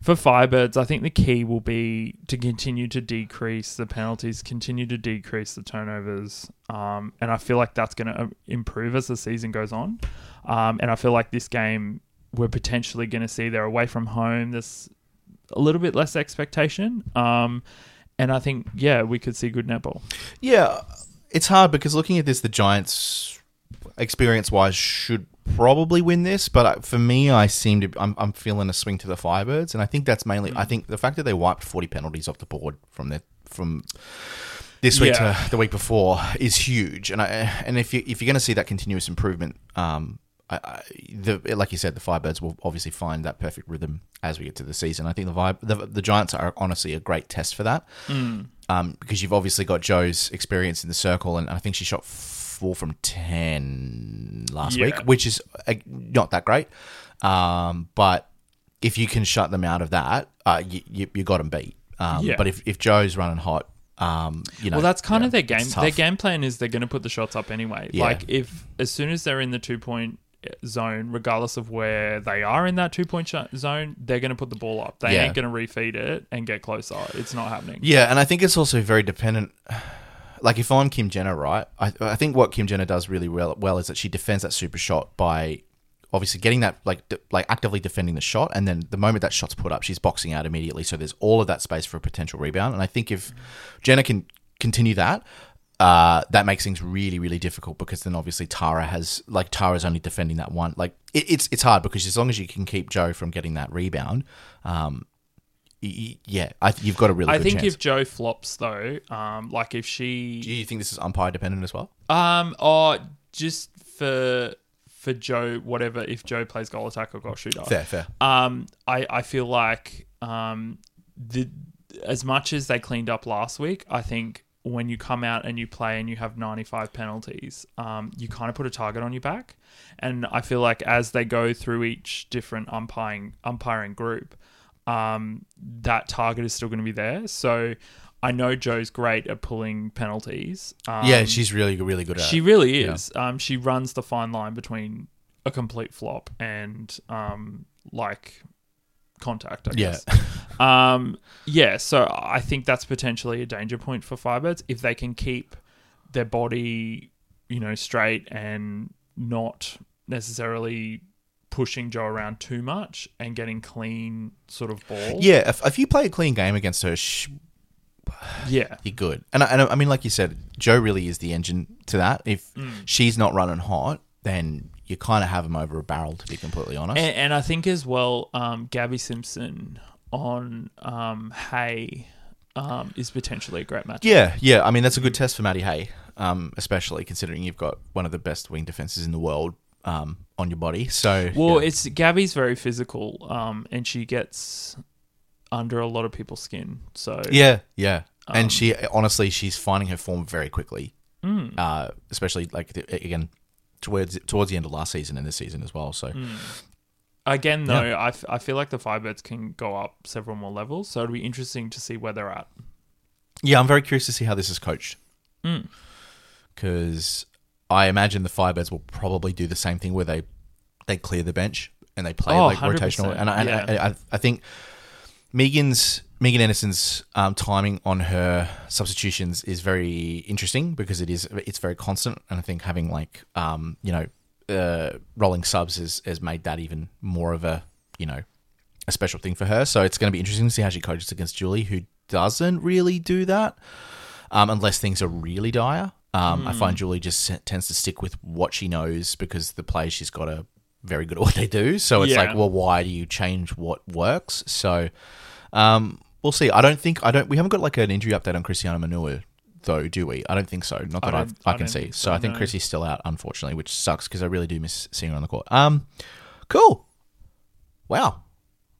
for 0.00 0.14
Firebirds, 0.14 0.76
I 0.76 0.84
think 0.84 1.02
the 1.02 1.08
key 1.08 1.44
will 1.44 1.62
be 1.62 2.16
to 2.28 2.36
continue 2.36 2.86
to 2.88 3.00
decrease 3.00 3.74
the 3.76 3.86
penalties, 3.86 4.42
continue 4.42 4.84
to 4.84 4.98
decrease 4.98 5.54
the 5.54 5.62
turnovers, 5.62 6.50
um, 6.68 7.14
and 7.22 7.30
I 7.30 7.38
feel 7.38 7.56
like 7.56 7.72
that's 7.72 7.94
going 7.94 8.08
to 8.08 8.30
improve 8.46 8.94
as 8.96 9.06
the 9.06 9.16
season 9.16 9.50
goes 9.50 9.72
on. 9.72 9.98
Um, 10.44 10.78
and 10.82 10.90
I 10.90 10.96
feel 10.96 11.12
like 11.12 11.30
this 11.30 11.48
game 11.48 12.00
we're 12.36 12.48
potentially 12.48 13.06
going 13.06 13.22
to 13.22 13.28
see 13.28 13.48
they're 13.48 13.64
away 13.64 13.86
from 13.86 14.06
home. 14.06 14.50
There's 14.50 14.90
a 15.52 15.58
little 15.60 15.80
bit 15.80 15.94
less 15.94 16.16
expectation. 16.16 17.04
Um, 17.16 17.62
and 18.18 18.32
I 18.32 18.38
think, 18.38 18.68
yeah, 18.74 19.02
we 19.02 19.18
could 19.18 19.36
see 19.36 19.48
good 19.50 19.66
netball. 19.66 20.02
Yeah, 20.40 20.80
it's 21.30 21.46
hard 21.48 21.70
because 21.70 21.94
looking 21.94 22.18
at 22.18 22.26
this, 22.26 22.40
the 22.40 22.48
Giants, 22.48 23.40
experience 23.98 24.50
wise, 24.52 24.74
should 24.76 25.26
probably 25.56 26.00
win 26.00 26.22
this. 26.22 26.48
But 26.48 26.84
for 26.84 26.98
me, 26.98 27.30
I 27.30 27.46
seem 27.46 27.80
to, 27.82 27.90
I'm, 27.96 28.14
I'm 28.18 28.32
feeling 28.32 28.68
a 28.70 28.72
swing 28.72 28.98
to 28.98 29.06
the 29.06 29.16
Firebirds, 29.16 29.74
and 29.74 29.82
I 29.82 29.86
think 29.86 30.06
that's 30.06 30.24
mainly, 30.24 30.52
I 30.56 30.64
think 30.64 30.86
the 30.86 30.98
fact 30.98 31.16
that 31.16 31.24
they 31.24 31.34
wiped 31.34 31.64
40 31.64 31.86
penalties 31.88 32.28
off 32.28 32.38
the 32.38 32.46
board 32.46 32.76
from 32.90 33.08
their 33.08 33.22
from 33.44 33.84
this 34.80 35.00
week 35.00 35.14
Yeah. 35.14 35.34
to 35.34 35.50
the 35.50 35.56
week 35.56 35.70
before 35.70 36.18
is 36.40 36.56
huge. 36.56 37.10
And 37.10 37.20
I, 37.22 37.26
and 37.64 37.78
if 37.78 37.94
you 37.94 38.02
if 38.06 38.20
you're 38.20 38.26
going 38.26 38.34
to 38.34 38.40
see 38.40 38.54
that 38.54 38.66
continuous 38.66 39.08
improvement, 39.08 39.56
um. 39.76 40.18
I, 40.64 40.68
I, 40.68 40.82
the 41.12 41.54
like 41.56 41.72
you 41.72 41.78
said, 41.78 41.94
the 41.94 42.00
Firebirds 42.00 42.40
will 42.40 42.56
obviously 42.62 42.90
find 42.90 43.24
that 43.24 43.38
perfect 43.38 43.68
rhythm 43.68 44.00
as 44.22 44.38
we 44.38 44.44
get 44.46 44.56
to 44.56 44.62
the 44.62 44.74
season. 44.74 45.06
I 45.06 45.12
think 45.12 45.26
the 45.28 45.34
vibe, 45.34 45.58
the, 45.62 45.74
the 45.86 46.02
Giants 46.02 46.34
are 46.34 46.52
honestly 46.56 46.94
a 46.94 47.00
great 47.00 47.28
test 47.28 47.54
for 47.54 47.62
that 47.62 47.86
um, 48.08 48.96
because 49.00 49.22
you've 49.22 49.32
obviously 49.32 49.64
got 49.64 49.80
Jo's 49.80 50.30
experience 50.30 50.82
in 50.84 50.88
the 50.88 50.94
circle, 50.94 51.36
and 51.38 51.48
I 51.50 51.58
think 51.58 51.74
she 51.74 51.84
shot 51.84 52.04
four 52.04 52.74
from 52.74 52.94
ten 53.02 54.46
last 54.52 54.76
Yeah. 54.76 54.86
week, 54.86 54.96
which 55.04 55.26
is 55.26 55.42
uh, 55.66 55.74
not 55.86 56.30
that 56.30 56.44
great. 56.44 56.68
Um, 57.22 57.88
but 57.94 58.28
if 58.82 58.98
you 58.98 59.06
can 59.06 59.24
shut 59.24 59.50
them 59.50 59.64
out 59.64 59.82
of 59.82 59.90
that, 59.90 60.28
uh, 60.44 60.62
you, 60.66 60.82
you, 60.90 61.06
you 61.14 61.24
got 61.24 61.38
them 61.38 61.48
beat. 61.48 61.76
Um, 61.98 62.24
Yeah. 62.24 62.34
But 62.36 62.46
if, 62.46 62.62
if 62.66 62.78
Jo's 62.78 63.16
running 63.16 63.38
hot, 63.38 63.68
um, 63.98 64.42
you 64.60 64.70
know, 64.70 64.78
Well, 64.78 64.82
that's 64.82 65.00
kind 65.00 65.22
yeah, 65.22 65.26
of 65.26 65.32
their 65.32 65.42
game. 65.42 65.66
Their 65.68 65.90
game 65.90 66.16
plan 66.16 66.42
is 66.44 66.58
they're 66.58 66.68
going 66.68 66.82
to 66.82 66.88
put 66.88 67.02
the 67.02 67.08
shots 67.08 67.36
up 67.36 67.50
anyway. 67.50 67.90
Yeah. 67.92 68.04
Like 68.04 68.24
if 68.28 68.66
as 68.78 68.90
soon 68.90 69.08
as 69.10 69.22
they're 69.24 69.40
in 69.40 69.52
the 69.52 69.58
two 69.60 69.78
point 69.78 70.18
zone, 70.66 71.10
regardless 71.10 71.56
of 71.56 71.70
where 71.70 72.20
they 72.20 72.42
are 72.42 72.66
in 72.66 72.74
that 72.76 72.92
two 72.92 73.04
point 73.04 73.28
sh- 73.28 73.34
zone, 73.56 73.96
they're 73.98 74.20
going 74.20 74.30
to 74.30 74.34
put 74.36 74.50
the 74.50 74.56
ball 74.56 74.80
up. 74.80 74.98
They 75.00 75.14
Yeah. 75.14 75.24
ain't 75.24 75.34
going 75.34 75.44
to 75.44 75.50
refeed 75.50 75.94
it 75.94 76.26
and 76.30 76.46
get 76.46 76.62
closer. 76.62 76.96
It's 77.14 77.34
not 77.34 77.48
happening. 77.48 77.80
Yeah, 77.82 78.10
and 78.10 78.18
I 78.18 78.24
think 78.24 78.42
it's 78.42 78.56
also 78.56 78.80
very 78.80 79.02
dependent. 79.02 79.52
Like 80.40 80.58
if 80.58 80.70
I'm 80.70 80.90
Kim 80.90 81.08
Jenner, 81.10 81.34
right? 81.34 81.66
I, 81.78 81.92
I 82.00 82.16
think 82.16 82.36
what 82.36 82.52
Kim 82.52 82.66
Jenner 82.66 82.84
does 82.84 83.08
really 83.08 83.28
well, 83.28 83.56
well 83.58 83.78
is 83.78 83.86
that 83.86 83.96
she 83.96 84.08
defends 84.08 84.42
that 84.42 84.52
super 84.52 84.76
shot 84.78 85.16
by 85.16 85.62
obviously 86.12 86.38
getting 86.38 86.60
that 86.60 86.78
like 86.84 87.08
de- 87.08 87.18
like 87.32 87.46
actively 87.48 87.80
defending 87.80 88.14
the 88.14 88.20
shot, 88.20 88.50
and 88.54 88.68
then 88.68 88.82
the 88.90 88.96
moment 88.98 89.22
that 89.22 89.32
shot's 89.32 89.54
put 89.54 89.72
up, 89.72 89.82
she's 89.82 89.98
boxing 89.98 90.32
out 90.32 90.44
immediately. 90.46 90.82
So 90.82 90.96
there's 90.96 91.14
all 91.18 91.40
of 91.40 91.46
that 91.46 91.62
space 91.62 91.86
for 91.86 91.96
a 91.96 92.00
potential 92.00 92.38
rebound. 92.38 92.74
And 92.74 92.82
I 92.82 92.86
think 92.86 93.10
if 93.10 93.32
Jenner 93.82 94.02
can 94.02 94.26
continue 94.60 94.94
that. 94.94 95.22
Uh, 95.80 96.22
that 96.30 96.46
makes 96.46 96.62
things 96.62 96.80
really, 96.80 97.18
really 97.18 97.38
difficult 97.38 97.78
because 97.78 98.02
then 98.04 98.14
obviously 98.14 98.46
Tara 98.46 98.86
has 98.86 99.22
like 99.26 99.48
Tara's 99.50 99.84
only 99.84 99.98
defending 99.98 100.36
that 100.36 100.52
one. 100.52 100.72
Like 100.76 100.94
it, 101.12 101.28
it's 101.28 101.48
it's 101.50 101.62
hard 101.62 101.82
because 101.82 102.06
as 102.06 102.16
long 102.16 102.28
as 102.28 102.38
you 102.38 102.46
can 102.46 102.64
keep 102.64 102.90
Jo 102.90 103.12
from 103.12 103.30
getting 103.30 103.54
that 103.54 103.72
rebound, 103.72 104.22
um, 104.64 105.04
y- 105.82 106.16
yeah, 106.26 106.52
I, 106.62 106.72
you've 106.80 106.96
got 106.96 107.10
a 107.10 107.12
really. 107.12 107.32
I 107.32 107.38
think 107.40 107.60
chance. 107.60 107.74
if 107.74 107.78
Jo 107.80 108.04
flops 108.04 108.56
though, 108.56 109.00
um, 109.10 109.50
like 109.50 109.74
if 109.74 109.84
she 109.84 110.40
Do 110.42 110.52
you 110.52 110.64
think 110.64 110.80
this 110.80 110.92
is 110.92 110.98
umpire 111.00 111.32
dependent 111.32 111.64
as 111.64 111.74
well? 111.74 111.90
Um, 112.08 112.54
or 112.60 112.98
just 113.32 113.70
for 113.84 114.54
for 114.88 115.12
Jo, 115.12 115.58
whatever. 115.58 116.04
If 116.04 116.24
Jo 116.24 116.44
plays 116.44 116.68
goal 116.68 116.86
attack 116.86 117.16
or 117.16 117.20
goal 117.20 117.34
shooter, 117.34 117.64
Fair, 117.64 117.84
fair. 117.84 118.06
Um, 118.20 118.66
I 118.86 119.06
I 119.10 119.22
feel 119.22 119.46
like 119.46 120.06
um 120.22 120.78
the 121.16 121.48
as 122.04 122.24
much 122.24 122.52
as 122.52 122.68
they 122.68 122.78
cleaned 122.78 123.10
up 123.10 123.26
last 123.26 123.58
week, 123.58 123.84
I 123.90 124.02
think 124.02 124.43
when 124.64 124.88
you 124.88 124.96
come 124.96 125.22
out 125.22 125.44
and 125.44 125.58
you 125.58 125.66
play 125.66 126.00
and 126.00 126.08
you 126.08 126.16
have 126.16 126.38
95 126.38 126.92
penalties, 126.92 127.66
um, 127.76 128.10
you 128.16 128.28
kind 128.28 128.48
of 128.48 128.54
put 128.54 128.66
a 128.66 128.70
target 128.70 129.02
on 129.02 129.12
your 129.12 129.20
back. 129.20 129.56
And 129.98 130.26
I 130.32 130.40
feel 130.40 130.60
like 130.60 130.82
as 130.82 131.12
they 131.12 131.24
go 131.24 131.52
through 131.52 131.84
each 131.84 132.28
different 132.30 132.72
umpiring 132.72 133.34
umpiring 133.44 133.92
group, 133.92 134.34
um, 134.86 135.44
that 135.82 136.08
target 136.08 136.44
is 136.44 136.54
still 136.54 136.68
going 136.68 136.78
to 136.78 136.84
be 136.84 136.92
there. 136.92 137.26
So 137.28 137.74
I 138.22 138.32
know 138.32 138.56
Jo's 138.56 138.88
great 138.88 139.26
at 139.26 139.42
pulling 139.42 139.90
penalties. 139.90 140.74
Um, 140.88 141.06
yeah, 141.06 141.26
she's 141.26 141.52
really, 141.52 141.76
really 141.76 142.04
good 142.04 142.16
at 142.16 142.24
it. 142.24 142.26
she 142.26 142.38
it. 142.38 142.44
really 142.44 142.82
is. 142.82 143.12
Um, 143.14 143.38
she 143.38 143.58
runs 143.58 143.92
the 143.92 144.02
fine 144.02 144.32
line 144.32 144.54
between 144.54 145.08
a 145.44 145.50
complete 145.50 145.92
flop 145.92 146.30
and 146.40 146.98
um, 147.10 147.66
like 147.92 148.42
contact. 149.24 149.66
I 149.68 149.72
Yeah. 149.76 149.96
guess. 150.06 150.60
um, 150.60 151.18
yeah. 151.46 151.76
So 151.78 152.06
I 152.12 152.40
think 152.40 152.64
that's 152.64 152.84
potentially 152.84 153.42
a 153.42 153.46
danger 153.46 153.78
point 153.78 154.04
for 154.04 154.16
Firebirds 154.16 154.62
if 154.68 154.80
they 154.80 154.94
can 154.94 155.14
keep 155.14 155.56
their 156.12 156.24
body, 156.24 157.10
you 157.48 157.58
know, 157.60 157.74
straight 157.74 158.28
and 158.30 158.92
not 159.16 159.76
necessarily 160.06 161.00
pushing 161.50 161.90
Jo 161.90 162.02
around 162.02 162.40
too 162.40 162.62
much 162.62 163.08
and 163.20 163.34
getting 163.36 163.60
clean 163.60 164.32
sort 164.48 164.70
of 164.70 164.86
ball. 164.88 165.18
Yeah, 165.20 165.48
if, 165.48 165.64
if 165.64 165.78
you 165.78 165.86
play 165.86 166.06
a 166.06 166.10
clean 166.10 166.34
game 166.34 166.54
against 166.56 166.82
her, 166.82 166.96
sh- 166.96 167.28
Yeah. 168.48 168.76
you're 168.82 168.94
good. 168.94 169.24
And 169.32 169.42
I, 169.42 169.46
and 169.46 169.62
I 169.62 169.74
mean, 169.76 169.88
like 169.88 170.04
you 170.04 170.10
said, 170.10 170.36
Jo 170.58 170.76
really 170.78 171.06
is 171.08 171.18
the 171.18 171.32
engine 171.32 171.66
to 171.86 171.96
that. 171.98 172.22
If 172.24 172.52
Mm. 172.54 172.70
she's 172.84 173.16
not 173.16 173.34
running 173.34 173.58
hot, 173.58 174.00
then 174.24 174.70
you 174.94 174.98
kind 174.98 175.24
of 175.24 175.30
have 175.30 175.44
him 175.44 175.56
over 175.56 175.78
a 175.78 175.82
barrel, 175.82 176.14
to 176.14 176.26
be 176.28 176.36
completely 176.36 176.76
honest. 176.76 176.98
And, 176.98 177.16
and 177.16 177.34
I 177.34 177.40
think 177.40 177.66
as 177.66 177.84
well, 177.84 178.30
um, 178.32 178.68
Gabby 178.70 178.98
Simpson 178.98 179.80
on 180.12 180.70
um, 180.78 181.32
Hay 181.50 182.06
um, 182.54 182.94
is 182.96 183.10
potentially 183.10 183.62
a 183.62 183.64
great 183.64 183.86
match. 183.86 184.04
yeah, 184.04 184.36
yeah. 184.40 184.64
I 184.64 184.70
mean, 184.70 184.84
that's 184.84 184.96
a 184.96 185.00
good 185.00 185.14
test 185.14 185.34
for 185.34 185.42
Maddie 185.42 185.62
Hay, 185.62 185.90
um, 186.16 186.52
especially 186.56 187.04
considering 187.04 187.42
you've 187.42 187.56
got 187.56 187.78
one 187.92 188.06
of 188.06 188.12
the 188.12 188.18
best 188.18 188.50
wing 188.50 188.64
defenses 188.64 189.04
in 189.04 189.10
the 189.10 189.18
world 189.18 189.54
um, 189.84 190.18
on 190.38 190.48
your 190.48 190.58
body. 190.58 190.86
So, 190.86 191.32
Well, 191.34 191.60
yeah. 191.60 191.66
it's 191.66 191.88
Gabby's 191.88 192.32
very 192.34 192.54
physical, 192.54 193.26
um, 193.28 193.66
and 193.72 193.84
she 193.84 194.04
gets 194.04 194.76
under 195.50 195.80
a 195.80 195.88
lot 195.88 196.04
of 196.04 196.12
people's 196.12 196.40
skin. 196.40 196.80
So 196.94 197.20
yeah, 197.30 197.60
yeah. 197.74 198.02
And 198.28 198.50
she 198.52 198.74
honestly, 198.92 199.28
she's 199.30 199.56
finding 199.58 199.88
her 199.88 199.96
form 199.96 200.24
very 200.24 200.48
quickly. 200.48 200.94
Mm. 201.24 201.54
uh, 201.56 201.88
especially 202.10 202.46
like 202.52 202.74
the, 202.74 202.84
again 202.94 203.30
towards 203.84 204.18
towards 204.26 204.50
the 204.50 204.56
end 204.56 204.66
of 204.66 204.72
last 204.72 204.90
season 204.92 205.16
and 205.16 205.24
this 205.26 205.36
season 205.36 205.62
as 205.62 205.72
well. 205.72 205.92
So 205.92 206.08
Mm. 206.08 206.36
Again, 207.26 207.64
though, 207.64 207.74
I, 207.92 208.08
f- 208.08 208.24
I 208.28 208.36
feel 208.38 208.54
like 208.54 208.68
the 208.68 208.78
Firebirds 208.78 209.22
can 209.22 209.52
go 209.56 209.76
up 209.76 210.06
several 210.06 210.36
more 210.36 210.50
levels, 210.52 210.90
so 210.90 211.02
it'll 211.02 211.12
be 211.14 211.24
interesting 211.24 211.70
to 211.70 211.80
see 211.80 211.96
where 211.96 212.12
they're 212.12 212.30
at. 212.30 212.48
yeah, 213.42 213.58
I'm 213.58 213.66
very 213.66 213.80
curious 213.80 214.04
to 214.06 214.12
see 214.12 214.26
how 214.26 214.34
this 214.34 214.50
is 214.50 214.58
coached 214.58 214.96
Mm. 215.42 215.68
because 216.54 217.24
I 217.70 217.86
imagine 217.88 218.22
the 218.24 218.28
Firebirds 218.28 218.70
will 218.70 218.80
probably 218.80 219.32
do 219.32 219.46
the 219.46 219.56
same 219.56 219.78
thing 219.78 219.94
where 219.94 220.04
they 220.04 220.22
they 220.86 220.98
clear 220.98 221.22
the 221.22 221.32
bench 221.32 221.72
and 221.96 222.06
they 222.06 222.12
play 222.12 222.34
Oh, 222.36 222.46
like 222.46 222.58
rotational. 222.58 223.14
100%, 223.16 223.20
And, 223.20 223.30
I, 223.30 223.40
and 223.40 223.48
yeah. 223.48 223.82
I, 223.82 223.86
I, 223.88 223.94
I 224.12 224.18
think 224.18 224.42
Megan's 225.32 226.02
Megan 226.20 226.40
Anderson's 226.40 227.04
um, 227.14 227.34
timing 227.34 227.80
on 227.84 228.00
her 228.00 228.48
substitutions 228.68 229.44
is 229.44 229.60
very 229.60 230.18
interesting 230.28 230.74
because 230.74 231.00
it 231.00 231.10
is 231.10 231.26
it's 231.46 231.58
very 231.58 231.74
constant, 231.74 232.22
and 232.30 232.38
I 232.38 232.42
think 232.42 232.62
having 232.62 232.90
like 232.90 233.24
um, 233.34 233.76
you 233.82 233.92
know 233.92 234.06
uh, 234.48 234.98
rolling 235.16 235.44
subs 235.44 235.76
has, 235.76 236.00
has 236.04 236.20
made 236.22 236.44
that 236.44 236.58
even 236.60 236.88
more 237.00 237.32
of 237.32 237.44
a 237.44 237.64
you 237.98 238.06
know 238.06 238.22
a 238.86 238.92
special 238.92 239.18
thing 239.18 239.34
for 239.34 239.46
her. 239.46 239.64
So 239.64 239.82
it's 239.82 239.98
going 239.98 240.08
to 240.08 240.12
be 240.12 240.18
interesting 240.20 240.46
to 240.46 240.54
see 240.54 240.62
how 240.62 240.68
she 240.68 240.80
coaches 240.80 241.10
against 241.10 241.36
Julie, 241.36 241.62
who 241.64 241.82
doesn't 242.08 242.60
really 242.62 242.98
do 242.98 243.24
that 243.24 243.56
um, 244.30 244.50
unless 244.50 244.78
things 244.78 245.02
are 245.02 245.08
really 245.08 245.50
dire. 245.50 245.92
Um, 246.12 246.46
I 246.46 246.52
find 246.52 246.76
Julie 246.76 247.00
just 247.00 247.28
tends 247.44 247.66
to 247.66 247.74
stick 247.74 248.00
with 248.00 248.22
what 248.22 248.54
she 248.54 248.68
knows 248.68 249.16
because 249.16 249.52
the 249.52 249.64
players 249.64 249.92
she's 249.94 250.10
got 250.10 250.28
are 250.28 250.46
very 250.84 251.06
good 251.06 251.18
at 251.18 251.22
what 251.22 251.34
they 251.34 251.48
do. 251.48 251.78
So 251.78 252.02
it's 252.02 252.12
Yeah. 252.12 252.22
like, 252.22 252.36
well, 252.36 252.50
why 252.50 252.84
do 252.84 252.88
you 252.88 253.04
change 253.04 253.50
what 253.56 253.80
works? 253.88 254.44
So 254.46 254.90
um, 255.52 256.00
we'll 256.24 256.32
see. 256.32 256.50
I 256.50 256.60
don't 256.60 256.80
think 256.80 257.04
I 257.04 257.12
don't. 257.12 257.28
We 257.28 257.36
haven't 257.36 257.50
got 257.50 257.60
like 257.60 257.76
an 257.76 257.92
injury 257.92 258.12
update 258.12 258.34
on 258.34 258.42
Kristiana 258.42 258.82
Manu'a 258.84 259.22
though, 259.62 259.86
do 259.86 260.06
we? 260.06 260.24
I 260.28 260.34
don't 260.34 260.48
think 260.48 260.64
so. 260.64 260.76
Not 260.90 261.02
that 261.02 261.14
I, 261.14 261.18
don't- 261.24 261.38
I, 261.46 261.52
I 261.52 261.56
can 261.56 261.68
see. 261.68 261.90
so, 261.92 262.12
I 262.12 262.18
think. 262.18 262.36
Chrissy's 262.36 262.64
still 262.64 262.82
out, 262.82 263.00
unfortunately, 263.04 263.54
which 263.54 263.72
sucks 263.72 264.08
because 264.08 264.22
I 264.22 264.26
really 264.26 264.46
do 264.48 264.58
miss 264.58 264.88
seeing 264.90 265.10
her 265.12 265.16
on 265.16 265.22
the 265.22 265.28
court. 265.28 265.46
Um, 265.52 265.86
cool. 266.48 266.86
Wow. 267.88 268.22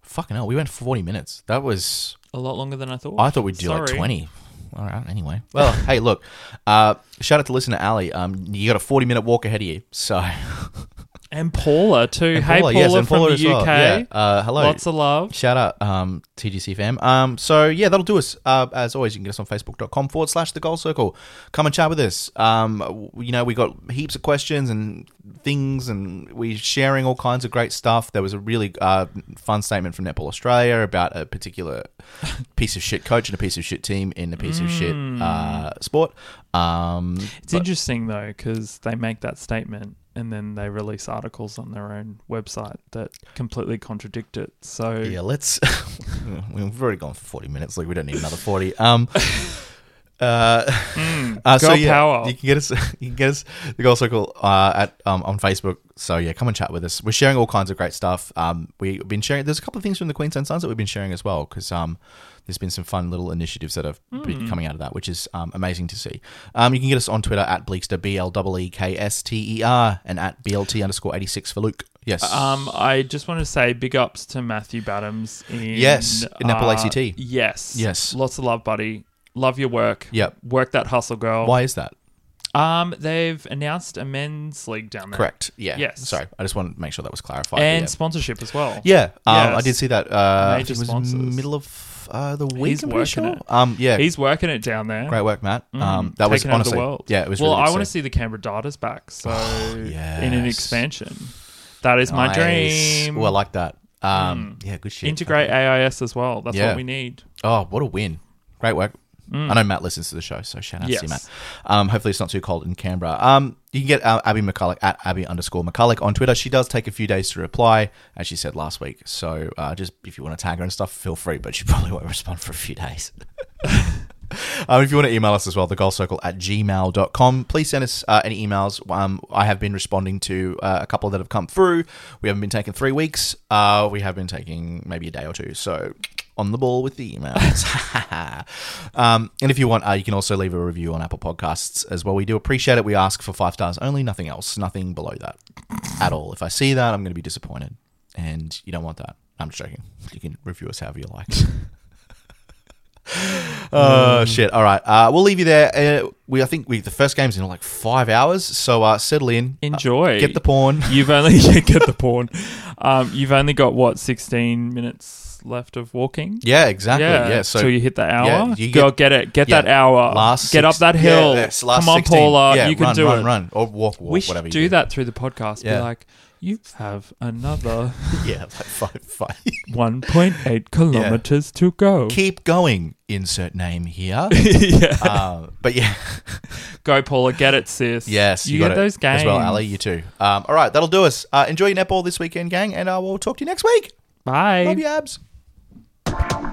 Fucking 0.03 0.34
hell, 0.36 0.47
we 0.47 0.57
went 0.57 0.68
for 0.68 0.84
forty 0.84 1.03
minutes. 1.03 1.42
That 1.47 1.62
was 1.62 2.16
A 2.34 2.38
lot 2.40 2.57
longer 2.57 2.76
than 2.76 2.90
I 2.90 2.97
thought. 2.97 3.14
I 3.18 3.30
thought 3.30 3.45
we'd 3.45 3.57
do 3.57 3.68
like 3.70 3.86
20. 3.86 4.28
All 4.76 4.84
right, 4.84 5.09
anyway. 5.09 5.40
Well, 5.53 5.72
hey, 5.84 6.01
look. 6.01 6.22
Uh, 6.66 6.97
shout 7.20 7.38
out 7.38 7.47
to 7.47 7.53
listener 7.53 7.78
Ali. 7.80 8.12
Um, 8.12 8.45
you 8.49 8.66
got 8.68 8.74
a 8.76 8.80
40 8.80 9.07
minute 9.07 9.20
walk 9.22 9.45
ahead 9.45 9.62
of 9.62 9.66
you. 9.68 9.82
So, 9.92 10.16
And 11.35 11.53
Paula, 11.53 12.07
too. 12.07 12.35
And 12.37 12.45
hey, 12.45 12.61
Paula, 12.61 12.72
yes, 12.72 12.95
and 12.95 13.09
from 13.09 13.16
Paula 13.18 13.28
the 13.30 13.35
as 13.35 13.45
well. 13.45 13.61
UK. 13.62 13.66
Yeah. 13.66 14.05
Uh, 14.12 14.43
hello. 14.45 14.62
Lots 14.62 14.87
of 14.87 14.95
love. 14.95 15.35
Shout 15.35 15.57
out 15.57 15.82
um, 15.82 16.22
TGC 16.37 16.76
fam. 16.76 16.97
Um, 17.01 17.39
so 17.39 17.68
yeah, 17.68 17.89
that'll 17.89 18.05
do 18.05 18.18
us. 18.18 18.37
Uh, 18.47 18.68
as 18.72 18.95
always, 18.95 19.14
you 19.14 19.18
can 19.18 19.24
get 19.24 19.30
us 19.30 19.41
on 19.41 19.47
facebook.com 19.47 20.11
forward 20.11 20.28
slash 20.28 20.53
the 20.53 20.61
goal 20.61 20.76
circle. 20.76 21.16
Come 21.51 21.66
and 21.66 21.74
chat 21.74 21.91
with 21.91 21.99
us. 21.99 22.30
Um, 22.37 23.11
you 23.18 23.32
know, 23.32 23.43
we 23.43 23.53
got 23.55 23.76
heaps 23.91 24.14
of 24.14 24.22
questions 24.22 24.70
and 24.70 25.11
things, 25.43 25.89
and 25.89 26.30
we're 26.32 26.57
sharing 26.57 27.05
all 27.05 27.16
kinds 27.16 27.45
of 27.45 27.51
great 27.51 27.72
stuff. 27.72 28.12
There 28.12 28.22
was 28.22 28.32
a 28.32 28.39
really 28.39 28.72
uh, 28.80 29.07
fun 29.37 29.62
statement 29.62 29.97
from 29.97 30.05
Netball 30.05 30.28
Australia 30.28 30.78
about 30.82 31.16
a 31.16 31.26
particular 31.26 31.82
piece 32.57 32.76
of 32.76 32.82
shit 32.85 33.05
coach 33.05 33.28
and 33.28 33.35
a 33.35 33.39
piece 33.39 33.57
of 33.57 33.64
shit 33.64 33.82
team 33.82 34.12
in 34.14 34.32
a 34.32 34.37
piece 34.37 34.61
of 34.61 34.70
shit 34.70 34.95
uh, 35.20 35.72
sport. 35.80 36.12
Um, 36.55 37.16
It's 37.43 37.53
but- 37.53 37.59
interesting, 37.59 38.07
though, 38.07 38.28
because 38.28 38.78
they 38.78 38.95
make 38.95 39.22
that 39.22 39.37
statement 39.37 39.97
and 40.14 40.32
then 40.32 40.54
they 40.54 40.68
release 40.68 41.08
articles 41.08 41.58
on 41.58 41.72
their 41.72 41.92
own 41.92 42.20
website 42.30 42.76
that 42.92 43.10
completely 43.34 43.78
contradict 43.78 44.36
it. 44.36 44.52
So, 44.60 45.00
Yeah, 45.00 45.20
let's. 45.20 45.58
we've 46.52 46.80
already 46.82 46.98
gone 46.98 47.14
for 47.14 47.24
forty 47.24 47.48
minutes. 47.48 47.76
Like 47.76 47.86
we 47.86 47.94
don't 47.94 48.06
need 48.06 48.16
another 48.16 48.36
forty. 48.36 48.74
Um. 48.76 49.08
Uh, 50.20 50.64
uh, 51.44 51.58
so 51.58 51.72
yeah, 51.72 51.92
power. 51.92 52.26
you 52.28 52.34
can 52.34 52.46
get 52.46 52.56
us. 52.56 52.70
You 53.00 53.08
can 53.08 53.16
get 53.16 53.30
us 53.30 53.44
the 53.76 53.82
Goal 53.82 53.96
Circle 53.96 54.32
uh, 54.40 54.72
at 54.74 55.00
um, 55.04 55.22
on 55.24 55.38
Facebook. 55.38 55.78
So 55.96 56.16
yeah, 56.16 56.32
come 56.32 56.48
and 56.48 56.56
chat 56.56 56.72
with 56.72 56.84
us. 56.84 57.02
We're 57.02 57.12
sharing 57.12 57.36
all 57.36 57.46
kinds 57.46 57.70
of 57.70 57.76
great 57.76 57.92
stuff. 57.92 58.32
Um, 58.36 58.68
we've 58.80 59.06
been 59.06 59.20
sharing. 59.20 59.44
There's 59.44 59.58
a 59.58 59.62
couple 59.62 59.78
of 59.78 59.82
things 59.82 59.98
from 59.98 60.08
the 60.08 60.14
Queensland 60.14 60.46
Suns 60.46 60.62
that 60.62 60.68
we've 60.68 60.76
been 60.76 60.86
sharing 60.86 61.12
as 61.12 61.24
well 61.24 61.44
because 61.44 61.70
um, 61.72 61.98
there's 62.46 62.58
been 62.58 62.70
some 62.70 62.84
fun 62.84 63.10
little 63.10 63.30
initiatives 63.30 63.74
that 63.74 63.84
have 63.84 64.00
been 64.22 64.48
coming 64.48 64.66
out 64.66 64.72
of 64.72 64.78
that, 64.78 64.94
which 64.94 65.08
is 65.08 65.28
um, 65.34 65.50
amazing 65.54 65.86
to 65.88 65.96
see. 65.96 66.20
Um, 66.54 66.74
you 66.74 66.80
can 66.80 66.88
get 66.88 66.96
us 66.96 67.08
on 67.08 67.22
Twitter 67.22 67.42
at 67.42 67.66
Bleekster 67.66 68.00
B 68.00 68.16
L 68.16 68.32
E 68.58 68.64
E 68.64 68.70
K 68.70 68.96
S 68.96 69.22
T 69.22 69.58
E 69.58 69.62
R 69.62 70.00
and 70.04 70.18
at 70.20 70.42
BLT 70.42 70.82
underscore 70.82 71.16
eighty 71.16 71.26
six 71.26 71.50
for 71.52 71.60
Luke. 71.60 71.84
Yes. 72.04 72.30
Um, 72.32 72.68
I 72.74 73.02
just 73.02 73.28
want 73.28 73.40
to 73.40 73.46
say 73.46 73.72
big 73.72 73.96
ups 73.96 74.26
to 74.26 74.42
Matthew 74.42 74.82
Badams 74.82 75.48
in 75.50 75.62
Yes, 75.62 76.24
in 76.40 76.50
Apple 76.50 76.68
uh, 76.68 76.74
ACT. 76.74 76.96
Yes, 77.16 77.76
Yes. 77.76 78.14
lots 78.14 78.38
of 78.38 78.44
love, 78.44 78.62
buddy. 78.62 79.04
Love 79.35 79.59
your 79.59 79.68
work. 79.68 80.07
Yep. 80.12 80.37
work 80.45 80.72
that 80.72 80.87
hustle, 80.89 81.16
girl. 81.16 81.47
Why 81.47 81.62
is 81.62 81.74
that? 81.74 81.93
Um, 82.55 82.95
they've 82.97 83.45
announced 83.51 83.97
a 83.97 84.05
men's 84.05 84.68
league 84.68 84.89
down 84.89 85.11
there, 85.11 85.16
Correct. 85.16 85.51
Yeah. 85.57 85.76
Yes. 85.76 86.09
Sorry, 86.09 86.26
I 86.39 86.45
just 86.45 86.55
wanted 86.55 86.74
to 86.76 86.80
make 86.80 86.93
sure 86.93 87.03
that 87.03 87.11
was 87.11 87.20
clarified. 87.20 87.61
and 87.61 87.82
yeah. 87.82 87.87
sponsorship 87.87 88.41
as 88.43 88.55
well. 88.55 88.80
Yeah, 88.85 89.11
um, 89.26 89.35
Yes. 89.35 89.57
I 89.57 89.61
did 89.62 89.74
see 89.76 89.87
that. 89.89 90.12
Uh, 90.12 90.55
Major 90.59 90.74
was 90.78 90.87
sponsors. 90.87 91.14
middle 91.35 91.55
of 91.57 92.09
uh, 92.12 92.37
the 92.37 92.47
week. 92.47 92.66
He's 92.70 92.82
I'm 92.85 92.91
working 92.91 93.07
sure. 93.07 93.32
it. 93.32 93.43
Um, 93.49 93.74
yeah, 93.80 93.97
He's 93.97 94.16
working 94.16 94.51
it 94.51 94.62
down 94.62 94.87
there. 94.87 95.09
great 95.09 95.22
work, 95.22 95.43
Matt. 95.43 95.64
Mm, 95.72 95.82
Um, 95.82 96.14
that 96.18 96.30
was 96.30 96.43
taking 96.43 96.51
over 96.53 96.55
honestly, 96.55 96.72
the 96.72 96.78
world. 96.78 97.05
yeah, 97.09 97.22
it 97.22 97.28
was. 97.28 97.41
well, 97.41 97.57
really 97.57 97.62
I 97.64 97.70
want 97.70 97.80
to 97.80 97.87
see. 97.87 98.01
the 98.03 98.11
Canberra 98.11 98.41
Darters 98.41 98.76
back. 98.76 99.11
So 99.11 99.30
in 99.30 100.32
an 100.32 100.45
expansion, 100.45 101.16
that 101.82 101.99
is 101.99 102.12
my 102.12 102.32
dream. 102.32 103.16
Well, 103.16 103.26
I 103.26 103.30
like 103.30 103.53
that. 103.53 103.78
Um, 104.01 104.59
yeah, 104.62 104.76
good 104.76 104.93
shit. 104.93 105.09
Integrate 105.09 105.51
AIS 105.51 106.03
as 106.03 106.14
well. 106.14 106.43
That's 106.43 106.57
Yeah. 106.57 106.68
what 106.68 106.76
we 106.76 106.85
need. 106.85 107.24
Oh, 107.43 107.64
what 107.70 107.82
a 107.82 107.87
win! 107.87 108.20
Great 108.61 108.74
work. 108.76 108.93
Mm. 109.30 109.50
I 109.50 109.54
know 109.54 109.64
Matt 109.64 109.82
listens 109.82 110.10
to 110.10 110.14
the 110.14 110.20
show, 110.20 110.42
so 110.42 110.60
shout 110.60 110.82
out 110.82 110.88
Yes. 110.88 111.00
to 111.00 111.06
you, 111.06 111.10
Matt. 111.10 111.28
Um, 111.64 111.88
hopefully 111.88 112.10
it's 112.10 112.20
not 112.20 112.28
too 112.30 112.40
cold 112.40 112.64
in 112.66 112.74
Canberra. 112.74 113.16
Um, 113.18 113.56
you 113.72 113.80
can 113.80 113.88
get 113.88 114.04
uh, 114.04 114.20
Abby 114.24 114.42
McCulloch 114.42 114.76
at 114.82 114.98
Abby 115.04 115.26
underscore 115.26 115.64
McCulloch 115.64 116.02
on 116.02 116.12
Twitter. 116.14 116.34
She 116.34 116.50
does 116.50 116.68
take 116.68 116.86
a 116.86 116.90
few 116.90 117.06
days 117.06 117.30
to 117.30 117.40
reply, 117.40 117.90
as 118.16 118.26
she 118.26 118.36
said 118.36 118.54
last 118.54 118.80
week. 118.80 119.00
So 119.06 119.50
uh, 119.56 119.74
just 119.74 119.92
if 120.04 120.18
you 120.18 120.24
want 120.24 120.38
to 120.38 120.42
tag 120.42 120.58
her 120.58 120.62
and 120.62 120.72
stuff, 120.72 120.92
feel 120.92 121.16
free, 121.16 121.38
but 121.38 121.54
she 121.54 121.64
probably 121.66 121.90
won't 121.92 122.04
respond 122.04 122.40
for 122.40 122.50
a 122.50 122.54
few 122.54 122.74
days. 122.74 123.12
Um, 124.68 124.82
if 124.82 124.90
you 124.90 124.96
want 124.96 125.06
to 125.06 125.14
email 125.14 125.32
us 125.32 125.46
as 125.46 125.54
well, 125.54 125.68
thegoalcircle 125.68 126.18
at 126.24 126.38
gmail.com. 126.38 127.44
Please 127.44 127.70
send 127.70 127.84
us 127.84 128.02
uh, 128.08 128.20
any 128.24 128.44
emails. 128.44 128.80
Um, 128.90 129.20
I 129.30 129.44
have 129.44 129.60
been 129.60 129.72
responding 129.72 130.18
to 130.20 130.58
uh, 130.62 130.78
a 130.82 130.86
couple 130.86 131.08
that 131.10 131.18
have 131.18 131.28
come 131.28 131.46
through. 131.46 131.84
We 132.20 132.28
haven't 132.28 132.40
been 132.40 132.50
taking 132.50 132.72
three 132.72 132.90
weeks. 132.90 133.36
Uh, 133.50 133.88
we 133.92 134.00
have 134.00 134.16
been 134.16 134.26
taking 134.26 134.82
maybe 134.86 135.06
a 135.06 135.10
day 135.12 135.24
or 135.26 135.32
two. 135.34 135.54
So 135.54 135.92
on 136.37 136.51
the 136.53 136.59
ball 136.59 136.82
with 136.82 136.97
the 136.97 137.12
emails. 137.12 137.64
um, 138.95 139.30
and 139.41 139.51
if 139.51 139.59
you 139.59 139.68
want, 139.68 139.87
uh, 139.87 139.93
you 139.93 140.05
can 140.05 140.14
also 140.14 140.37
leave 140.37 140.55
a 140.55 140.59
review 140.59 140.95
on 140.95 141.03
Apple 141.03 141.18
Podcasts 141.18 141.85
as 141.91 142.05
well. 142.05 142.14
We 142.14 142.24
do 142.24 142.37
appreciate 142.37 142.78
it. 142.78 142.85
We 142.85 142.95
ask 142.95 143.22
for 143.22 143.32
five 143.32 143.55
stars 143.55 143.78
only, 143.78 144.03
nothing 144.03 144.28
else, 144.28 144.59
nothing 144.59 144.95
below 144.95 145.14
that 145.20 145.39
at 146.01 146.12
all. 146.12 146.32
If 146.32 146.43
I 146.43 146.49
see 146.49 146.74
that, 146.74 146.95
I'm 146.95 147.03
going 147.03 147.11
to 147.11 147.14
be 147.14 147.22
disappointed. 147.22 147.76
And 148.16 148.61
you 148.64 148.72
don't 148.72 148.85
want 148.85 148.99
that. 148.99 149.16
I'm 149.39 149.51
just 149.51 149.59
joking. 149.59 149.82
You 150.12 150.20
can 150.20 150.39
review 150.45 150.68
us 150.68 150.78
however 150.78 151.01
you 151.01 151.07
like. 151.12 151.28
Oh 153.72 154.24
shit! 154.26 154.53
All 154.53 154.62
right, 154.62 154.80
uh, 154.85 155.11
we'll 155.12 155.24
leave 155.24 155.39
you 155.39 155.45
there. 155.45 156.05
Uh, 156.05 156.09
we 156.26 156.43
I 156.43 156.47
think 156.47 156.68
we 156.68 156.80
the 156.80 156.91
first 156.91 157.16
game's 157.16 157.37
in 157.37 157.45
like 157.47 157.62
five 157.62 158.09
hours, 158.09 158.45
so 158.45 158.82
uh, 158.82 158.97
settle 158.99 159.28
in, 159.28 159.59
Enjoy. 159.61 160.20
get 160.20 160.32
the 160.32 160.41
porn. 160.41 160.82
You've 160.89 161.11
only 161.11 161.37
yeah, 161.37 161.61
get 161.66 161.85
the 161.85 161.93
porn. 161.93 162.30
Um, 162.78 163.11
you've 163.12 163.32
only 163.32 163.53
got 163.53 163.74
what 163.74 163.99
sixteen 163.99 164.72
minutes 164.72 165.23
left 165.45 165.76
of 165.76 165.92
walking. 165.95 166.40
Yeah, 166.42 166.66
exactly. 166.66 167.05
Yeah, 167.07 167.28
Yeah. 167.28 167.42
So 167.42 167.61
till 167.61 167.70
you 167.70 167.80
hit 167.80 167.95
the 167.95 168.03
hour. 168.05 168.26
yeah, 168.26 168.55
you 168.57 168.72
Go 168.72 168.90
get- 168.90 168.97
get 168.97 169.12
it. 169.12 169.32
Get 169.32 169.49
yeah, 169.49 169.62
that 169.62 169.70
hour. 169.70 170.12
last 170.14 170.53
get 170.53 170.64
up 170.64 170.76
that 170.78 170.95
hill. 170.95 171.34
last 171.34 171.61
Come 171.62 171.88
on, 171.88 171.99
16. 171.99 172.18
Paula. 172.18 172.57
Yeah, 172.57 172.68
you 172.68 172.76
can 172.76 172.84
run, 172.86 172.97
do 172.97 173.05
run, 173.07 173.18
it. 173.20 173.22
Run 173.24 173.49
or 173.53 173.66
walk, 173.66 174.01
walk 174.01 174.12
we 174.12 174.20
whatever 174.22 174.47
should 174.49 174.55
you 174.55 174.62
do 174.62 174.68
that 174.70 174.90
through 174.90 175.05
the 175.05 175.12
podcast. 175.12 175.64
Yeah. 175.64 175.76
Be 175.78 175.82
like, 175.82 176.07
you 176.40 176.59
have 176.74 177.12
another 177.22 177.92
Yeah, 178.26 178.40
like 178.42 178.51
five, 178.51 179.03
five. 179.03 179.40
1.8 179.70 180.70
kilometers 180.70 181.51
to 181.53 181.70
go. 181.72 182.09
Keep 182.09 182.45
going. 182.45 182.95
Insert 183.09 183.55
name 183.55 183.84
here. 183.86 184.28
yeah. 184.32 184.97
uh, 185.03 185.47
but 185.62 185.74
yeah, 185.74 185.95
Go, 186.84 187.01
Paula. 187.03 187.32
Get 187.32 187.55
it, 187.55 187.66
sis. 187.68 188.07
yes, 188.09 188.47
You, 188.47 188.59
got 188.59 188.68
get 188.68 188.74
those 188.74 188.97
games. 188.99 189.22
as 189.22 189.26
well, 189.26 189.38
Ali. 189.38 189.64
You 189.64 189.78
too. 189.78 190.03
Um, 190.20 190.45
all 190.49 190.55
right, 190.55 190.70
that'll 190.72 190.88
do 190.88 191.05
us. 191.05 191.24
Uh, 191.32 191.47
enjoy 191.49 191.66
your 191.68 191.76
netball 191.76 192.05
this 192.05 192.18
weekend, 192.18 192.51
gang, 192.51 192.74
and 192.74 192.88
uh, 192.90 192.99
we'll 193.03 193.18
talk 193.18 193.38
to 193.38 193.45
you 193.45 193.47
next 193.47 193.64
week. 193.64 193.92
Bye. 194.24 194.64
Love 194.64 194.78
you, 194.78 194.86
abs. 194.86 195.18
Wow. 196.07 196.43